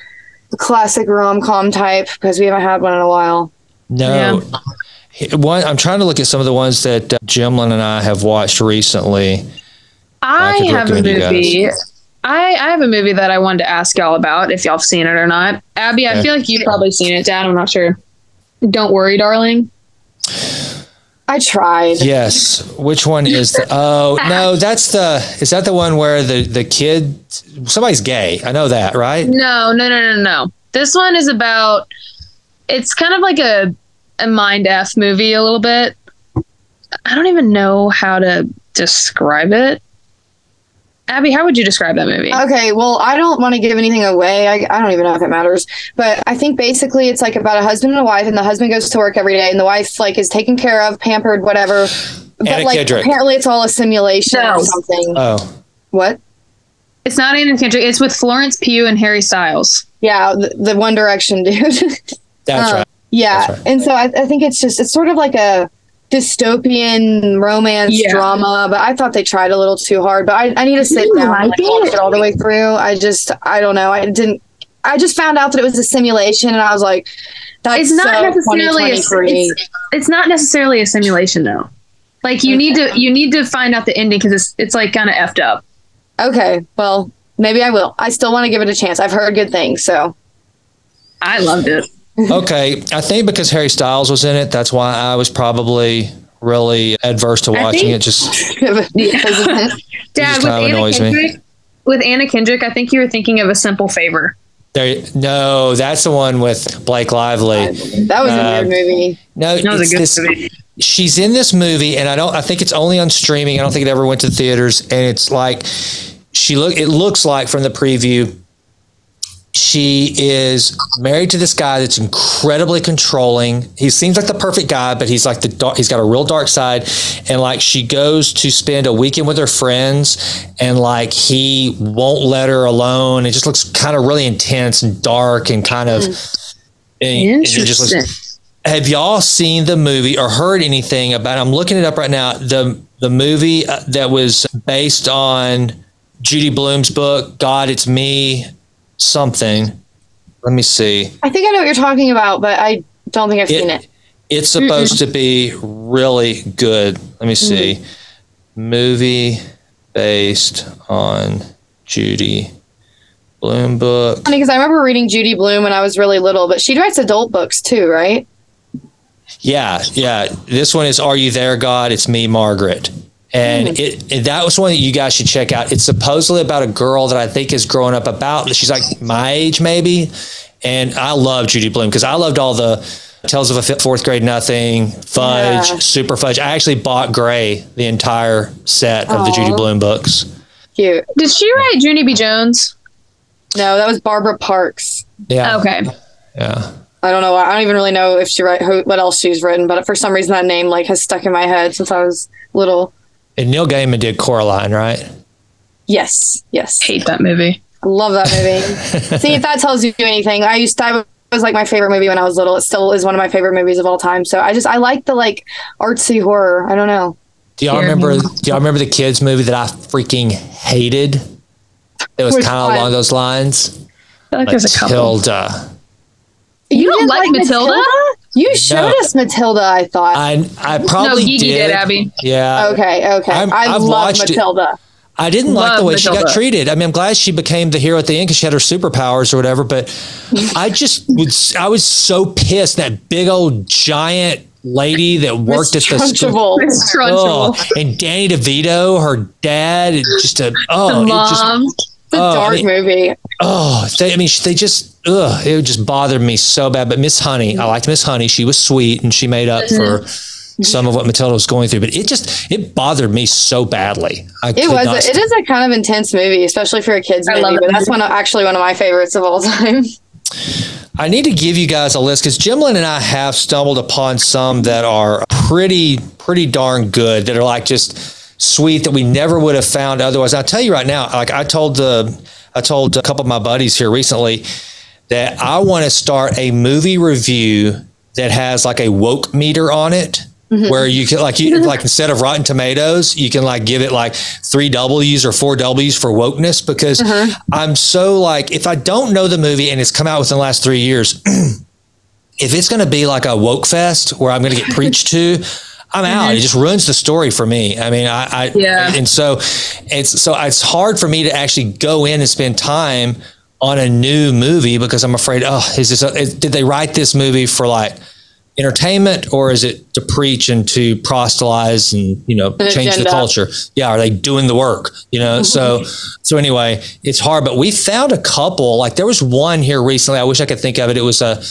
classic 0.57 1.07
rom 1.07 1.41
com 1.41 1.71
type 1.71 2.07
because 2.13 2.39
we 2.39 2.45
haven't 2.45 2.61
had 2.61 2.81
one 2.81 2.93
in 2.93 2.99
a 2.99 3.07
while. 3.07 3.51
No. 3.89 4.41
One, 5.33 5.63
I'm 5.63 5.77
trying 5.77 5.99
to 5.99 6.05
look 6.05 6.19
at 6.19 6.27
some 6.27 6.39
of 6.41 6.45
the 6.45 6.53
ones 6.53 6.83
that 6.83 7.13
uh, 7.13 7.17
Jimlin 7.25 7.71
and 7.71 7.81
I 7.81 8.01
have 8.01 8.23
watched 8.23 8.59
recently. 8.59 9.45
I 10.21 10.57
I, 10.59 10.65
have 10.65 10.89
a 10.89 10.93
recommend 10.93 11.05
you 11.07 11.19
guys. 11.19 11.31
movie. 11.31 11.69
I, 12.23 12.53
I 12.53 12.69
have 12.71 12.81
a 12.81 12.87
movie 12.87 13.13
that 13.13 13.29
I 13.31 13.37
wanted 13.37 13.59
to 13.59 13.69
ask 13.69 13.97
y'all 13.97 14.15
about 14.15 14.51
if 14.51 14.65
y'all 14.65 14.73
have 14.73 14.81
seen 14.81 15.05
it 15.05 15.11
or 15.11 15.27
not. 15.27 15.63
Abby, 15.75 16.07
I 16.07 16.13
Okay. 16.13 16.23
feel 16.23 16.35
like 16.35 16.49
you've 16.49 16.63
probably 16.63 16.89
seen 16.91 17.13
it. 17.13 17.25
Dad, 17.25 17.45
I'm 17.45 17.53
not 17.53 17.69
sure. 17.69 17.99
Don't 18.69 18.91
worry, 18.91 19.17
darling. 19.17 19.69
I 21.27 21.39
tried. 21.39 22.01
Yes. 22.01 22.71
Which 22.77 23.07
one 23.07 23.25
is 23.25 23.53
the? 23.53 23.65
Oh 23.71 24.17
no, 24.29 24.55
that's 24.55 24.91
the. 24.91 25.15
Is 25.41 25.49
that 25.49 25.65
the 25.65 25.73
one 25.73 25.97
where 25.97 26.21
the 26.21 26.43
the 26.43 26.63
kid? 26.63 27.19
Somebody's 27.67 28.01
gay. 28.01 28.41
I 28.43 28.51
know 28.51 28.67
that, 28.67 28.95
right? 28.95 29.27
No, 29.27 29.73
no, 29.73 29.89
no, 29.89 30.15
no, 30.15 30.21
no. 30.21 30.51
This 30.71 30.93
one 30.93 31.15
is 31.15 31.27
about. 31.27 31.87
It's 32.67 32.93
kind 32.93 33.13
of 33.13 33.21
like 33.21 33.39
a 33.39 33.75
a 34.19 34.27
mind 34.27 34.67
f 34.67 34.95
movie 34.95 35.33
a 35.33 35.41
little 35.41 35.59
bit. 35.59 35.95
I 37.05 37.15
don't 37.15 37.27
even 37.27 37.51
know 37.51 37.89
how 37.89 38.19
to 38.19 38.47
describe 38.73 39.51
it. 39.51 39.81
Abby, 41.07 41.29
how 41.31 41.43
would 41.45 41.55
you 41.57 41.63
describe 41.63 41.95
that 41.97 42.07
movie? 42.07 42.33
Okay, 42.33 42.71
well, 42.71 42.97
I 42.99 43.15
don't 43.15 43.39
want 43.39 43.53
to 43.53 43.59
give 43.61 43.77
anything 43.77 44.03
away. 44.03 44.47
I, 44.47 44.65
I 44.69 44.81
don't 44.81 44.91
even 44.91 45.03
know 45.03 45.13
if 45.13 45.21
it 45.21 45.27
matters, 45.29 45.67
but 45.95 46.23
I 46.25 46.35
think 46.35 46.57
basically 46.57 47.09
it's 47.09 47.21
like 47.21 47.35
about 47.35 47.57
a 47.57 47.61
husband 47.61 47.93
and 47.93 47.99
a 48.01 48.03
wife, 48.03 48.25
and 48.25 48.35
the 48.35 48.41
husband 48.43 48.71
goes 48.71 48.89
to 48.89 48.97
work 48.97 49.15
every 49.15 49.33
day, 49.33 49.49
and 49.51 49.59
the 49.59 49.65
wife 49.65 49.99
like 49.99 50.17
is 50.17 50.27
taken 50.29 50.57
care 50.57 50.81
of, 50.81 50.99
pampered, 50.99 51.43
whatever. 51.43 51.85
But 52.39 52.47
Anna 52.47 52.65
like 52.65 52.77
Kendrick. 52.77 53.05
apparently 53.05 53.35
it's 53.35 53.45
all 53.45 53.63
a 53.63 53.69
simulation 53.69 54.39
No. 54.41 54.55
or 54.55 54.63
something. 54.63 55.13
Oh, 55.15 55.63
what? 55.91 56.19
it's 57.05 57.17
not 57.17 57.35
Anna 57.37 57.55
Kendrick. 57.55 57.83
It's 57.83 57.99
with 57.99 58.13
Florence 58.15 58.57
Pugh 58.57 58.87
and 58.87 58.97
Harry 58.97 59.21
Styles. 59.21 59.85
Yeah, 60.01 60.33
the, 60.33 60.49
the 60.57 60.75
One 60.75 60.95
Direction 60.95 61.43
dude. 61.43 61.55
that's 62.45 62.71
Uh, 62.71 62.75
right. 62.77 62.87
yeah, 63.11 63.45
That's 63.47 63.59
right. 63.59 63.67
and 63.67 63.81
so 63.81 63.91
I, 63.91 64.05
I 64.05 64.25
think 64.25 64.41
it's 64.41 64.59
just 64.59 64.79
it's 64.79 64.91
sort 64.91 65.07
of 65.07 65.15
like 65.15 65.35
a 65.35 65.69
dystopian 66.11 67.41
romance 67.41 67.91
Yeah. 68.01 68.11
drama, 68.11 68.67
but 68.69 68.79
I 68.79 68.95
thought 68.95 69.13
they 69.13 69.23
tried 69.23 69.51
a 69.51 69.57
little 69.57 69.77
too 69.77 70.01
hard. 70.01 70.25
But 70.25 70.35
I, 70.35 70.53
I 70.57 70.65
need 70.65 70.77
to 70.77 70.85
sit 70.85 71.05
You 71.05 71.15
down 71.15 71.35
and 71.41 71.49
like 71.49 71.59
like, 71.59 71.69
watch 71.69 71.93
it? 71.93 71.99
all 71.99 72.11
the 72.11 72.19
way 72.19 72.31
through. 72.31 72.75
I 72.75 72.95
just 72.95 73.31
I 73.43 73.59
don't 73.61 73.75
know. 73.75 73.91
I 73.91 74.05
didn't. 74.09 74.41
I 74.83 74.97
just 74.97 75.15
found 75.17 75.37
out 75.37 75.51
that 75.51 75.59
it 75.59 75.63
was 75.63 75.77
a 75.79 75.83
simulation, 75.83 76.49
and 76.49 76.59
I 76.61 76.71
was 76.71 76.83
like, 76.83 77.07
"That's 77.63 77.81
It's 77.89 77.91
not 77.91 78.13
so 78.13 78.21
necessarily 78.21 78.91
a, 78.91 78.95
2023. 78.97 79.31
it's, 79.31 79.69
it's 79.93 80.09
not 80.09 80.27
necessarily 80.27 80.79
a 80.81 80.85
simulation 80.85 81.43
though. 81.43 81.69
Like 82.23 82.43
you 82.43 82.55
need 82.55 82.75
to 82.75 82.91
you 82.99 83.11
need 83.11 83.31
to 83.33 83.43
find 83.45 83.73
out 83.73 83.85
the 83.85 83.97
ending 83.97 84.19
because 84.19 84.31
it's 84.31 84.55
it's 84.57 84.75
like 84.75 84.93
kind 84.93 85.09
of 85.09 85.15
effed 85.15 85.41
up. 85.41 85.65
Okay, 86.19 86.65
well, 86.77 87.11
maybe 87.37 87.61
I 87.63 87.71
will. 87.71 87.95
I 87.99 88.09
still 88.09 88.31
want 88.31 88.45
to 88.45 88.49
give 88.49 88.61
it 88.61 88.69
a 88.69 88.75
chance. 88.75 88.99
I've 88.99 89.11
heard 89.11 89.33
good 89.35 89.49
things, 89.51 89.83
so 89.83 90.15
I 91.21 91.39
loved 91.39 91.67
it. 91.67 91.85
Okay, 92.17 92.81
I 92.93 93.01
think 93.01 93.25
because 93.25 93.49
Harry 93.51 93.69
Styles 93.69 94.09
was 94.09 94.23
in 94.23 94.35
it, 94.35 94.51
that's 94.51 94.71
why 94.71 94.93
I 94.93 95.15
was 95.15 95.29
probably 95.29 96.09
really 96.41 96.95
adverse 97.03 97.41
to 97.41 97.51
watching 97.51 97.81
think- 97.81 97.95
it. 97.95 97.99
Just 97.99 98.59
Dad, 98.59 98.89
just 100.13 100.43
with 100.43 100.45
Anna 100.53 100.75
annoys 100.75 100.99
me. 100.99 101.11
Kendrick, 101.11 101.41
with 101.85 102.01
Anna 102.03 102.27
Kendrick, 102.27 102.63
I 102.63 102.69
think 102.71 102.91
you 102.93 102.99
were 102.99 103.09
thinking 103.09 103.39
of 103.41 103.49
a 103.49 103.55
simple 103.55 103.87
favor. 103.89 104.35
there. 104.73 105.03
No, 105.13 105.75
that's 105.75 106.03
the 106.03 106.11
one 106.11 106.39
with 106.39 106.83
Blake 106.85 107.11
Lively. 107.11 107.57
that 108.07 108.23
was 108.23 108.31
Uh, 108.31 108.35
a 108.35 108.51
weird 108.51 108.67
movie. 108.69 109.19
No, 109.35 109.57
That 109.57 109.71
was 109.73 109.81
it's 109.81 109.91
a 109.91 109.95
good 109.95 110.01
this- 110.01 110.19
movie. 110.19 110.49
she's 110.79 111.17
in 111.17 111.33
this 111.33 111.53
movie 111.53 111.97
and 111.97 112.07
I 112.09 112.15
don't 112.15 112.35
I 112.35 112.41
think 112.41 112.61
it's 112.61 112.73
only 112.73 112.99
on 112.99 113.09
streaming. 113.09 113.59
I 113.59 113.63
don't 113.63 113.71
think 113.71 113.85
it 113.85 113.89
ever 113.89 114.05
went 114.05 114.21
to 114.21 114.29
theaters 114.29 114.81
and 114.81 115.01
it's 115.05 115.31
like 115.31 115.63
she 116.33 116.55
look 116.57 116.75
it 116.77 116.87
looks 116.87 117.23
like 117.25 117.47
from 117.47 117.63
the 117.63 117.69
preview 117.69 118.35
she 119.55 120.13
is 120.17 120.77
married 120.99 121.29
to 121.29 121.37
this 121.37 121.53
guy 121.53 121.79
that's 121.79 121.97
incredibly 121.97 122.81
controlling. 122.81 123.65
He 123.77 123.89
seems 123.89 124.17
like 124.17 124.27
the 124.27 124.33
perfect 124.33 124.67
guy, 124.67 124.95
but 124.95 125.07
he's 125.07 125.25
like 125.25 125.39
the 125.39 125.47
dark, 125.47 125.77
he's 125.77 125.87
got 125.87 125.99
a 125.99 126.03
real 126.03 126.25
dark 126.25 126.49
side 126.49 126.89
and 127.29 127.39
like 127.39 127.61
she 127.61 127.87
goes 127.87 128.33
to 128.33 128.51
spend 128.51 128.85
a 128.85 128.93
weekend 128.93 129.27
with 129.27 129.37
her 129.37 129.47
friends 129.47 130.45
and 130.59 130.77
like 130.77 131.13
he 131.13 131.75
won't 131.79 132.25
let 132.25 132.49
her 132.49 132.65
alone. 132.65 133.25
It 133.25 133.31
just 133.31 133.45
looks 133.45 133.63
kind 133.63 133.95
of 133.95 134.03
really 134.03 134.25
intense 134.25 134.83
and 134.83 135.01
dark 135.01 135.49
and 135.49 135.63
kind 135.63 135.89
of 135.89 136.03
and 137.01 137.45
just 137.45 137.79
looks 137.79 137.93
Interesting. 137.93 138.41
have 138.65 138.87
y'all 138.87 139.21
seen 139.21 139.65
the 139.65 139.77
movie 139.77 140.17
or 140.17 140.29
heard 140.29 140.61
anything 140.61 141.13
about 141.13 141.37
i'm 141.37 141.49
looking 141.49 141.77
it 141.77 141.83
up 141.83 141.97
right 141.97 142.09
now 142.09 142.33
the 142.33 142.81
the 142.99 143.09
movie 143.09 143.65
uh, 143.67 143.81
that 143.87 144.09
was 144.09 144.45
based 144.65 145.07
on 145.09 145.71
judy 146.21 146.49
blume's 146.49 146.89
book 146.89 147.37
god 147.37 147.69
it's 147.69 147.85
me 147.85 148.45
something 148.97 149.67
let 150.43 150.53
me 150.53 150.61
see 150.61 151.11
I 151.23 151.29
think 151.29 151.47
I 151.47 151.51
know 151.51 151.59
what 151.59 151.65
you're 151.65 151.75
talking 151.75 152.11
about, 152.11 152.41
but 152.41 152.59
I 152.59 152.83
don't 153.09 153.29
think 153.29 153.41
I've 153.41 153.47
seen 153.47 153.69
it. 153.69 153.87
it's 154.29 154.49
supposed 154.49 154.99
to 154.99 155.07
be 155.07 155.53
really 155.61 156.41
good 156.43 156.99
let 157.19 157.27
me 157.27 157.35
see 157.35 157.75
mm-hmm. 157.75 158.69
movie 158.69 159.37
based 159.93 160.67
on 160.89 161.41
judy 161.85 162.49
blume 163.39 163.77
book 163.77 164.23
Funny 164.25 164.37
because 164.37 164.49
I 164.49 164.55
remember 164.55 164.81
reading 164.81 165.07
Judy 165.07 165.35
Blume 165.35 165.63
when 165.63 165.73
I 165.73 165.81
was 165.81 165.97
really 165.97 166.19
little, 166.19 166.47
but 166.47 166.61
she 166.61 166.77
writes 166.77 166.97
adult 166.97 167.31
books 167.31 167.61
too, 167.61 167.87
right? 167.87 168.27
Yeah, 169.39 169.83
yeah. 169.93 170.27
This 170.45 170.73
one 170.73 170.85
is 170.85 170.99
"Are 170.99 171.15
You 171.15 171.31
There, 171.31 171.57
God?" 171.57 171.91
It's 171.91 172.07
me, 172.07 172.27
Margaret, 172.27 172.89
and 173.35 173.67
hmm. 173.67 173.73
it, 173.77 174.11
it 174.11 174.23
that 174.25 174.45
was 174.45 174.57
one 174.57 174.71
that 174.71 174.77
you 174.77 174.93
guys 174.93 175.13
should 175.13 175.27
check 175.27 175.51
out. 175.51 175.71
It's 175.71 175.83
supposedly 175.83 176.41
about 176.41 176.63
a 176.63 176.67
girl 176.67 177.07
that 177.09 177.17
I 177.17 177.27
think 177.27 177.51
is 177.53 177.65
growing 177.65 177.93
up 177.93 178.07
about. 178.07 178.53
She's 178.55 178.71
like 178.71 179.01
my 179.01 179.31
age, 179.31 179.59
maybe, 179.59 180.09
and 180.63 180.93
I 180.95 181.11
love 181.11 181.47
Judy 181.47 181.69
Blume 181.69 181.89
because 181.89 182.03
I 182.03 182.13
loved 182.13 182.39
all 182.39 182.53
the 182.53 182.77
Tales 183.27 183.51
of 183.51 183.57
a 183.57 183.79
Fourth 183.79 184.03
Grade 184.03 184.23
Nothing, 184.23 184.87
Fudge, 184.87 185.69
Yeah. 185.69 185.79
Super 185.79 186.15
Fudge. 186.15 186.39
I 186.39 186.55
actually 186.55 186.75
bought 186.75 187.11
Gray, 187.11 187.65
the 187.75 187.85
entire 187.85 188.53
set 188.65 189.09
of 189.09 189.25
the 189.25 189.31
Judy 189.31 189.53
Blume 189.53 189.79
books. 189.79 190.31
Cute. 190.75 191.05
Did 191.17 191.31
she 191.31 191.51
write 191.55 191.75
Junie 191.79 192.03
B. 192.03 192.13
Jones? 192.13 192.75
No, 193.55 193.77
that 193.77 193.87
was 193.87 193.99
Barbara 194.01 194.37
Parks. 194.37 195.05
Yeah, 195.27 195.57
Okay. 195.57 195.83
yeah. 196.35 196.71
I 197.01 197.11
don't 197.11 197.21
know. 197.21 197.35
I 197.35 197.53
don't 197.53 197.61
even 197.61 197.75
really 197.75 197.91
know 197.91 198.17
if 198.17 198.27
she 198.27 198.41
write 198.41 198.61
who, 198.61 198.81
what 198.81 198.97
else 198.97 199.19
she's 199.19 199.43
written, 199.43 199.67
but 199.67 199.85
for 199.85 199.93
some 199.93 200.11
reason 200.11 200.31
that 200.31 200.45
name 200.45 200.67
like 200.67 200.87
has 200.87 201.01
stuck 201.01 201.23
in 201.23 201.31
my 201.31 201.45
head 201.45 201.75
since 201.75 201.91
I 201.91 202.03
was 202.03 202.27
little. 202.53 202.93
And 203.37 203.51
Neil 203.51 203.67
Gaiman 203.67 203.99
did 203.99 204.17
Coraline, 204.17 204.71
right? 204.71 205.11
Yes, 205.87 206.43
yes, 206.51 206.81
Hate 206.81 207.05
that 207.05 207.21
movie. 207.21 207.61
Love 207.83 208.13
that 208.13 208.31
movie. 208.31 209.19
See 209.19 209.33
if 209.35 209.43
that 209.43 209.59
tells 209.59 209.83
you 209.83 209.93
anything. 209.99 210.43
I 210.43 210.55
used 210.55 210.77
to. 210.79 210.83
I 210.85 211.03
was 211.31 211.43
like 211.43 211.53
my 211.53 211.65
favorite 211.65 211.91
movie 211.91 212.07
when 212.07 212.17
I 212.17 212.23
was 212.23 212.37
little. 212.37 212.55
It 212.55 212.61
still 212.61 212.91
is 212.91 213.05
one 213.05 213.13
of 213.13 213.19
my 213.19 213.29
favorite 213.29 213.53
movies 213.53 213.77
of 213.77 213.85
all 213.85 213.97
time. 213.97 214.25
So 214.25 214.39
I 214.39 214.53
just 214.53 214.65
I 214.65 214.77
like 214.77 215.05
the 215.05 215.13
like 215.13 215.45
artsy 215.79 216.21
horror. 216.21 216.67
I 216.67 216.75
don't 216.75 216.87
know. 216.87 217.17
Do 217.57 217.65
y'all 217.65 217.75
Here. 217.75 217.83
remember? 217.83 218.17
Do 218.17 218.49
y'all 218.49 218.57
remember 218.57 218.79
the 218.79 218.89
kids 218.89 219.21
movie 219.21 219.43
that 219.43 219.53
I 219.53 219.67
freaking 219.67 220.31
hated? 220.31 221.21
It 222.17 222.23
was 222.23 222.35
kind 222.35 222.47
of 222.47 222.73
along 222.73 222.91
those 222.91 223.11
lines. 223.11 223.77
I 223.77 224.29
feel 224.29 224.39
like 224.39 224.49
there's 224.49 224.75
a 224.75 224.79
couple. 224.79 224.95
Matilda. 224.95 225.71
You 226.71 226.89
don't 226.89 227.07
didn't 227.07 227.09
like 227.09 227.31
Matilda? 227.31 227.83
You 228.35 228.55
showed 228.55 228.89
No. 228.89 228.93
us 228.99 229.15
Matilda. 229.15 229.63
I 229.63 229.85
thought. 229.85 230.15
I 230.17 230.47
I 230.59 230.79
probably 230.85 231.23
Gigi 231.23 231.47
did, 231.47 231.71
Abby. 231.71 232.11
Yeah. 232.21 232.67
okay, 232.73 233.13
okay. 233.19 233.31
I'm- 233.31 233.51
I 233.53 233.67
I've 233.75 233.81
love 233.81 233.89
watched 234.07 234.23
it. 234.29 234.29
Matilda. 234.35 234.77
I 235.17 235.29
didn't 235.29 235.53
like 235.53 235.77
the 235.77 235.83
Love 235.83 235.85
way 235.85 235.95
she 235.95 236.09
got 236.09 236.27
treated. 236.33 236.67
I 236.67 236.75
mean, 236.75 236.83
I'm 236.83 236.91
glad 236.91 237.15
she 237.15 237.31
became 237.31 237.71
the 237.71 237.79
hero 237.79 237.97
at 237.97 238.05
the 238.05 238.17
end 238.17 238.27
because 238.27 238.35
she 238.35 238.45
had 238.45 238.51
her 238.51 238.59
superpowers 238.59 239.33
or 239.33 239.37
whatever. 239.37 239.63
But 239.63 239.87
I 240.57 240.69
just 240.69 241.05
was 241.07 241.55
I 241.55 241.69
was 241.69 241.85
so 241.85 242.25
pissed 242.25 242.75
that 242.77 243.07
big 243.07 243.29
old 243.29 243.65
giant 243.65 244.41
lady 244.65 245.15
that 245.19 245.37
worked 245.37 245.73
at 245.75 245.83
the 245.83 245.99
school. 245.99 246.57
It's 246.59 246.93
Oh, 246.99 247.55
and 247.77 247.97
Danny 247.97 248.27
DeVito, 248.27 249.01
her 249.01 249.29
dad, 249.41 249.93
it 249.93 250.03
just 250.21 250.41
a 250.41 250.53
oh, 250.69 250.89
the 250.99 251.03
it 251.05 251.07
just 251.29 251.43
mom. 251.43 251.63
It's 251.63 251.94
a 252.15 252.29
Oh, 252.31 252.33
dark 252.33 252.57
it- 252.59 252.65
movie. 252.65 253.13
Oh, 253.41 253.87
they, 253.99 254.13
I 254.13 254.17
mean, 254.17 254.29
they 254.43 254.53
just, 254.53 254.95
ugh, 255.07 255.45
it 255.45 255.61
just 255.63 255.85
bothered 255.85 256.21
me 256.21 256.37
so 256.37 256.69
bad. 256.69 256.87
But 256.89 256.99
Miss 256.99 257.19
Honey, 257.19 257.57
I 257.57 257.65
liked 257.65 257.87
Miss 257.87 258.03
Honey. 258.03 258.27
She 258.27 258.45
was 258.45 258.57
sweet 258.57 259.03
and 259.03 259.13
she 259.13 259.27
made 259.27 259.49
up 259.49 259.65
mm-hmm. 259.65 260.03
for 260.03 260.07
some 260.63 260.87
of 260.87 260.95
what 260.95 261.05
Matilda 261.05 261.33
was 261.33 261.45
going 261.47 261.67
through. 261.67 261.81
But 261.81 261.95
it 261.95 262.07
just, 262.07 262.49
it 262.51 262.73
bothered 262.73 263.11
me 263.11 263.25
so 263.25 263.65
badly. 263.65 264.25
I 264.41 264.49
It 264.51 264.69
was. 264.69 264.85
not 264.85 264.95
A, 265.03 265.09
it 265.09 265.17
is 265.17 265.31
a 265.33 265.43
kind 265.43 265.69
of 265.69 265.77
intense 265.77 266.13
movie, 266.13 266.45
especially 266.45 266.81
for 266.81 266.93
a 266.95 267.01
kids 267.01 267.27
I 267.27 267.33
movie. 267.33 267.43
love 267.43 267.55
But 267.59 267.63
it. 267.65 267.71
that's 267.73 267.89
one 267.89 268.01
of, 268.01 268.09
actually 268.09 268.45
one 268.45 268.55
of 268.55 268.61
my 268.61 268.73
favorites 268.73 269.15
of 269.15 269.23
all 269.23 269.41
time. 269.41 269.83
I 270.97 271.09
need 271.09 271.25
to 271.25 271.31
give 271.33 271.57
you 271.57 271.67
guys 271.67 271.95
a 271.95 271.99
list 271.99 272.23
because 272.23 272.37
Jimlin 272.39 272.75
and 272.75 272.85
I 272.85 273.01
have 273.01 273.35
stumbled 273.35 273.77
upon 273.77 274.17
some 274.17 274.61
that 274.63 274.85
are 274.85 275.25
pretty, 275.29 275.97
pretty 276.17 276.45
darn 276.45 276.89
good 276.89 277.25
that 277.25 277.35
are 277.35 277.43
like 277.43 277.65
just 277.65 278.24
sweet 278.37 278.83
that 278.83 278.91
we 278.91 279.03
never 279.03 279.39
would 279.39 279.55
have 279.55 279.65
found 279.65 280.01
otherwise. 280.01 280.33
I'll 280.33 280.43
tell 280.43 280.61
you 280.61 280.73
right 280.73 280.87
now, 280.87 281.07
like 281.07 281.31
I 281.31 281.43
told 281.43 281.77
the, 281.77 282.29
I 282.53 282.61
told 282.61 282.97
a 282.97 283.01
couple 283.01 283.21
of 283.21 283.27
my 283.27 283.39
buddies 283.39 283.77
here 283.77 283.91
recently 283.91 284.45
that 285.09 285.39
I 285.39 285.59
want 285.59 285.85
to 285.85 285.91
start 285.91 286.37
a 286.37 286.51
movie 286.51 286.97
review 286.97 287.81
that 288.15 288.31
has 288.31 288.65
like 288.65 288.79
a 288.79 288.89
woke 288.89 289.33
meter 289.33 289.71
on 289.71 289.93
it. 289.93 290.25
Mm-hmm. 290.51 290.69
Where 290.69 290.85
you 290.85 291.07
can 291.07 291.19
like 291.21 291.39
you 291.39 291.55
mm-hmm. 291.55 291.65
like 291.65 291.81
instead 291.81 292.11
of 292.11 292.21
Rotten 292.21 292.43
Tomatoes, 292.43 293.17
you 293.17 293.31
can 293.31 293.43
like 293.43 293.65
give 293.65 293.81
it 293.81 293.91
like 293.91 294.13
three 294.13 294.69
W's 294.69 295.25
or 295.25 295.31
four 295.31 295.55
W's 295.55 295.99
for 295.99 296.11
wokeness 296.11 296.65
because 296.65 297.01
uh-huh. 297.01 297.33
I'm 297.51 297.75
so 297.75 298.21
like 298.21 298.51
if 298.51 298.67
I 298.67 298.75
don't 298.75 299.11
know 299.11 299.27
the 299.27 299.39
movie 299.39 299.71
and 299.71 299.81
it's 299.81 299.89
come 299.89 300.05
out 300.05 300.19
within 300.19 300.37
the 300.37 300.41
last 300.41 300.63
three 300.63 300.81
years, 300.81 301.19
if 301.25 302.53
it's 302.53 302.69
going 302.69 302.79
to 302.79 302.89
be 302.89 303.07
like 303.07 303.25
a 303.25 303.35
woke 303.35 303.65
fest 303.65 304.11
where 304.19 304.31
I'm 304.31 304.43
going 304.43 304.53
to 304.53 304.61
get 304.61 304.69
preached 304.75 305.07
to, 305.07 305.43
I'm 305.93 306.05
out. 306.05 306.29
Mm-hmm. 306.29 306.37
It 306.37 306.41
just 306.41 306.55
ruins 306.55 306.87
the 306.87 306.93
story 306.93 307.31
for 307.31 307.45
me. 307.45 307.79
I 307.79 307.89
mean, 307.89 308.07
I, 308.07 308.27
I 308.31 308.51
Yeah. 308.55 308.93
and 308.93 309.07
so 309.07 309.37
it's 309.39 310.21
so 310.21 310.33
it's 310.39 310.61
hard 310.61 310.99
for 310.99 311.07
me 311.07 311.23
to 311.23 311.31
actually 311.31 311.73
go 311.73 312.05
in 312.05 312.19
and 312.19 312.29
spend 312.29 312.57
time 312.57 313.15
on 313.61 313.79
a 313.79 313.89
new 313.89 314.33
movie 314.33 314.77
because 314.77 315.03
I'm 315.03 315.15
afraid, 315.15 315.43
oh, 315.45 315.65
is 315.77 315.89
this? 315.89 316.03
A, 316.03 316.07
is, 316.09 316.33
did 316.33 316.51
they 316.51 316.63
write 316.63 316.93
this 316.93 317.15
movie 317.15 317.45
for 317.45 317.67
like 317.67 317.95
entertainment 318.57 319.33
or 319.33 319.51
is 319.51 319.65
it 319.65 319.93
to 319.93 320.01
preach 320.01 320.47
and 320.47 320.67
to 320.69 320.95
proselytize 320.97 321.91
and 321.91 322.23
you 322.25 322.35
know 322.35 322.55
An 322.59 322.69
change 322.71 322.95
the 322.95 323.05
culture? 323.05 323.47
Yeah, 323.75 323.89
are 323.89 323.97
they 323.97 324.09
doing 324.09 324.47
the 324.47 324.55
work? 324.55 324.91
You 325.11 325.19
know, 325.19 325.43
so 325.43 325.79
mm-hmm. 325.79 326.19
so 326.21 326.37
anyway, 326.37 326.83
it's 327.03 327.19
hard. 327.19 327.45
But 327.45 327.57
we 327.57 327.71
found 327.71 328.11
a 328.11 328.21
couple. 328.21 328.77
Like 328.77 328.95
there 328.95 329.05
was 329.05 329.21
one 329.21 329.61
here 329.61 329.81
recently. 329.81 330.19
I 330.19 330.23
wish 330.23 330.41
I 330.41 330.45
could 330.45 330.59
think 330.59 330.77
of 330.77 330.89
it. 330.89 330.97
It 330.97 331.01
was 331.01 331.21
a 331.21 331.41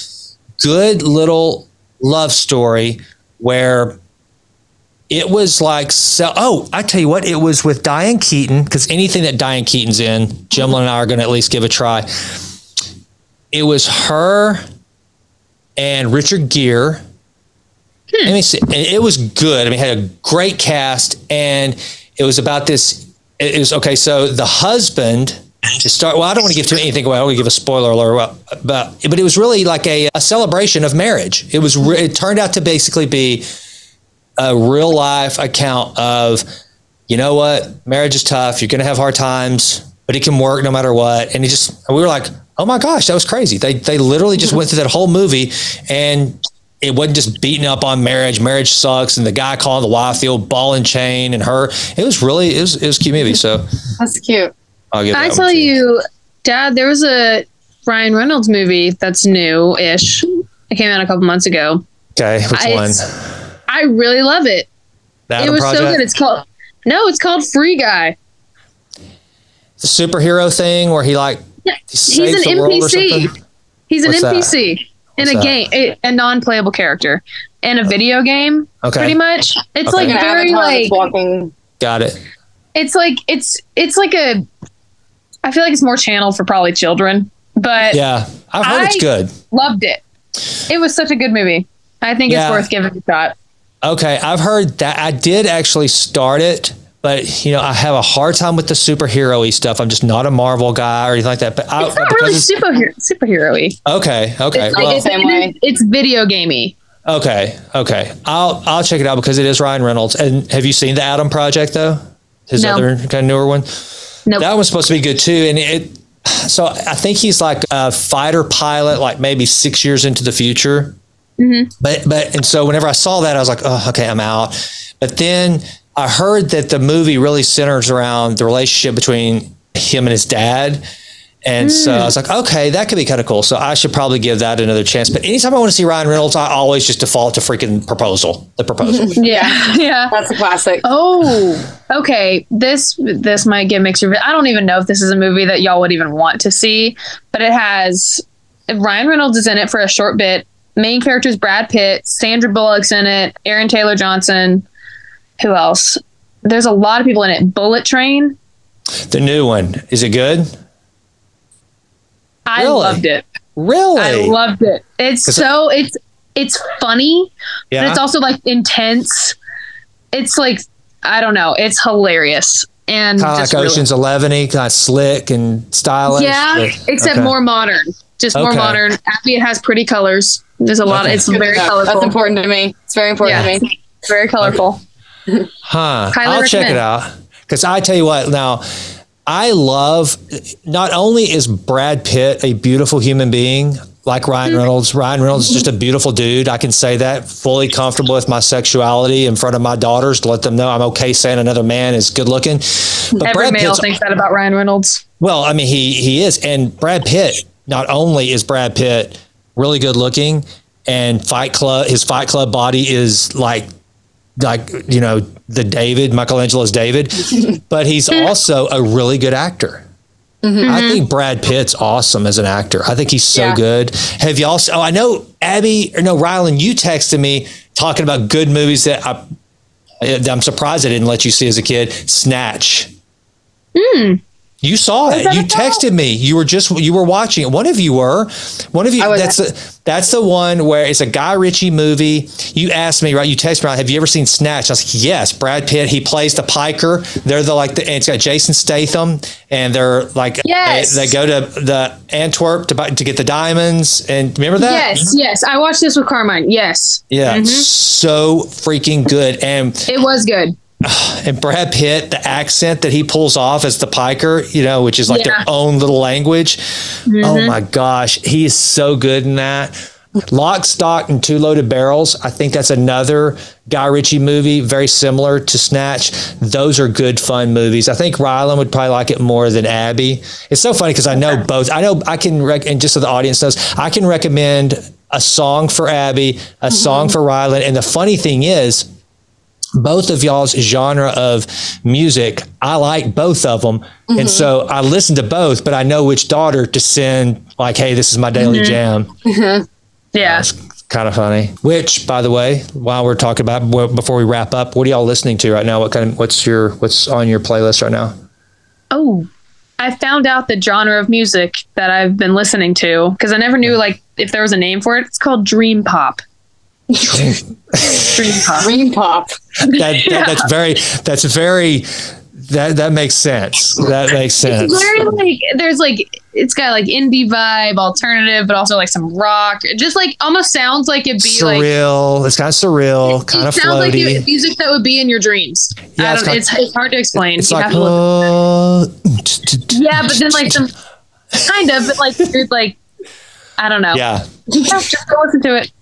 good 0.62 1.02
little 1.02 1.68
love 2.00 2.32
story 2.32 3.00
where 3.38 3.98
it 5.10 5.28
was 5.28 5.60
like 5.60 5.92
so. 5.92 6.32
Oh, 6.34 6.68
I 6.72 6.82
tell 6.82 7.00
you 7.00 7.08
what, 7.08 7.24
it 7.24 7.36
was 7.36 7.64
with 7.64 7.82
Diane 7.82 8.18
Keaton 8.18 8.64
because 8.64 8.90
anything 8.90 9.24
that 9.24 9.38
Diane 9.38 9.64
Keaton's 9.64 10.00
in, 10.00 10.28
Jimlin 10.28 10.80
and 10.80 10.88
I 10.88 10.98
are 10.98 11.06
going 11.06 11.18
to 11.18 11.24
at 11.24 11.30
least 11.30 11.52
give 11.52 11.62
a 11.62 11.68
try. 11.68 12.08
It 13.52 13.62
was 13.62 13.86
her 14.08 14.56
and 15.76 16.12
Richard 16.12 16.48
Gere. 16.48 17.00
Hmm. 18.10 18.26
Let 18.26 18.32
me 18.32 18.42
see. 18.42 18.60
And 18.60 18.72
It 18.72 19.02
was 19.02 19.16
good. 19.16 19.66
I 19.66 19.70
mean, 19.70 19.78
it 19.78 19.86
had 19.86 19.98
a 19.98 20.08
great 20.22 20.58
cast, 20.58 21.22
and 21.30 21.74
it 22.16 22.24
was 22.24 22.38
about 22.38 22.66
this. 22.66 23.12
It 23.38 23.58
was 23.58 23.72
okay. 23.72 23.96
So 23.96 24.28
the 24.28 24.46
husband 24.46 25.38
to 25.80 25.88
start. 25.88 26.16
Well, 26.16 26.24
I 26.24 26.34
don't 26.34 26.42
want 26.42 26.54
to 26.54 26.60
give 26.60 26.66
too 26.66 26.76
anything 26.76 27.04
away. 27.04 27.16
I 27.16 27.20
don't 27.20 27.26
want 27.26 27.36
to 27.36 27.40
give 27.40 27.46
a 27.46 27.50
spoiler 27.50 27.90
alert, 27.90 28.14
well, 28.14 28.38
but 28.64 29.06
but 29.08 29.18
it 29.18 29.22
was 29.22 29.36
really 29.36 29.64
like 29.64 29.86
a, 29.86 30.08
a 30.14 30.20
celebration 30.20 30.84
of 30.84 30.94
marriage. 30.94 31.52
It 31.54 31.58
was. 31.58 31.76
It 31.76 32.14
turned 32.14 32.38
out 32.38 32.52
to 32.54 32.60
basically 32.60 33.06
be 33.06 33.44
a 34.38 34.56
real 34.56 34.94
life 34.94 35.38
account 35.38 35.98
of, 35.98 36.42
you 37.08 37.16
know 37.16 37.34
what, 37.34 37.86
marriage 37.86 38.14
is 38.14 38.24
tough. 38.24 38.60
You're 38.62 38.68
going 38.68 38.80
to 38.80 38.84
have 38.84 38.96
hard 38.96 39.14
times, 39.14 39.80
but 40.06 40.16
it 40.16 40.22
can 40.22 40.38
work 40.38 40.64
no 40.64 40.70
matter 40.70 40.92
what. 40.92 41.34
And 41.34 41.44
he 41.44 41.50
just, 41.50 41.88
we 41.88 41.96
were 41.96 42.06
like, 42.06 42.26
oh 42.58 42.66
my 42.66 42.78
gosh, 42.78 43.06
that 43.06 43.14
was 43.14 43.24
crazy. 43.24 43.58
They 43.58 43.74
they 43.74 43.98
literally 43.98 44.36
just 44.36 44.52
went 44.52 44.68
through 44.68 44.82
that 44.82 44.90
whole 44.90 45.08
movie, 45.08 45.52
and 45.88 46.38
it 46.80 46.94
wasn't 46.94 47.16
just 47.16 47.40
beating 47.40 47.66
up 47.66 47.84
on 47.84 48.04
marriage. 48.04 48.40
Marriage 48.40 48.70
sucks, 48.70 49.16
and 49.16 49.26
the 49.26 49.32
guy 49.32 49.56
calling 49.56 49.82
the 49.82 49.92
wife 49.92 50.20
the 50.20 50.28
old 50.28 50.48
ball 50.48 50.74
and 50.74 50.84
chain, 50.86 51.34
and 51.34 51.42
her. 51.42 51.70
It 51.96 52.04
was 52.04 52.22
really 52.22 52.56
it 52.56 52.60
was 52.60 52.82
it 52.82 52.86
was 52.86 52.98
a 52.98 53.00
cute 53.00 53.14
movie. 53.14 53.34
So 53.34 53.58
That's 53.98 54.20
cute. 54.20 54.54
I'll 54.92 55.04
give. 55.04 55.16
I 55.16 55.28
tell 55.28 55.52
you, 55.52 56.00
Dad, 56.44 56.76
there 56.76 56.86
was 56.86 57.02
a 57.02 57.44
Ryan 57.86 58.14
Reynolds 58.14 58.48
movie 58.48 58.90
that's 58.90 59.26
new-ish. 59.26 60.24
It 60.70 60.76
came 60.76 60.90
out 60.90 61.02
a 61.02 61.06
couple 61.06 61.22
months 61.22 61.46
ago. 61.46 61.84
Okay, 62.12 62.44
which 62.50 62.60
I- 62.60 62.74
one? 62.74 63.43
I 63.74 63.82
really 63.82 64.22
love 64.22 64.46
it. 64.46 64.68
The 65.28 65.34
it 65.34 65.38
Adam 65.42 65.54
was 65.54 65.62
so 65.64 65.78
good. 65.78 66.00
It's 66.00 66.14
called 66.14 66.46
no, 66.86 67.06
it's 67.08 67.18
called 67.18 67.46
Free 67.48 67.76
Guy. 67.76 68.16
the 68.96 69.86
superhero 69.86 70.54
thing 70.54 70.90
where 70.90 71.02
he 71.02 71.16
like 71.16 71.38
Yeah, 71.64 71.74
he 71.90 71.96
He's 71.96 72.46
an 72.46 72.54
the 72.54 72.60
world 72.60 72.72
or 72.72 72.86
NPC. 72.86 73.08
something? 73.24 73.44
He's 73.88 74.04
an 74.04 74.10
What's 74.10 74.22
that? 74.22 74.34
NPC 74.36 74.78
in 75.16 75.26
What's 75.26 75.30
a 75.32 75.42
game, 75.42 75.68
a, 75.72 75.96
a 76.04 76.12
non-playable 76.12 76.72
character 76.72 77.22
in 77.62 77.78
a 77.78 77.84
video 77.84 78.22
game. 78.22 78.68
Okay. 78.82 78.98
Pretty 79.00 79.14
much, 79.14 79.56
it's 79.74 79.88
Okay. 79.88 79.96
like 80.06 80.08
An 80.08 80.20
very 80.20 80.52
like 80.52 80.90
walking. 80.90 81.52
Got 81.80 82.02
it. 82.02 82.20
it's 82.74 82.94
like 82.94 83.18
it's 83.28 83.58
it's 83.76 83.96
like 83.96 84.14
a. 84.14 84.46
I 85.42 85.50
feel 85.52 85.62
like 85.62 85.72
it's 85.72 85.82
more 85.82 85.96
channeled 85.96 86.36
for 86.36 86.44
probably 86.44 86.72
children, 86.72 87.30
but 87.54 87.94
Yeah, 87.94 88.26
I've 88.52 88.64
heard 88.66 88.86
it's 88.86 88.96
good. 89.00 89.30
loved 89.52 89.84
it. 89.84 90.02
It 90.70 90.78
was 90.78 90.94
such 90.94 91.10
a 91.10 91.16
good 91.16 91.32
movie. 91.32 91.66
I 92.02 92.14
think 92.14 92.32
Yeah. 92.32 92.48
it's 92.48 92.52
worth 92.52 92.70
giving 92.70 92.96
a 92.96 93.02
shot. 93.10 93.36
Okay, 93.84 94.18
I've 94.18 94.40
heard 94.40 94.78
that. 94.78 94.98
I 94.98 95.10
did 95.10 95.44
actually 95.46 95.88
start 95.88 96.40
it, 96.40 96.72
but 97.02 97.44
you 97.44 97.52
know, 97.52 97.60
I 97.60 97.74
have 97.74 97.94
a 97.94 98.00
hard 98.02 98.34
time 98.34 98.56
with 98.56 98.66
the 98.68 98.74
superhero-y 98.74 99.50
stuff. 99.50 99.78
I'm 99.80 99.90
just 99.90 100.02
not 100.04 100.24
a 100.24 100.30
Marvel 100.30 100.72
guy 100.72 101.08
or 101.08 101.12
anything 101.12 101.26
like 101.28 101.40
that. 101.40 101.54
But 101.54 101.70
I, 101.70 101.86
It's 101.86 101.94
not 101.96 102.08
because 102.08 102.22
really 102.22 102.34
it's- 102.34 102.50
superhero 102.50 103.18
superhero-y. 103.18 103.96
okay, 103.98 104.34
okay, 104.40 104.66
It's, 104.68 104.76
well, 104.76 104.86
like, 104.86 104.96
it's, 104.96 105.04
Same 105.04 105.26
way. 105.26 105.54
it's 105.62 105.84
video 105.84 106.24
gamey. 106.24 106.76
okay, 107.06 107.58
okay. 107.74 108.12
I'll 108.24 108.62
I'll 108.64 108.82
check 108.82 109.00
it 109.02 109.06
out 109.06 109.16
because 109.16 109.36
it 109.36 109.44
is 109.44 109.60
Ryan 109.60 109.82
Reynolds. 109.82 110.14
And 110.14 110.50
have 110.50 110.64
you 110.64 110.72
seen 110.72 110.94
the 110.94 111.02
Adam 111.02 111.28
Project 111.28 111.74
though? 111.74 111.98
His 112.48 112.62
No. 112.62 112.76
other 112.76 112.96
kind 112.96 113.14
of 113.14 113.24
newer 113.24 113.46
one. 113.46 113.64
Nope. 114.26 114.40
That 114.40 114.54
one's 114.54 114.68
supposed 114.68 114.88
to 114.88 114.94
be 114.94 115.00
good 115.02 115.18
too, 115.18 115.32
and 115.50 115.58
it. 115.58 115.98
So 116.26 116.64
I 116.66 116.94
think 116.94 117.18
he's 117.18 117.42
like 117.42 117.62
a 117.70 117.92
fighter 117.92 118.44
pilot, 118.44 118.98
like 118.98 119.20
maybe 119.20 119.44
six 119.44 119.84
years 119.84 120.06
into 120.06 120.24
the 120.24 120.32
future. 120.32 120.94
Mm-hmm. 121.38 121.70
But 121.80 122.04
but 122.08 122.34
and 122.34 122.44
so 122.44 122.66
whenever 122.66 122.86
I 122.86 122.92
saw 122.92 123.20
that, 123.22 123.36
I 123.36 123.38
was 123.38 123.48
like, 123.48 123.60
oh, 123.64 123.86
okay, 123.88 124.08
I'm 124.08 124.20
out. 124.20 124.54
But 125.00 125.16
then 125.16 125.60
I 125.96 126.08
heard 126.08 126.50
that 126.50 126.70
the 126.70 126.78
movie 126.78 127.18
really 127.18 127.42
centers 127.42 127.90
around 127.90 128.38
the 128.38 128.44
relationship 128.44 128.94
between 128.94 129.54
him 129.74 130.04
and 130.04 130.10
his 130.10 130.24
dad. 130.24 130.86
And 131.46 131.70
so 131.70 131.92
I 131.92 132.04
was 132.04 132.16
like, 132.16 132.30
okay, 132.30 132.70
that 132.70 132.88
could 132.88 132.96
be 132.96 133.04
kind 133.04 133.20
of 133.20 133.26
cool. 133.26 133.42
So 133.42 133.56
I 133.56 133.74
should 133.74 133.92
probably 133.92 134.18
give 134.18 134.38
that 134.38 134.60
another 134.60 134.82
chance. 134.82 135.10
But 135.10 135.24
anytime 135.24 135.52
I 135.52 135.58
want 135.58 135.68
to 135.68 135.76
see 135.76 135.84
Ryan 135.84 136.08
Reynolds, 136.08 136.36
I 136.36 136.50
always 136.50 136.86
just 136.86 137.00
default 137.00 137.34
to 137.34 137.40
freaking 137.40 137.86
proposal, 137.86 138.50
the 138.56 138.64
proposal. 138.64 139.04
Yeah, 139.24 139.74
yeah. 139.76 140.08
That's 140.12 140.30
a 140.30 140.36
classic. 140.36 140.80
Oh, 140.84 141.82
okay. 141.90 142.46
This 142.50 142.98
this 142.98 143.44
might 143.44 143.68
get 143.68 143.82
mixed. 143.82 144.02
reviews. 144.02 144.22
I 144.24 144.32
don't 144.32 144.46
even 144.46 144.64
know 144.64 144.78
if 144.78 144.86
this 144.86 145.02
is 145.02 145.10
a 145.10 145.16
movie 145.16 145.44
that 145.44 145.60
y'all 145.60 145.80
would 145.80 145.92
even 145.92 146.12
want 146.12 146.40
to 146.42 146.50
see, 146.50 146.96
but 147.30 147.42
it 147.42 147.52
has 147.52 148.22
Ryan 148.74 149.06
Reynolds 149.06 149.36
is 149.36 149.46
in 149.46 149.58
it 149.58 149.68
for 149.68 149.80
a 149.80 149.88
short 149.88 150.16
bit. 150.16 150.46
Main 150.76 151.00
characters 151.00 151.36
Brad 151.36 151.68
Pitt, 151.68 152.06
Sandra 152.06 152.50
Bullock's 152.52 152.90
in 152.92 153.06
it, 153.06 153.36
Aaron 153.44 153.68
Taylor 153.68 153.94
Johnson. 153.94 154.66
Who 155.42 155.54
else? 155.54 155.98
There's 156.42 156.66
a 156.66 156.72
lot 156.72 157.00
of 157.00 157.06
people 157.06 157.22
in 157.22 157.30
it. 157.30 157.54
Bullet 157.54 157.84
Train. 157.84 158.36
the 159.10 159.20
new 159.20 159.46
one, 159.46 159.76
is 159.90 160.02
it 160.02 160.10
good? 160.10 160.46
I 162.46 162.62
Really? 162.62 162.74
loved 162.80 163.06
it. 163.06 163.24
Really? 163.56 164.00
I 164.00 164.26
loved 164.26 164.62
it. 164.62 164.84
It's 164.98 165.34
so 165.34 165.70
it's 165.70 165.96
it's 166.34 166.60
funny, 166.80 167.30
yeah. 167.70 167.84
but 167.84 167.90
it's 167.90 167.98
also 167.98 168.18
like 168.18 168.40
intense. 168.44 169.34
It's 170.12 170.36
like 170.36 170.60
I 171.02 171.20
don't 171.20 171.34
know. 171.34 171.54
It's 171.58 171.82
hilarious 171.82 172.64
and 172.88 173.20
kind 173.20 173.32
of 173.32 173.38
like 173.38 173.52
really- 173.52 173.66
Ocean's 173.66 173.92
Eleven 173.92 174.30
kind 174.32 174.54
of 174.66 174.72
slick 174.72 175.30
and 175.30 175.72
stylish. 175.74 176.24
Yeah, 176.24 176.56
but- 176.58 176.88
except 176.88 177.16
okay. 177.18 177.24
more 177.24 177.40
modern. 177.40 177.86
Just 178.24 178.36
more 178.36 178.48
Okay. 178.48 178.56
modern. 178.58 178.92
Abby, 178.92 179.34
it 179.36 179.42
has 179.42 179.58
pretty 179.60 179.84
colors. 179.84 180.42
There's 180.58 180.78
a 180.80 180.84
lot. 180.86 181.04
Okay. 181.04 181.14
It's 181.14 181.28
very 181.28 181.54
That's 181.54 181.68
colorful. 181.68 182.02
important 182.02 182.42
to 182.42 182.48
me. 182.48 182.74
It's 182.84 182.94
very 182.94 183.10
important 183.10 183.44
Yeah. 183.44 183.58
to 183.58 183.64
me. 183.64 183.80
It's 184.00 184.08
very 184.10 184.28
colorful. 184.28 184.80
Huh. 185.62 186.10
Highly 186.14 186.36
I'll 186.36 186.44
check 186.44 186.70
it 186.70 186.76
out. 186.76 187.10
Because 187.42 187.64
I 187.64 187.80
tell 187.80 187.96
you 187.96 188.04
what, 188.04 188.28
now, 188.28 188.62
I 189.26 189.52
love, 189.52 190.16
not 190.66 190.92
only 190.92 191.22
is 191.24 191.46
Brad 191.46 192.04
Pitt 192.04 192.44
a 192.44 192.52
beautiful 192.52 192.98
human 192.98 193.30
being 193.30 193.74
like 194.04 194.28
Ryan 194.28 194.50
Mm-hmm. 194.50 194.58
Reynolds, 194.58 194.94
Ryan 194.94 195.22
Reynolds 195.22 195.46
is 195.48 195.54
just 195.54 195.66
a 195.66 195.72
beautiful 195.72 196.12
dude. 196.12 196.46
I 196.46 196.58
can 196.58 196.72
say 196.72 196.98
that 196.98 197.26
fully 197.26 197.68
comfortable 197.68 198.14
with 198.14 198.28
my 198.28 198.40
sexuality 198.40 199.24
in 199.24 199.34
front 199.34 199.56
of 199.56 199.62
my 199.62 199.76
daughters 199.76 200.20
to 200.20 200.28
let 200.28 200.42
them 200.42 200.56
know 200.56 200.68
I'm 200.68 200.82
okay 200.92 201.14
saying 201.14 201.38
another 201.38 201.62
man 201.62 201.94
is 201.94 202.10
good 202.10 202.28
looking. 202.28 202.58
But 202.58 203.28
Every 203.28 203.32
Brad 203.32 203.52
male 203.54 203.70
Pitt's 203.70 203.80
thinks 203.80 204.00
that 204.00 204.12
about 204.12 204.30
Ryan 204.32 204.54
Reynolds. 204.54 205.06
well, 205.20 205.42
I 205.42 205.54
mean, 205.54 205.66
he 205.68 205.94
he 205.94 206.22
is, 206.22 206.36
and 206.44 206.78
Brad 206.78 207.06
Pitt. 207.06 207.44
Not 207.66 207.88
only 207.88 208.30
is 208.30 208.44
Brad 208.44 208.76
Pitt 208.76 209.20
really 209.56 209.78
good 209.78 209.96
looking, 209.96 210.44
and 210.86 211.26
Fight 211.26 211.52
Club, 211.52 211.86
his 211.86 212.04
Fight 212.04 212.28
Club 212.28 212.52
body 212.52 212.88
is 212.88 213.34
like, 213.34 213.64
like 214.42 214.70
you 214.88 215.00
know, 215.00 215.20
the 215.48 215.64
David 215.64 216.12
Michelangelo's 216.12 216.72
David, 216.72 217.12
but 217.68 217.86
he's 217.86 218.08
also 218.08 218.66
a 218.68 218.82
really 218.82 219.18
good 219.18 219.34
actor. 219.34 219.84
Mm-hmm. 220.42 220.70
I 220.70 220.80
mm-hmm. 220.80 220.88
think 220.90 221.10
Brad 221.10 221.42
Pitt's 221.42 221.74
awesome 221.74 222.26
as 222.26 222.36
an 222.36 222.44
actor. 222.44 222.82
I 222.86 222.94
think 222.94 223.10
he's 223.10 223.24
so 223.24 223.46
Yeah. 223.46 223.54
good. 223.54 223.94
Have 224.20 224.38
y'all? 224.38 224.60
Oh, 224.72 224.80
I 224.80 224.90
know 224.90 225.24
Abby 225.40 225.92
or 225.96 226.02
no, 226.02 226.16
Rylan. 226.16 226.60
You 226.60 226.74
texted 226.74 227.18
me 227.18 227.48
talking 227.74 228.02
about 228.02 228.28
good 228.28 228.48
movies 228.48 228.84
that 228.84 229.06
I. 229.06 229.24
I'm 230.02 230.42
surprised 230.42 230.84
I 230.84 230.90
didn't 230.90 231.06
let 231.06 231.24
you 231.24 231.30
see 231.30 231.46
as 231.46 231.56
a 231.56 231.62
kid. 231.62 231.90
Snatch. 231.92 232.90
Hmm. 233.74 234.16
You 234.64 234.76
saw 234.76 235.10
it. 235.10 235.24
You 235.34 235.42
texted 235.42 235.92
me. 235.92 236.12
You 236.12 236.36
were 236.36 236.44
just 236.44 236.70
you 236.70 236.92
were 236.94 237.04
watching 237.04 237.44
it. 237.44 237.50
One 237.50 237.66
of 237.66 237.78
you 237.78 237.94
were. 237.94 238.26
One 238.72 238.86
of 238.86 238.94
you. 238.94 239.04
Oh, 239.04 239.16
that's 239.16 239.36
the 239.36 239.80
that's 239.84 240.10
the 240.10 240.24
one 240.24 240.64
where 240.64 240.86
it's 240.86 241.00
a 241.00 241.06
Guy 241.06 241.34
Ritchie 241.34 241.70
movie. 241.70 242.28
You 242.54 242.70
asked 242.70 243.02
me 243.02 243.12
right. 243.14 243.28
You 243.28 243.36
texted 243.36 243.64
me. 243.64 243.76
Have 243.76 243.90
you 243.90 243.96
ever 243.98 244.06
seen 244.06 244.24
Snatch? 244.26 244.70
I 244.70 244.72
was 244.72 244.94
like, 244.94 245.02
yes. 245.04 245.32
Brad 245.32 245.68
Pitt. 245.68 245.90
He 245.90 246.00
plays 246.00 246.34
the 246.34 246.42
piker. 246.42 246.98
They're 247.24 247.42
the 247.42 247.54
like 247.54 247.74
the. 247.74 247.82
And 247.82 247.96
it's 247.96 248.06
got 248.06 248.18
Jason 248.18 248.54
Statham, 248.54 249.20
and 249.50 249.74
they're 249.74 250.04
like 250.10 250.40
Yes. 250.44 250.94
they, 250.94 251.06
they 251.06 251.12
go 251.12 251.26
to 251.26 251.60
the 251.60 251.98
Antwerp 252.10 252.68
to 252.68 252.74
buy, 252.74 252.90
to 252.90 253.04
get 253.04 253.16
the 253.16 253.24
diamonds. 253.24 254.06
And 254.08 254.36
remember 254.38 254.58
that? 254.60 254.72
Yes, 254.72 255.10
mm-hmm. 255.10 255.18
yes. 255.18 255.44
I 255.44 255.58
watched 255.58 255.80
this 255.80 255.96
with 255.96 256.06
Carmine. 256.06 256.50
Yes, 256.50 257.04
Yeah. 257.10 257.36
Mm-hmm. 257.36 257.44
So 257.44 258.40
freaking 258.44 259.06
good. 259.08 259.42
And 259.42 259.74
it 259.88 260.00
was 260.00 260.24
good. 260.24 260.56
and 261.26 261.40
Brad 261.40 261.72
Pitt, 261.72 262.10
the 262.10 262.26
accent 262.26 262.82
that 262.82 262.92
he 262.92 263.04
pulls 263.04 263.36
off 263.36 263.64
as 263.64 263.78
the 263.78 263.86
piker, 263.86 264.42
you 264.50 264.64
know, 264.64 264.82
which 264.82 264.98
is 264.98 265.08
like 265.08 265.24
Yeah. 265.24 265.36
their 265.36 265.44
own 265.48 265.78
little 265.78 265.98
language. 265.98 266.58
Oh 267.06 267.10
mm-hmm. 267.10 267.46
my 267.46 267.60
gosh, 267.60 268.20
he 268.22 268.44
is 268.44 268.56
so 268.56 268.96
good 268.96 269.24
in 269.24 269.36
that. 269.36 269.90
Lock, 270.30 270.64
Stock, 270.64 271.08
and 271.08 271.22
Two 271.22 271.38
Loaded 271.40 271.68
Barrels. 271.68 272.14
I 272.20 272.30
think 272.30 272.52
that's 272.52 272.70
another 272.70 273.36
Guy 273.68 273.86
Ritchie 273.86 274.20
movie, 274.20 274.60
very 274.60 274.86
similar 274.86 275.40
to 275.40 275.58
Snatch. 275.58 276.12
Those 276.34 276.78
are 276.78 276.86
good, 276.86 277.18
fun 277.18 277.52
movies. 277.52 277.88
I 277.88 277.94
think 277.94 278.16
Rylan 278.16 278.56
would 278.58 278.70
probably 278.70 278.90
like 278.90 279.10
it 279.10 279.18
more 279.18 279.50
than 279.50 279.66
Abby. 279.66 280.22
It's 280.50 280.60
so 280.60 280.72
funny 280.72 280.92
because 280.92 281.08
I 281.08 281.16
know 281.16 281.42
both. 281.44 281.68
I 281.70 281.80
know 281.80 282.00
I 282.06 282.16
can, 282.16 282.42
rec- 282.42 282.66
and 282.66 282.80
just 282.80 282.94
so 282.94 283.00
the 283.00 283.08
audience 283.08 283.42
knows, 283.42 283.74
I 283.76 283.90
can 283.90 284.06
recommend 284.06 284.74
a 285.10 285.20
song 285.20 285.68
for 285.68 285.88
Abby, 285.88 286.38
a 286.62 286.70
song 286.70 287.08
mm-hmm. 287.08 287.12
for 287.12 287.20
Rylan. 287.20 287.62
And 287.62 287.74
the 287.74 287.82
funny 287.82 288.16
thing 288.16 288.44
is, 288.44 288.93
both 289.74 290.10
of 290.10 290.22
y'all's 290.22 290.52
genre 290.52 291.12
of 291.16 291.46
music, 291.84 292.42
I 292.62 292.76
like 292.76 293.14
both 293.14 293.44
of 293.44 293.62
them. 293.62 293.84
And 294.08 294.18
mm-hmm. 294.20 294.26
so 294.28 294.66
I 294.68 294.80
listen 294.80 295.16
to 295.16 295.22
both, 295.22 295.64
but 295.64 295.74
I 295.74 295.82
know 295.82 296.04
which 296.04 296.28
daughter 296.28 296.66
to 296.66 296.80
send, 296.80 297.44
like, 297.58 297.76
hey, 297.76 297.94
this 297.94 298.12
is 298.12 298.18
my 298.18 298.30
daily 298.30 298.58
mm-hmm. 298.58 298.66
jam. 298.66 299.04
Mm-hmm. 299.04 299.64
Yeah, 300.12 300.38
It's 300.38 300.82
kind 300.82 301.08
of 301.08 301.14
funny. 301.14 301.48
Which, 301.62 302.06
by 302.06 302.22
the 302.22 302.30
way, 302.30 302.60
while 302.72 303.04
we're 303.04 303.16
talking 303.16 303.44
about 303.44 303.68
before 303.94 304.16
we 304.16 304.24
wrap 304.24 304.54
up, 304.54 304.76
what 304.76 304.86
are 304.86 304.90
y'all 304.90 305.04
listening 305.04 305.38
to 305.38 305.52
right 305.52 305.66
now? 305.66 305.80
What 305.80 305.92
kind 305.92 306.12
of 306.12 306.18
what's 306.18 306.46
your 306.46 306.70
what's 306.76 307.08
on 307.08 307.26
your 307.26 307.40
playlist 307.40 307.82
right 307.82 307.90
now? 307.90 308.14
Oh, 308.92 309.26
I 309.80 309.96
found 309.96 310.26
out 310.26 310.46
the 310.46 310.60
genre 310.60 311.00
of 311.00 311.08
music 311.08 311.56
that 311.74 311.90
I've 311.90 312.16
been 312.16 312.34
listening 312.34 312.74
to 312.74 313.10
because 313.10 313.32
I 313.32 313.38
never 313.38 313.58
knew 313.58 313.72
mm. 313.72 313.78
like 313.78 314.00
if 314.16 314.30
there 314.30 314.42
was 314.42 314.52
a 314.52 314.56
name 314.56 314.80
for 314.80 314.96
it. 314.96 315.06
It's 315.06 315.18
called 315.18 315.44
dream 315.44 315.82
pop. 315.82 316.20
Dream 316.92 318.34
pop. 318.46 318.62
Dream 318.64 318.92
pop. 318.92 319.28
That, 319.60 320.02
that 320.10 320.26
that's 320.26 320.50
very 320.50 320.74
that's 321.04 321.24
very 321.24 321.84
that 322.50 322.76
that 322.76 322.92
makes 322.92 323.14
sense. 323.14 323.74
That 323.88 324.12
makes 324.12 324.34
sense. 324.34 324.70
It's 324.72 324.82
very 324.82 325.04
like 325.04 325.40
there's 325.56 325.78
like 325.78 326.20
it's 326.34 326.52
got 326.52 326.72
like 326.72 326.84
indie 326.86 327.28
vibe, 327.28 327.76
alternative, 327.78 328.46
but 328.46 328.56
also 328.56 328.76
like 328.76 328.88
some 328.88 329.14
rock. 329.16 329.60
It 329.62 329.78
just 329.78 329.96
like 329.96 330.16
almost 330.20 330.52
sounds 330.52 330.88
like 330.88 331.06
it'd 331.06 331.22
be 331.22 331.42
like 331.42 331.62
surreal. 331.62 332.26
it's 332.26 332.36
kind 332.36 332.48
of 332.48 332.54
surreal, 332.54 333.26
kind 333.26 333.44
it 333.44 333.48
of 333.48 333.54
sounds 333.54 333.78
like 333.78 333.94
it- 333.94 334.26
music 334.26 334.58
that 334.58 334.70
would 334.70 334.82
be 334.84 335.00
in 335.00 335.08
your 335.08 335.20
dreams. 335.20 335.72
Yeah, 335.96 336.14
it's 336.14 336.22
don't, 336.24 336.36
it's, 336.36 336.52
it's 336.58 336.74
hard 336.74 336.92
to 336.92 336.98
explain. 336.98 337.38
it's 337.38 337.50
You 337.50 337.56
like 337.56 337.64
have 337.66 337.72
to 337.72 337.82
uh, 337.82 338.86
yeah, 339.70 340.02
but 340.02 340.16
then 340.18 340.30
like 340.32 340.52
some 340.52 340.68
kind 341.48 341.70
of, 341.70 341.86
but 341.86 341.98
like 341.98 342.18
you're 342.32 342.46
like 342.48 342.76
I 343.56 343.68
don't 343.68 343.82
know. 343.82 343.94
yeah. 343.94 344.26
Yeah, 344.48 344.80
just 344.80 345.08
go 345.08 345.22
listen 345.24 345.40
to 345.42 345.56
it. 345.56 345.72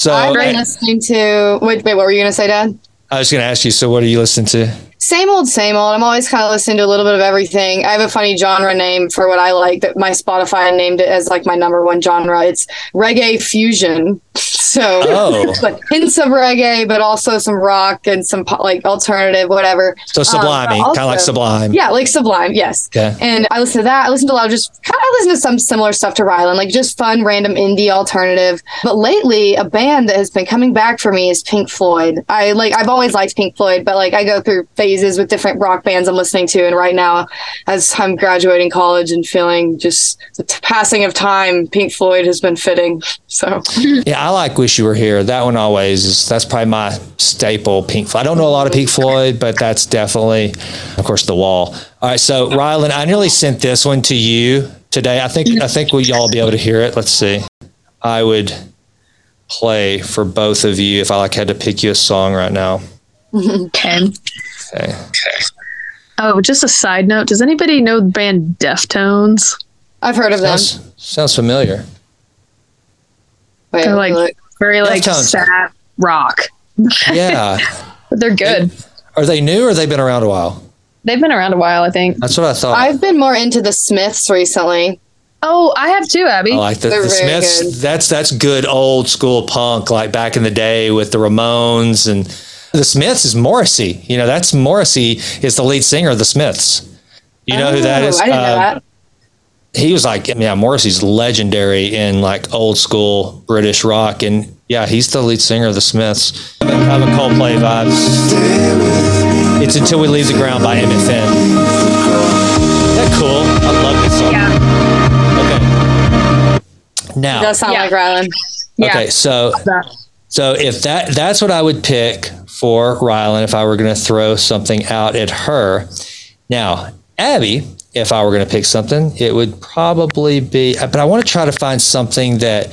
So 0.00 0.14
I've 0.14 0.32
been 0.32 0.56
I, 0.56 0.60
listening 0.60 0.98
to. 0.98 1.58
Wait, 1.60 1.84
wait, 1.84 1.94
what 1.94 2.06
were 2.06 2.10
you 2.10 2.20
gonna 2.20 2.32
say, 2.32 2.46
Dad? 2.46 2.78
I 3.10 3.18
was 3.18 3.30
going 3.30 3.40
to 3.40 3.44
ask 3.44 3.64
you. 3.64 3.70
So 3.70 3.90
what 3.90 4.02
are 4.02 4.06
you 4.06 4.18
listening 4.18 4.46
to? 4.46 4.74
Same 4.98 5.28
old, 5.28 5.46
same 5.48 5.76
old. 5.76 5.94
I'm 5.94 6.02
always 6.02 6.28
kind 6.28 6.44
of 6.44 6.50
listening 6.50 6.76
to 6.76 6.84
a 6.84 6.86
little 6.86 7.04
bit 7.04 7.14
of 7.14 7.20
everything. 7.20 7.84
I 7.84 7.90
have 7.90 8.00
a 8.00 8.08
funny 8.08 8.36
genre 8.36 8.72
name 8.72 9.10
for 9.10 9.28
what 9.28 9.38
I 9.38 9.52
like 9.52 9.80
that 9.82 9.98
my 9.98 10.10
Spotify 10.10 10.74
named 10.74 11.00
it 11.00 11.08
as 11.08 11.28
like 11.28 11.44
my 11.44 11.54
number 11.54 11.84
one 11.84 12.00
genre. 12.00 12.44
It's 12.44 12.66
reggae 12.94 13.42
fusion. 13.42 14.20
So 14.60 15.00
Oh. 15.04 15.54
like 15.62 15.80
hints 15.90 16.18
of 16.18 16.26
reggae, 16.26 16.86
but 16.86 17.00
also 17.00 17.38
some 17.38 17.54
rock 17.54 18.06
and 18.06 18.26
some 18.26 18.44
like 18.60 18.84
alternative, 18.84 19.48
whatever. 19.48 19.96
So 20.06 20.20
Um, 20.20 20.24
Sublime, 20.24 20.68
but 20.68 20.84
kind 20.84 20.98
of 21.00 21.06
like 21.06 21.20
Sublime. 21.20 21.72
Yeah, 21.72 21.88
like 21.90 22.06
Sublime, 22.06 22.52
yes. 22.52 22.88
Okay. 22.88 23.16
And 23.20 23.46
I 23.50 23.58
listen 23.60 23.80
to 23.80 23.84
that. 23.84 24.06
I 24.06 24.08
listen 24.10 24.28
to 24.28 24.34
a 24.34 24.36
lot 24.36 24.44
of 24.46 24.50
just 24.50 24.82
kind 24.82 24.96
of 24.96 25.02
listen 25.18 25.30
to 25.32 25.36
some 25.38 25.58
similar 25.58 25.92
stuff 25.92 26.14
to 26.14 26.22
Rylan, 26.22 26.56
like 26.56 26.68
just 26.68 26.96
fun, 26.98 27.24
random 27.24 27.54
indie 27.54 27.90
alternative. 27.90 28.62
But 28.84 28.96
lately, 28.96 29.54
a 29.54 29.64
band 29.64 30.08
that 30.08 30.16
has 30.16 30.30
been 30.30 30.46
coming 30.46 30.72
back 30.72 31.00
for 31.00 31.12
me 31.12 31.30
is 31.30 31.42
Pink 31.42 31.70
Floyd. 31.70 32.24
I 32.28 32.52
like 32.52 32.74
I've 32.76 32.88
always 32.88 33.14
liked 33.14 33.36
Pink 33.36 33.56
Floyd, 33.56 33.84
but 33.84 33.96
like 33.96 34.12
I 34.14 34.24
go 34.24 34.40
through 34.40 34.66
phases 34.76 35.18
with 35.18 35.28
different 35.28 35.58
rock 35.60 35.84
bands 35.84 36.08
I'm 36.08 36.14
listening 36.14 36.46
to. 36.48 36.66
And 36.66 36.76
right 36.76 36.94
now, 36.94 37.26
as 37.66 37.94
I'm 37.98 38.16
graduating 38.16 38.70
college 38.70 39.10
and 39.10 39.26
feeling 39.26 39.78
just 39.78 40.18
the 40.36 40.44
t- 40.44 40.58
passing 40.62 41.04
of 41.04 41.14
time, 41.14 41.66
Pink 41.66 41.92
Floyd 41.92 42.26
has 42.26 42.40
been 42.40 42.56
fitting. 42.56 43.02
So 43.26 43.62
Yeah, 43.78 44.20
I 44.20 44.28
like 44.30 44.49
Wish 44.58 44.78
You 44.78 44.84
Were 44.84 44.94
Here. 44.94 45.22
That 45.24 45.42
one 45.44 45.56
always 45.56 46.04
is. 46.04 46.28
That's 46.28 46.44
probably 46.44 46.70
my 46.70 46.90
staple 47.16 47.82
Pink 47.82 48.08
Floyd. 48.08 48.20
I 48.20 48.24
don't 48.24 48.38
know 48.38 48.46
a 48.46 48.50
lot 48.50 48.66
of 48.66 48.72
Pink 48.72 48.88
Floyd, 48.88 49.38
but 49.40 49.58
that's 49.58 49.86
definitely, 49.86 50.54
of 50.98 51.04
course, 51.04 51.26
The 51.26 51.34
Wall. 51.34 51.74
All 52.02 52.08
right, 52.10 52.20
so 52.20 52.50
Rylan, 52.50 52.90
I 52.90 53.04
nearly 53.04 53.28
sent 53.28 53.60
this 53.60 53.84
one 53.84 54.02
to 54.02 54.14
you 54.14 54.70
today. 54.90 55.22
I 55.22 55.28
think 55.28 55.60
I 55.62 55.68
think 55.68 55.92
we 55.92 56.04
y'all 56.04 56.30
be 56.30 56.38
able 56.38 56.50
to 56.52 56.56
hear 56.56 56.80
it. 56.80 56.96
Let's 56.96 57.10
see. 57.10 57.40
I 58.02 58.22
would 58.22 58.52
play 59.48 59.98
for 60.00 60.24
both 60.24 60.64
of 60.64 60.78
you 60.78 61.00
if 61.00 61.10
I 61.10 61.16
like 61.16 61.34
had 61.34 61.48
to 61.48 61.54
pick 61.54 61.82
you 61.82 61.90
a 61.90 61.94
song 61.94 62.34
right 62.34 62.52
now. 62.52 62.80
Okay. 63.32 64.08
Okay. 64.74 64.92
Oh, 66.18 66.40
just 66.40 66.64
a 66.64 66.68
side 66.68 67.06
note. 67.08 67.28
Does 67.28 67.40
anybody 67.40 67.80
know 67.80 68.00
the 68.00 68.08
band 68.08 68.56
Deftones? 68.58 69.54
I've 70.02 70.16
heard 70.16 70.32
of 70.32 70.40
them. 70.40 70.58
Sounds, 70.58 70.92
sounds 70.96 71.34
familiar. 71.34 71.84
Wait, 73.72 73.84
They're 73.84 73.94
like 73.96 74.12
look. 74.12 74.32
very 74.58 74.80
like 74.82 75.02
Deftones. 75.02 75.28
sad 75.30 75.70
rock, 75.98 76.42
Yeah. 77.12 77.58
but 78.10 78.18
they're 78.20 78.34
good. 78.34 78.70
Are 79.16 79.24
they 79.26 79.40
new 79.40 79.66
or 79.68 79.74
they've 79.74 79.88
been 79.88 80.00
around 80.00 80.22
a 80.22 80.28
while? 80.28 80.62
They've 81.04 81.20
been 81.20 81.32
around 81.32 81.52
a 81.54 81.56
while, 81.56 81.82
I 81.82 81.90
think. 81.90 82.18
That's 82.18 82.36
what 82.36 82.46
I 82.46 82.52
thought. 82.54 82.76
I've 82.78 83.00
been 83.00 83.18
more 83.18 83.34
into 83.34 83.62
the 83.62 83.72
Smiths 83.72 84.28
recently. 84.28 85.00
Oh, 85.42 85.72
I 85.76 85.88
have 85.88 86.06
too, 86.06 86.26
Abby. 86.26 86.52
I 86.52 86.56
like 86.56 86.78
the, 86.80 86.90
the 86.90 87.08
Smiths. 87.08 87.62
good. 87.62 87.72
That's 87.74 88.08
that's 88.08 88.30
good 88.32 88.66
old 88.66 89.08
school 89.08 89.46
punk, 89.46 89.90
like 89.90 90.12
back 90.12 90.36
in 90.36 90.42
the 90.42 90.50
day 90.50 90.90
with 90.90 91.12
the 91.12 91.18
Ramones 91.18 92.06
and 92.10 92.26
the 92.72 92.84
Smiths 92.84 93.24
is 93.24 93.34
Morrissey. 93.34 94.04
You 94.06 94.18
know, 94.18 94.26
that's 94.26 94.52
Morrissey 94.52 95.12
is 95.42 95.56
the 95.56 95.62
lead 95.64 95.82
singer 95.82 96.10
of 96.10 96.18
the 96.18 96.24
Smiths. 96.26 96.86
You 97.46 97.56
know 97.56 97.72
who 97.72 97.80
that 97.80 98.02
Oh. 98.02 98.06
I 98.06 98.10
didn't 98.26 98.28
know 98.30 98.36
Uh, 98.36 98.56
that. 98.74 98.82
He 99.72 99.92
was 99.92 100.04
like, 100.04 100.26
yeah, 100.28 100.54
Morrissey's 100.56 101.02
legendary 101.02 101.94
in 101.94 102.20
like 102.20 102.52
old 102.52 102.76
school 102.76 103.42
British 103.46 103.84
rock, 103.84 104.22
and 104.24 104.56
yeah, 104.68 104.86
he's 104.86 105.10
the 105.12 105.22
lead 105.22 105.40
singer 105.40 105.66
of 105.68 105.74
the 105.76 105.80
Smiths. 105.80 106.56
Kind 106.58 107.02
of 107.02 107.08
a 107.08 107.12
Coldplay 107.12 107.56
vibes. 107.58 108.32
It's 109.62 109.76
until 109.76 110.00
we 110.00 110.08
leave 110.08 110.26
the 110.26 110.32
ground 110.34 110.64
by 110.64 110.76
MFN. 110.76 110.88
Isn't 111.30 111.54
that 112.96 113.16
cool? 113.18 113.42
I 113.44 113.82
love 113.82 114.02
this 114.02 114.18
song. 114.18 114.32
yeah. 114.32 114.48
Okay. 117.14 117.20
Now, 117.20 117.42
Does 117.42 117.58
sound 117.58 117.72
Yeah. 117.74 117.82
like 117.82 117.92
Rylan. 117.92 118.28
Yeah. 118.76 118.88
Okay, 118.90 119.10
so 119.10 119.52
so 120.28 120.52
if 120.54 120.82
that 120.82 121.14
that's 121.14 121.40
what 121.42 121.50
I 121.50 121.60
would 121.62 121.82
pick 121.84 122.30
for 122.48 122.96
Rylan 122.96 123.44
if 123.44 123.54
I 123.54 123.64
were 123.64 123.76
going 123.76 123.94
to 123.94 124.00
throw 124.00 124.34
something 124.36 124.84
out 124.86 125.14
at 125.16 125.30
her. 125.30 125.88
Now, 126.48 126.88
Abby, 127.18 127.66
if 127.92 128.12
I 128.12 128.24
were 128.24 128.30
going 128.30 128.44
to 128.44 128.50
pick 128.50 128.64
something, 128.64 129.16
it 129.16 129.34
would 129.34 129.60
probably 129.60 130.40
be 130.40 130.76
but 130.78 130.96
I 130.96 131.04
want 131.04 131.24
to 131.24 131.30
try 131.30 131.44
to 131.44 131.52
find 131.52 131.80
something 131.80 132.38
that 132.38 132.68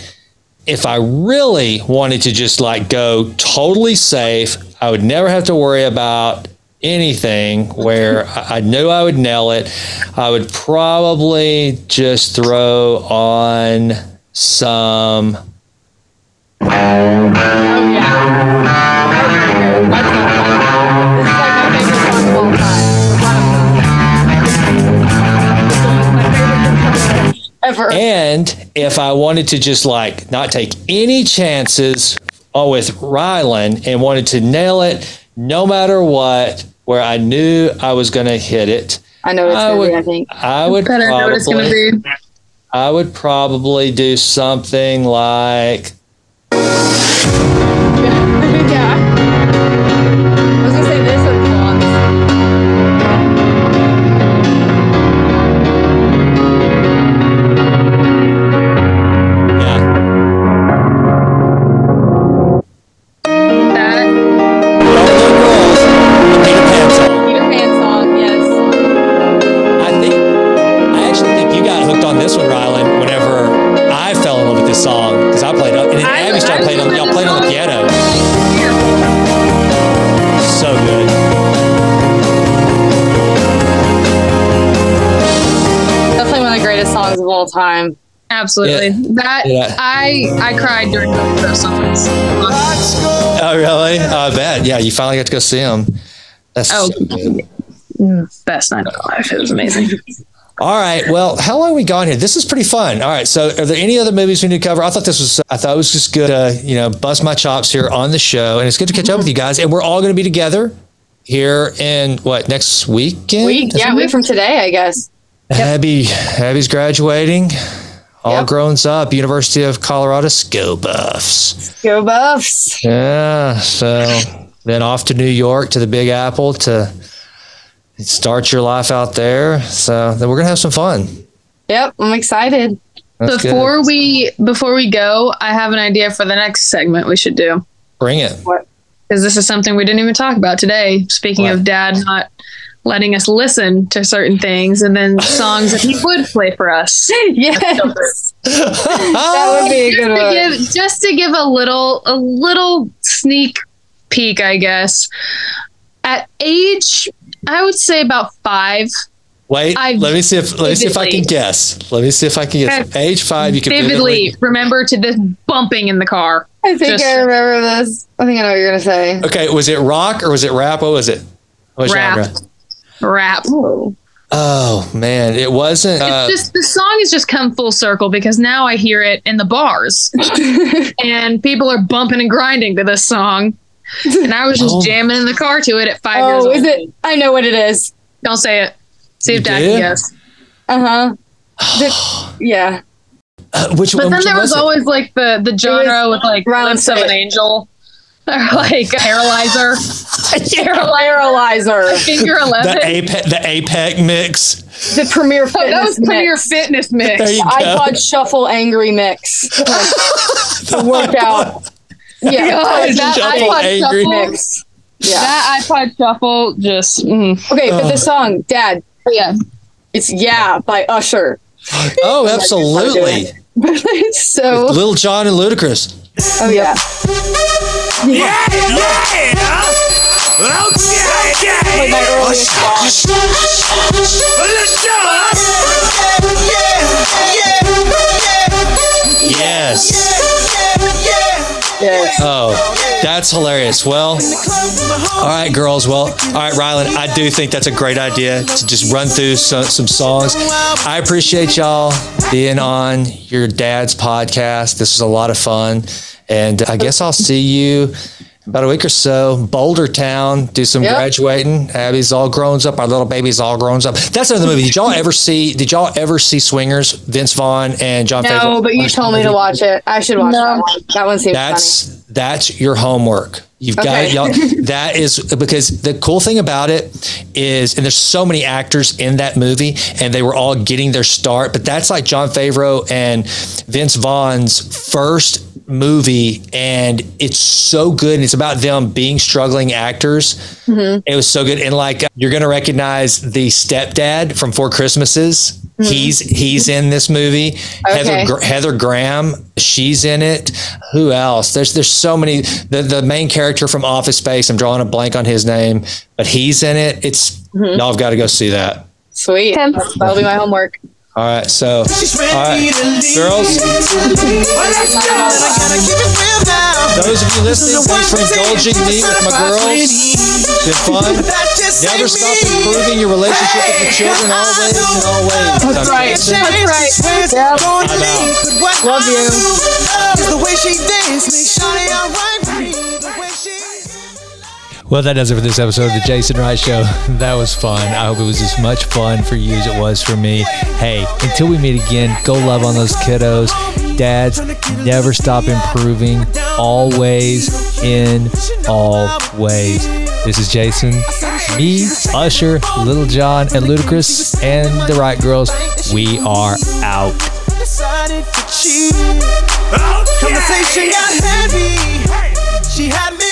if 0.65 0.85
I 0.85 0.97
really 0.97 1.81
wanted 1.87 2.23
to 2.23 2.31
just 2.31 2.59
like 2.59 2.89
go 2.89 3.33
totally 3.37 3.95
safe, 3.95 4.57
I 4.81 4.91
would 4.91 5.03
never 5.03 5.29
have 5.29 5.45
to 5.45 5.55
worry 5.55 5.83
about 5.83 6.47
anything 6.83 7.69
where 7.69 8.25
I 8.27 8.57
I 8.57 8.59
knew 8.59 8.89
I 8.89 9.03
would 9.03 9.17
nail 9.17 9.51
it. 9.51 9.71
I 10.15 10.29
would 10.29 10.51
probably 10.51 11.79
just 11.87 12.35
throw 12.35 12.97
on 12.97 13.93
some 14.33 15.37
Oh 16.61 16.67
yeah. 17.93 19.06
Ever. 27.67 27.91
And 27.91 28.71
if 28.75 28.97
I 28.97 29.11
wanted 29.11 29.49
to 29.49 29.59
just 29.59 29.85
like 29.85 30.31
not 30.31 30.51
take 30.53 30.71
any 30.87 31.25
chances 31.25 32.17
with 32.55 32.89
Rylan 33.01 33.85
and 33.85 34.01
wanted 34.01 34.25
to 34.27 34.41
nail 34.41 34.81
it 34.81 35.25
no 35.35 35.67
matter 35.67 36.01
what, 36.01 36.65
where 36.85 37.01
I 37.01 37.17
knew 37.17 37.69
I 37.81 37.91
was 37.91 38.09
going 38.09 38.27
to 38.27 38.37
hit 38.37 38.69
it, 38.69 38.99
I 39.25 39.33
know 39.33 39.47
it's 39.47 39.57
I 39.57 39.67
gonna 39.67 39.79
would, 39.79 39.89
be, 39.89 39.95
I 39.95 40.01
think. 40.01 40.27
I 40.31 40.67
would 40.67 40.85
Better 40.85 41.09
know 41.09 41.15
what 41.15 41.33
it's 41.33 41.45
gonna 41.45 41.63
probably, 41.63 41.91
be. 41.91 42.09
I 42.71 42.89
would 42.89 43.13
probably 43.13 43.91
do 43.91 44.15
something 44.15 45.03
like 45.03 45.91
greatest 87.37 87.55
all 87.55 87.61
time. 87.61 87.97
absolutely. 88.29 88.89
That 89.15 89.43
Yeah. 89.45 89.75
I 89.79 90.27
I 90.41 90.57
cried 90.57 90.91
during 90.91 91.11
both 91.11 91.35
of 91.37 91.41
those 91.41 91.61
songs. 91.61 92.05
Oh, 93.39 93.55
really? 93.55 93.99
Oh, 93.99 94.17
I 94.17 94.35
bet. 94.35 94.65
Yeah, 94.65 94.79
you 94.79 94.91
finally 94.91 95.17
got 95.17 95.25
to 95.27 95.31
go 95.31 95.39
see 95.39 95.59
him. 95.59 95.85
That's 96.53 96.71
Oh. 96.73 96.89
so. 96.89 97.39
Best 98.45 98.71
night 98.71 98.85
of 98.85 98.93
my 99.07 99.15
life. 99.15 99.31
It 99.31 99.39
was 99.39 99.51
amazing. 99.51 99.89
All 100.59 100.79
right. 100.79 101.03
Well, 101.09 101.37
how 101.37 101.57
long 101.59 101.69
have 101.69 101.75
we 101.75 101.83
gone 101.83 102.07
here? 102.07 102.15
This 102.15 102.35
is 102.35 102.43
pretty 102.45 102.63
fun. 102.63 103.01
All 103.01 103.09
right. 103.09 103.27
So, 103.27 103.47
are 103.57 103.65
there 103.65 103.77
any 103.77 103.99
other 103.99 104.11
movies 104.11 104.41
we 104.41 104.49
need 104.49 104.61
to 104.61 104.67
cover? 104.67 104.81
I 104.83 104.89
thought 104.89 105.05
this 105.05 105.19
was. 105.19 105.39
I 105.49 105.57
thought 105.57 105.73
it 105.73 105.77
was 105.77 105.91
just 105.91 106.13
good. 106.13 106.27
to, 106.27 106.59
you 106.65 106.75
know, 106.75 106.89
bust 106.89 107.23
my 107.23 107.35
chops 107.35 107.71
here 107.71 107.87
on 107.89 108.09
the 108.11 108.19
show, 108.19 108.57
and 108.59 108.67
it's 108.67 108.77
good 108.77 108.87
to 108.87 108.93
catch 108.93 109.09
up 109.09 109.17
with 109.19 109.27
you 109.27 109.33
guys. 109.35 109.59
And 109.59 109.71
we're 109.71 109.81
all 109.83 110.01
going 110.01 110.11
to 110.11 110.15
be 110.15 110.23
together 110.23 110.71
here 111.23 111.73
in 111.79 112.17
what 112.19 112.49
next 112.49 112.87
weekend? 112.87 113.45
Week, 113.45 113.71
yeah, 113.75 113.91
it? 113.93 113.95
week 113.95 114.09
from 114.09 114.23
today, 114.23 114.59
I 114.59 114.71
guess. 114.71 115.09
Abby, 115.49 116.05
Abby's 116.37 116.67
graduating 116.67 117.51
All 118.23 118.33
Yep. 118.39 118.47
grown 118.47 118.75
up, 118.85 119.13
University 119.13 119.63
of 119.63 119.79
Colorado 119.79 120.27
Sko 120.27 120.75
Buffs. 120.81 121.81
Go 121.81 122.03
Buffs. 122.03 122.83
Yeah. 122.83 123.57
So 123.59 124.49
then 124.65 124.81
off 124.81 125.05
to 125.05 125.13
New 125.13 125.23
York 125.25 125.69
to 125.71 125.79
the 125.79 125.87
Big 125.87 126.09
Apple 126.09 126.53
to 126.53 126.91
start 127.99 128.51
your 128.51 128.61
life 128.61 128.91
out 128.91 129.13
there. 129.15 129.61
So 129.61 130.13
then 130.15 130.27
we're 130.27 130.35
gonna 130.37 130.49
have 130.49 130.59
some 130.59 130.71
fun. 130.71 131.07
Yep, 131.69 131.93
I'm 131.99 132.13
excited. 132.13 132.77
That's 133.19 133.41
good. 133.41 133.43
Before 133.43 133.85
we 133.85 134.29
before 134.43 134.73
we 134.73 134.91
go, 134.91 135.33
I 135.39 135.53
have 135.53 135.71
an 135.71 135.79
idea 135.79 136.11
for 136.11 136.25
the 136.25 136.35
next 136.35 136.69
segment 136.69 137.07
we 137.07 137.15
should 137.15 137.35
do. 137.35 137.65
Bring 137.99 138.19
it. 138.19 138.33
because 139.07 139.23
this 139.23 139.37
is 139.37 139.47
something 139.47 139.77
we 139.77 139.85
didn't 139.85 140.01
even 140.01 140.13
talk 140.13 140.35
about 140.35 140.59
today. 140.59 141.05
Speaking 141.09 141.45
What? 141.45 141.53
of 141.53 141.63
dad 141.63 141.95
not 142.05 142.27
letting 142.87 143.13
us 143.15 143.27
listen 143.27 143.87
to 143.89 144.03
certain 144.03 144.39
things 144.39 144.81
and 144.81 144.95
then 144.95 145.19
songs 145.19 145.71
that 145.71 145.81
he 145.81 145.95
would 146.03 146.25
play 146.27 146.55
for 146.55 146.69
us. 146.69 147.09
Yes. 147.33 148.33
that 148.43 149.59
would 149.61 149.69
be 149.69 149.75
a 149.75 149.95
good 149.95 150.07
to 150.07 150.13
one. 150.13 150.33
give, 150.33 150.69
just 150.71 151.01
to 151.01 151.15
give 151.15 151.31
a 151.35 151.43
little 151.47 152.01
a 152.05 152.15
little 152.15 152.89
sneak 153.01 153.57
peek, 154.09 154.41
I 154.41 154.57
guess. 154.57 155.09
At 156.03 156.29
age, 156.39 157.09
I 157.47 157.63
would 157.63 157.75
say 157.75 158.01
about 158.01 158.33
five. 158.37 158.87
Wait, 159.49 159.77
I 159.77 159.93
let 159.93 160.13
me 160.13 160.21
see 160.21 160.37
if 160.37 160.59
let 160.59 160.69
me 160.69 160.75
see 160.75 160.87
if 160.87 160.97
I 160.97 161.09
can 161.09 161.23
guess. 161.23 161.89
Let 161.91 162.01
me 162.03 162.11
see 162.11 162.27
if 162.27 162.37
I 162.37 162.45
can 162.45 162.61
guess. 162.61 162.95
Age 162.95 163.23
five, 163.23 163.55
you 163.55 163.61
can 163.61 163.71
Vividly 163.71 164.35
remember 164.41 164.83
to 164.83 164.97
this 164.97 165.17
bumping 165.45 165.87
in 165.87 165.99
the 165.99 166.05
car. 166.05 166.47
I 166.65 166.77
think 166.77 166.91
Just- 166.91 167.05
I 167.05 167.21
remember 167.21 167.61
this. 167.61 168.07
I 168.19 168.25
think 168.25 168.39
I 168.39 168.41
know 168.43 168.49
what 168.49 168.57
you're 168.57 168.69
gonna 168.71 168.79
say. 168.81 169.21
Okay, 169.21 169.49
was 169.49 169.69
it 169.69 169.79
rock 169.79 170.21
or 170.23 170.31
was 170.31 170.43
it 170.43 170.51
rap? 170.51 170.81
What 170.81 170.91
was 170.91 171.07
it? 171.07 171.21
What 171.75 171.93
Rap. 171.93 172.25
genre? 172.25 172.41
Rap. 173.01 173.43
Oh 174.29 174.91
man, 174.93 175.35
it 175.35 175.51
wasn't. 175.51 176.01
Uh, 176.01 176.27
It's 176.29 176.41
just 176.41 176.53
the 176.53 176.61
song 176.63 176.97
has 176.99 177.09
just 177.11 177.27
come 177.29 177.55
full 177.55 177.71
circle 177.71 178.09
because 178.09 178.37
now 178.37 178.65
I 178.65 178.75
hear 178.75 179.01
it 179.01 179.21
in 179.25 179.37
the 179.37 179.45
bars, 179.45 180.11
and 181.03 181.41
people 181.41 181.69
are 181.69 181.81
bumping 181.81 182.19
and 182.19 182.29
grinding 182.29 182.75
to 182.75 182.83
this 182.83 183.05
song. 183.05 183.57
And 184.05 184.33
I 184.33 184.45
was 184.47 184.59
just 184.59 184.75
Oh. 184.75 184.81
jamming 184.81 185.15
in 185.15 185.25
the 185.25 185.33
car 185.33 185.61
to 185.61 185.77
it 185.77 185.87
at 185.87 186.01
five 186.01 186.17
years 186.17 186.43
Oh, 186.43 186.47
old. 186.49 186.57
is 186.57 186.63
it? 186.63 186.93
I 187.05 187.15
know 187.15 187.31
what 187.31 187.45
it 187.45 187.53
is. 187.53 187.93
Don't 188.21 188.35
say 188.35 188.63
it. 188.63 188.73
See 189.19 189.31
You 189.33 189.37
if 189.39 189.45
Dad 189.45 189.59
can 189.61 189.79
guess. 189.79 190.13
Uh 190.67 191.15
huh. 191.59 192.25
yeah. 192.41 192.81
uh, 193.53 193.75
which 193.77 193.93
But 193.93 194.03
one? 194.03 194.11
then 194.11 194.17
which 194.17 194.25
there 194.25 194.33
one 194.33 194.41
was 194.41 194.51
always 194.53 194.83
like 194.83 195.13
the 195.13 195.39
the 195.41 195.57
genre 195.57 196.09
with 196.09 196.23
like 196.23 196.45
Round 196.47 196.69
Lips 196.71 196.87
of 196.89 196.97
an 196.97 197.09
Angel, 197.11 197.69
or 198.31 198.55
like 198.55 198.89
Paralyzer, 198.91 199.75
Paralyzer. 200.55 201.95
Finger 201.97 202.37
Eleven. 202.37 202.75
the 202.75 202.81
APEC, 202.81 203.23
the 203.29 203.35
APEC 203.37 204.05
mix. 204.05 204.61
The 204.95 205.09
premier 205.11 205.43
Oh, 205.43 205.47
fitness 205.47 205.71
that 205.71 205.83
was 205.85 205.99
Premier 206.05 206.31
mix. 206.33 206.47
Fitness 206.47 206.87
There 206.89 207.17
Mix. 207.17 207.31
you 207.37 207.43
go. 207.43 207.49
iPod 207.49 207.97
Shuffle 208.09 208.47
Angry 208.47 208.91
Mix. 208.91 209.47
the 210.69 210.83
workout. 210.85 211.69
Yeah. 212.21 212.49
God, 212.49 212.89
that 212.97 213.15
Shuffle 213.17 213.47
iPod 213.49 213.63
Angry 213.63 214.03
Shuffle, 214.03 214.25
mix. 214.29 214.65
Yeah. 214.99 215.13
that 215.19 215.63
iPod 215.63 215.97
Shuffle, 215.97 216.53
just 216.55 217.05
mm. 217.05 217.51
Okay, 217.51 217.69
but 217.69 217.89
the 217.89 217.97
song, 217.97 218.41
Dad, 218.41 218.83
yeah. 219.09 219.35
it's 219.93 220.11
Yeah 220.11 220.59
by 220.59 220.85
Usher. 220.85 221.39
Oh, 222.03 222.27
absolutely. 222.31 223.29
it's 223.55 224.27
so. 224.31 224.67
Lil 224.67 224.93
Jon 224.95 225.27
and 225.27 225.35
Ludacris. 225.35 225.93
Oh, 226.41 226.49
yeah. 226.49 226.73
Like 231.77 231.89
my 231.89 232.05
earliest 232.13 232.51
song. 232.53 232.77
Yes. 239.21 239.91
Yes. 241.81 242.19
Oh, 242.21 242.99
that's 243.03 243.29
hilarious. 243.31 243.85
Well, 243.85 244.19
all 245.15 245.25
right, 245.27 245.51
girls. 245.53 245.87
Well, 245.87 246.07
all 246.07 246.33
right, 246.33 246.53
Rylan, 246.53 246.95
I 246.95 247.13
do 247.13 247.29
think 247.29 247.51
that's 247.51 247.67
a 247.67 247.71
great 247.71 247.97
idea 247.97 248.43
to 248.43 248.65
just 248.65 248.91
run 248.91 249.07
through 249.07 249.35
some, 249.35 249.63
some 249.63 249.87
songs. 249.87 250.35
I 250.37 250.99
appreciate 251.03 251.55
y'all 251.57 251.93
being 252.31 252.57
on 252.59 253.05
your 253.27 253.47
dad's 253.47 253.93
podcast. 253.95 254.77
This 254.77 254.93
was 254.93 255.01
a 255.01 255.05
lot 255.07 255.29
of 255.29 255.37
fun. 255.37 255.83
And 256.29 256.61
I 256.63 256.77
guess 256.77 256.99
I'll 257.01 257.13
see 257.13 257.39
you 257.39 257.93
about 258.45 258.63
a 258.63 258.67
week 258.67 258.83
or 258.85 258.89
so. 258.89 259.37
Boulder 259.49 259.87
Town, 259.87 260.45
do 260.47 260.65
some 260.65 260.83
Yep. 260.83 260.95
graduating. 260.95 261.69
Abby's 261.71 262.11
all 262.11 262.29
grown 262.29 262.59
up. 262.65 262.79
Our 262.79 262.87
little 262.87 263.05
baby's 263.05 263.39
all 263.39 263.57
grown 263.57 263.85
up. 263.85 263.95
That's 263.95 264.29
another 264.31 264.47
movie. 264.47 264.63
Did 264.63 264.75
y'all 264.75 264.89
ever 264.91 265.11
see? 265.11 265.53
Did 265.53 265.71
y'all 265.71 265.91
ever 265.97 266.17
see 266.19 266.39
Swingers? 266.39 266.91
Vince 266.93 267.33
Vaughn 267.33 267.75
and 267.81 268.07
Jon. 268.07 268.23
No, 268.23 268.29
Favreau? 268.29 268.63
but 268.63 268.73
you 268.75 268.87
told 268.89 269.13
me 269.15 269.23
to 269.23 269.31
watch 269.33 269.61
it. 269.61 269.83
I 269.87 269.99
should 270.01 270.17
watch 270.17 270.33
that 270.33 270.61
one. 270.61 270.81
That 270.93 271.05
one 271.05 271.19
seems 271.19 271.33
That's 271.33 271.87
funny. 271.89 272.01
that's 272.09 272.59
your 272.59 272.75
homework. 272.75 273.41
You've 273.59 273.75
got 273.75 273.87
Okay. 273.87 274.13
y'all. 274.13 274.27
That 274.67 274.95
is 274.95 275.19
because 275.35 275.81
the 275.81 275.93
cool 275.95 276.19
thing 276.19 276.37
about 276.39 276.69
it 276.69 277.25
is, 277.33 277.75
and 277.75 277.85
there's 277.85 277.95
so 277.97 278.25
many 278.25 278.43
actors 278.43 278.99
in 278.99 279.17
that 279.17 279.35
movie, 279.37 279.75
and 280.01 280.13
they 280.13 280.21
were 280.21 280.35
all 280.35 280.55
getting 280.55 280.91
their 280.91 281.03
start. 281.05 281.53
But 281.53 281.65
that's 281.65 281.89
like 281.89 282.05
Jon 282.05 282.29
Favreau 282.29 282.89
and 282.91 283.27
Vince 283.67 283.95
Vaughn's 283.95 284.91
first 284.91 285.43
movie, 285.67 286.43
and 286.53 287.01
it's 287.19 287.39
so 287.39 287.91
good. 287.91 288.15
And 288.15 288.23
it's 288.23 288.33
about 288.33 288.57
them 288.57 288.91
being 288.91 289.17
struggling 289.19 289.73
actors. 289.73 290.35
Mm-hmm. 290.67 291.01
It 291.05 291.15
was 291.15 291.27
so 291.27 291.43
good, 291.43 291.59
and 291.59 291.75
like 291.75 292.03
you're 292.15 292.31
gonna 292.31 292.47
recognize 292.47 293.21
the 293.21 293.47
stepdad 293.47 294.37
from 294.37 294.51
Four 294.51 294.69
Christmases. 294.69 295.59
He's 295.79 296.19
he's 296.19 296.69
in 296.69 296.89
this 296.89 297.07
movie. 297.09 297.51
Heather. 297.85 298.11
Okay. 298.11 298.25
Gr- 298.25 298.39
Heather 298.39 298.75
Graham, 298.75 299.33
she's 299.57 300.05
in 300.05 300.21
it. 300.23 300.49
Who 300.93 301.11
else? 301.11 301.53
There's 301.53 301.73
there's 301.73 301.91
so 301.91 302.17
many. 302.17 302.41
The 302.41 302.81
the 302.81 303.01
main 303.03 303.29
character 303.29 303.67
from 303.67 303.85
Office 303.85 304.17
Space. 304.17 304.49
I'm 304.49 304.57
drawing 304.57 304.81
a 304.81 304.85
blank 304.85 305.15
on 305.15 305.25
his 305.25 305.45
name, 305.45 305.85
but 306.15 306.25
he's 306.27 306.63
in 306.63 306.77
it. 306.77 307.05
It's 307.05 307.37
Mm-hmm. 307.47 307.79
y'all 307.79 307.87
have 307.91 307.97
got 307.97 308.09
to 308.11 308.17
go 308.17 308.27
see 308.27 308.49
that. 308.49 308.85
Sweet. 309.11 309.55
That'll 309.55 310.15
be 310.15 310.21
my 310.23 310.35
homework. 310.35 310.79
All 311.17 311.25
right, 311.25 311.49
so 311.49 311.81
all 311.81 311.85
right, 312.45 312.61
girls. 313.17 313.57
Those 316.93 317.25
of 317.25 317.29
you 317.33 317.41
listening, 317.41 317.81
thanks 317.89 318.13
for 318.13 318.21
indulging 318.21 318.77
me 318.85 319.01
with 319.01 319.25
my 319.25 319.33
girls. 319.33 319.65
It's 319.65 320.69
been 320.69 320.77
fun. 320.85 321.17
Never 321.81 322.05
stop 322.05 322.37
improving 322.45 323.01
your 323.01 323.09
relationship 323.09 323.65
with 323.65 323.97
your 323.97 324.13
children 324.13 324.29
always 324.29 324.77
and 324.77 325.01
always. 325.09 325.57
That's 325.73 325.89
right. 325.89 326.13
That's 326.13 326.29
right. 326.69 326.93
Yep. 327.33 327.65
I'm 327.65 327.97
out. 327.97 328.85
Love 328.85 329.09
you. 329.09 329.25
Well, 334.89 335.01
that 335.01 335.13
does 335.13 335.31
it 335.31 335.35
for 335.35 335.41
this 335.41 335.59
episode 335.59 335.87
of 335.87 335.93
the 335.93 336.03
Jason 336.05 336.37
Wright 336.37 336.57
Show. 336.57 336.83
That 337.17 337.33
was 337.33 337.53
fun. 337.53 337.81
I 337.81 338.05
hope 338.05 338.19
it 338.19 338.23
was 338.23 338.41
as 338.41 338.57
much 338.61 338.85
fun 338.85 339.21
for 339.23 339.35
you 339.35 339.55
as 339.55 339.67
it 339.67 339.77
was 339.81 340.01
for 340.01 340.15
me. 340.15 340.43
Hey, 340.77 341.05
until 341.21 341.49
we 341.49 341.57
meet 341.57 341.83
again, 341.83 342.17
go 342.23 342.33
love 342.33 342.63
on 342.63 342.75
those 342.75 342.95
kiddos. 342.97 343.51
Dads, 343.97 344.39
never 344.85 345.13
stop 345.13 345.45
improving. 345.45 346.19
Always 346.57 347.81
in 347.83 348.29
all 348.69 349.09
ways. 349.37 349.85
This 350.23 350.37
is 350.37 350.49
Jason, 350.49 350.91
me, 351.57 351.87
Usher, 352.13 352.59
Lil 352.85 353.07
Jon, 353.07 353.47
and 353.55 353.65
Ludacris, 353.65 354.41
and 354.41 354.69
the 354.89 354.97
Wright 354.97 355.19
Girls. 355.19 355.49
We 355.93 356.19
are 356.19 356.55
out. 356.83 357.17
Conversation 360.21 360.89
got 360.91 361.13
heavy. 361.23 361.77
She 362.69 362.89
had 362.89 363.17
me 363.17 363.26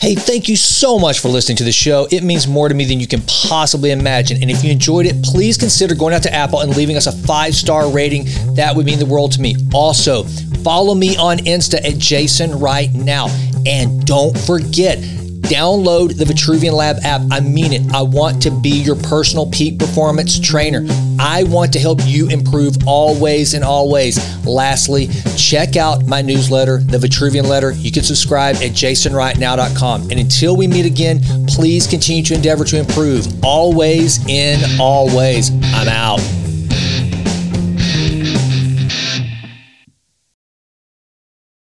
Hey, 0.00 0.14
thank 0.14 0.48
you 0.48 0.56
so 0.56 0.98
much 0.98 1.20
for 1.20 1.28
listening 1.28 1.58
to 1.58 1.64
the 1.64 1.72
show. 1.72 2.08
It 2.10 2.22
means 2.22 2.48
more 2.48 2.70
to 2.70 2.74
me 2.74 2.86
than 2.86 3.00
you 3.00 3.06
can 3.06 3.20
possibly 3.26 3.90
imagine. 3.90 4.40
And 4.40 4.50
if 4.50 4.64
you 4.64 4.70
enjoyed 4.70 5.04
it, 5.04 5.22
please 5.22 5.58
consider 5.58 5.94
going 5.94 6.14
out 6.14 6.22
to 6.22 6.32
Apple 6.32 6.60
and 6.60 6.74
leaving 6.74 6.96
us 6.96 7.06
a 7.06 7.12
five 7.12 7.54
star 7.54 7.86
rating. 7.90 8.24
That 8.54 8.74
would 8.74 8.86
mean 8.86 8.98
the 8.98 9.04
world 9.04 9.32
to 9.32 9.42
me. 9.42 9.56
Also, 9.74 10.24
follow 10.64 10.94
me 10.94 11.18
on 11.18 11.36
Insta 11.40 11.84
at 11.84 11.98
Jason 11.98 12.58
Right 12.58 12.90
Now. 12.94 13.26
And 13.66 14.02
don't 14.06 14.34
forget, 14.38 14.98
download 15.50 16.16
the 16.16 16.24
Vitruvian 16.24 16.72
Lab 16.72 16.96
app. 17.02 17.22
I 17.32 17.40
mean 17.40 17.72
it. 17.72 17.92
I 17.92 18.02
want 18.02 18.40
to 18.42 18.50
be 18.52 18.70
your 18.70 18.94
personal 18.94 19.50
peak 19.50 19.80
performance 19.80 20.38
trainer. 20.38 20.86
I 21.18 21.42
want 21.42 21.72
to 21.72 21.80
help 21.80 21.98
you 22.04 22.28
improve 22.28 22.76
always 22.86 23.54
and 23.54 23.64
always. 23.64 24.16
Lastly, 24.46 25.08
check 25.36 25.76
out 25.76 26.06
my 26.06 26.22
newsletter, 26.22 26.78
the 26.78 26.98
Vitruvian 26.98 27.46
Letter. 27.46 27.72
You 27.72 27.90
can 27.90 28.04
subscribe 28.04 28.56
at 28.56 28.70
jasonrightnow.com. 28.70 30.02
And 30.02 30.20
until 30.20 30.56
we 30.56 30.68
meet 30.68 30.86
again, 30.86 31.20
please 31.48 31.86
continue 31.86 32.22
to 32.22 32.34
endeavor 32.34 32.64
to 32.66 32.78
improve 32.78 33.26
always 33.44 34.24
in 34.26 34.60
all 34.80 35.14
ways. 35.14 35.50
I'm 35.74 35.88
out. 35.88 36.39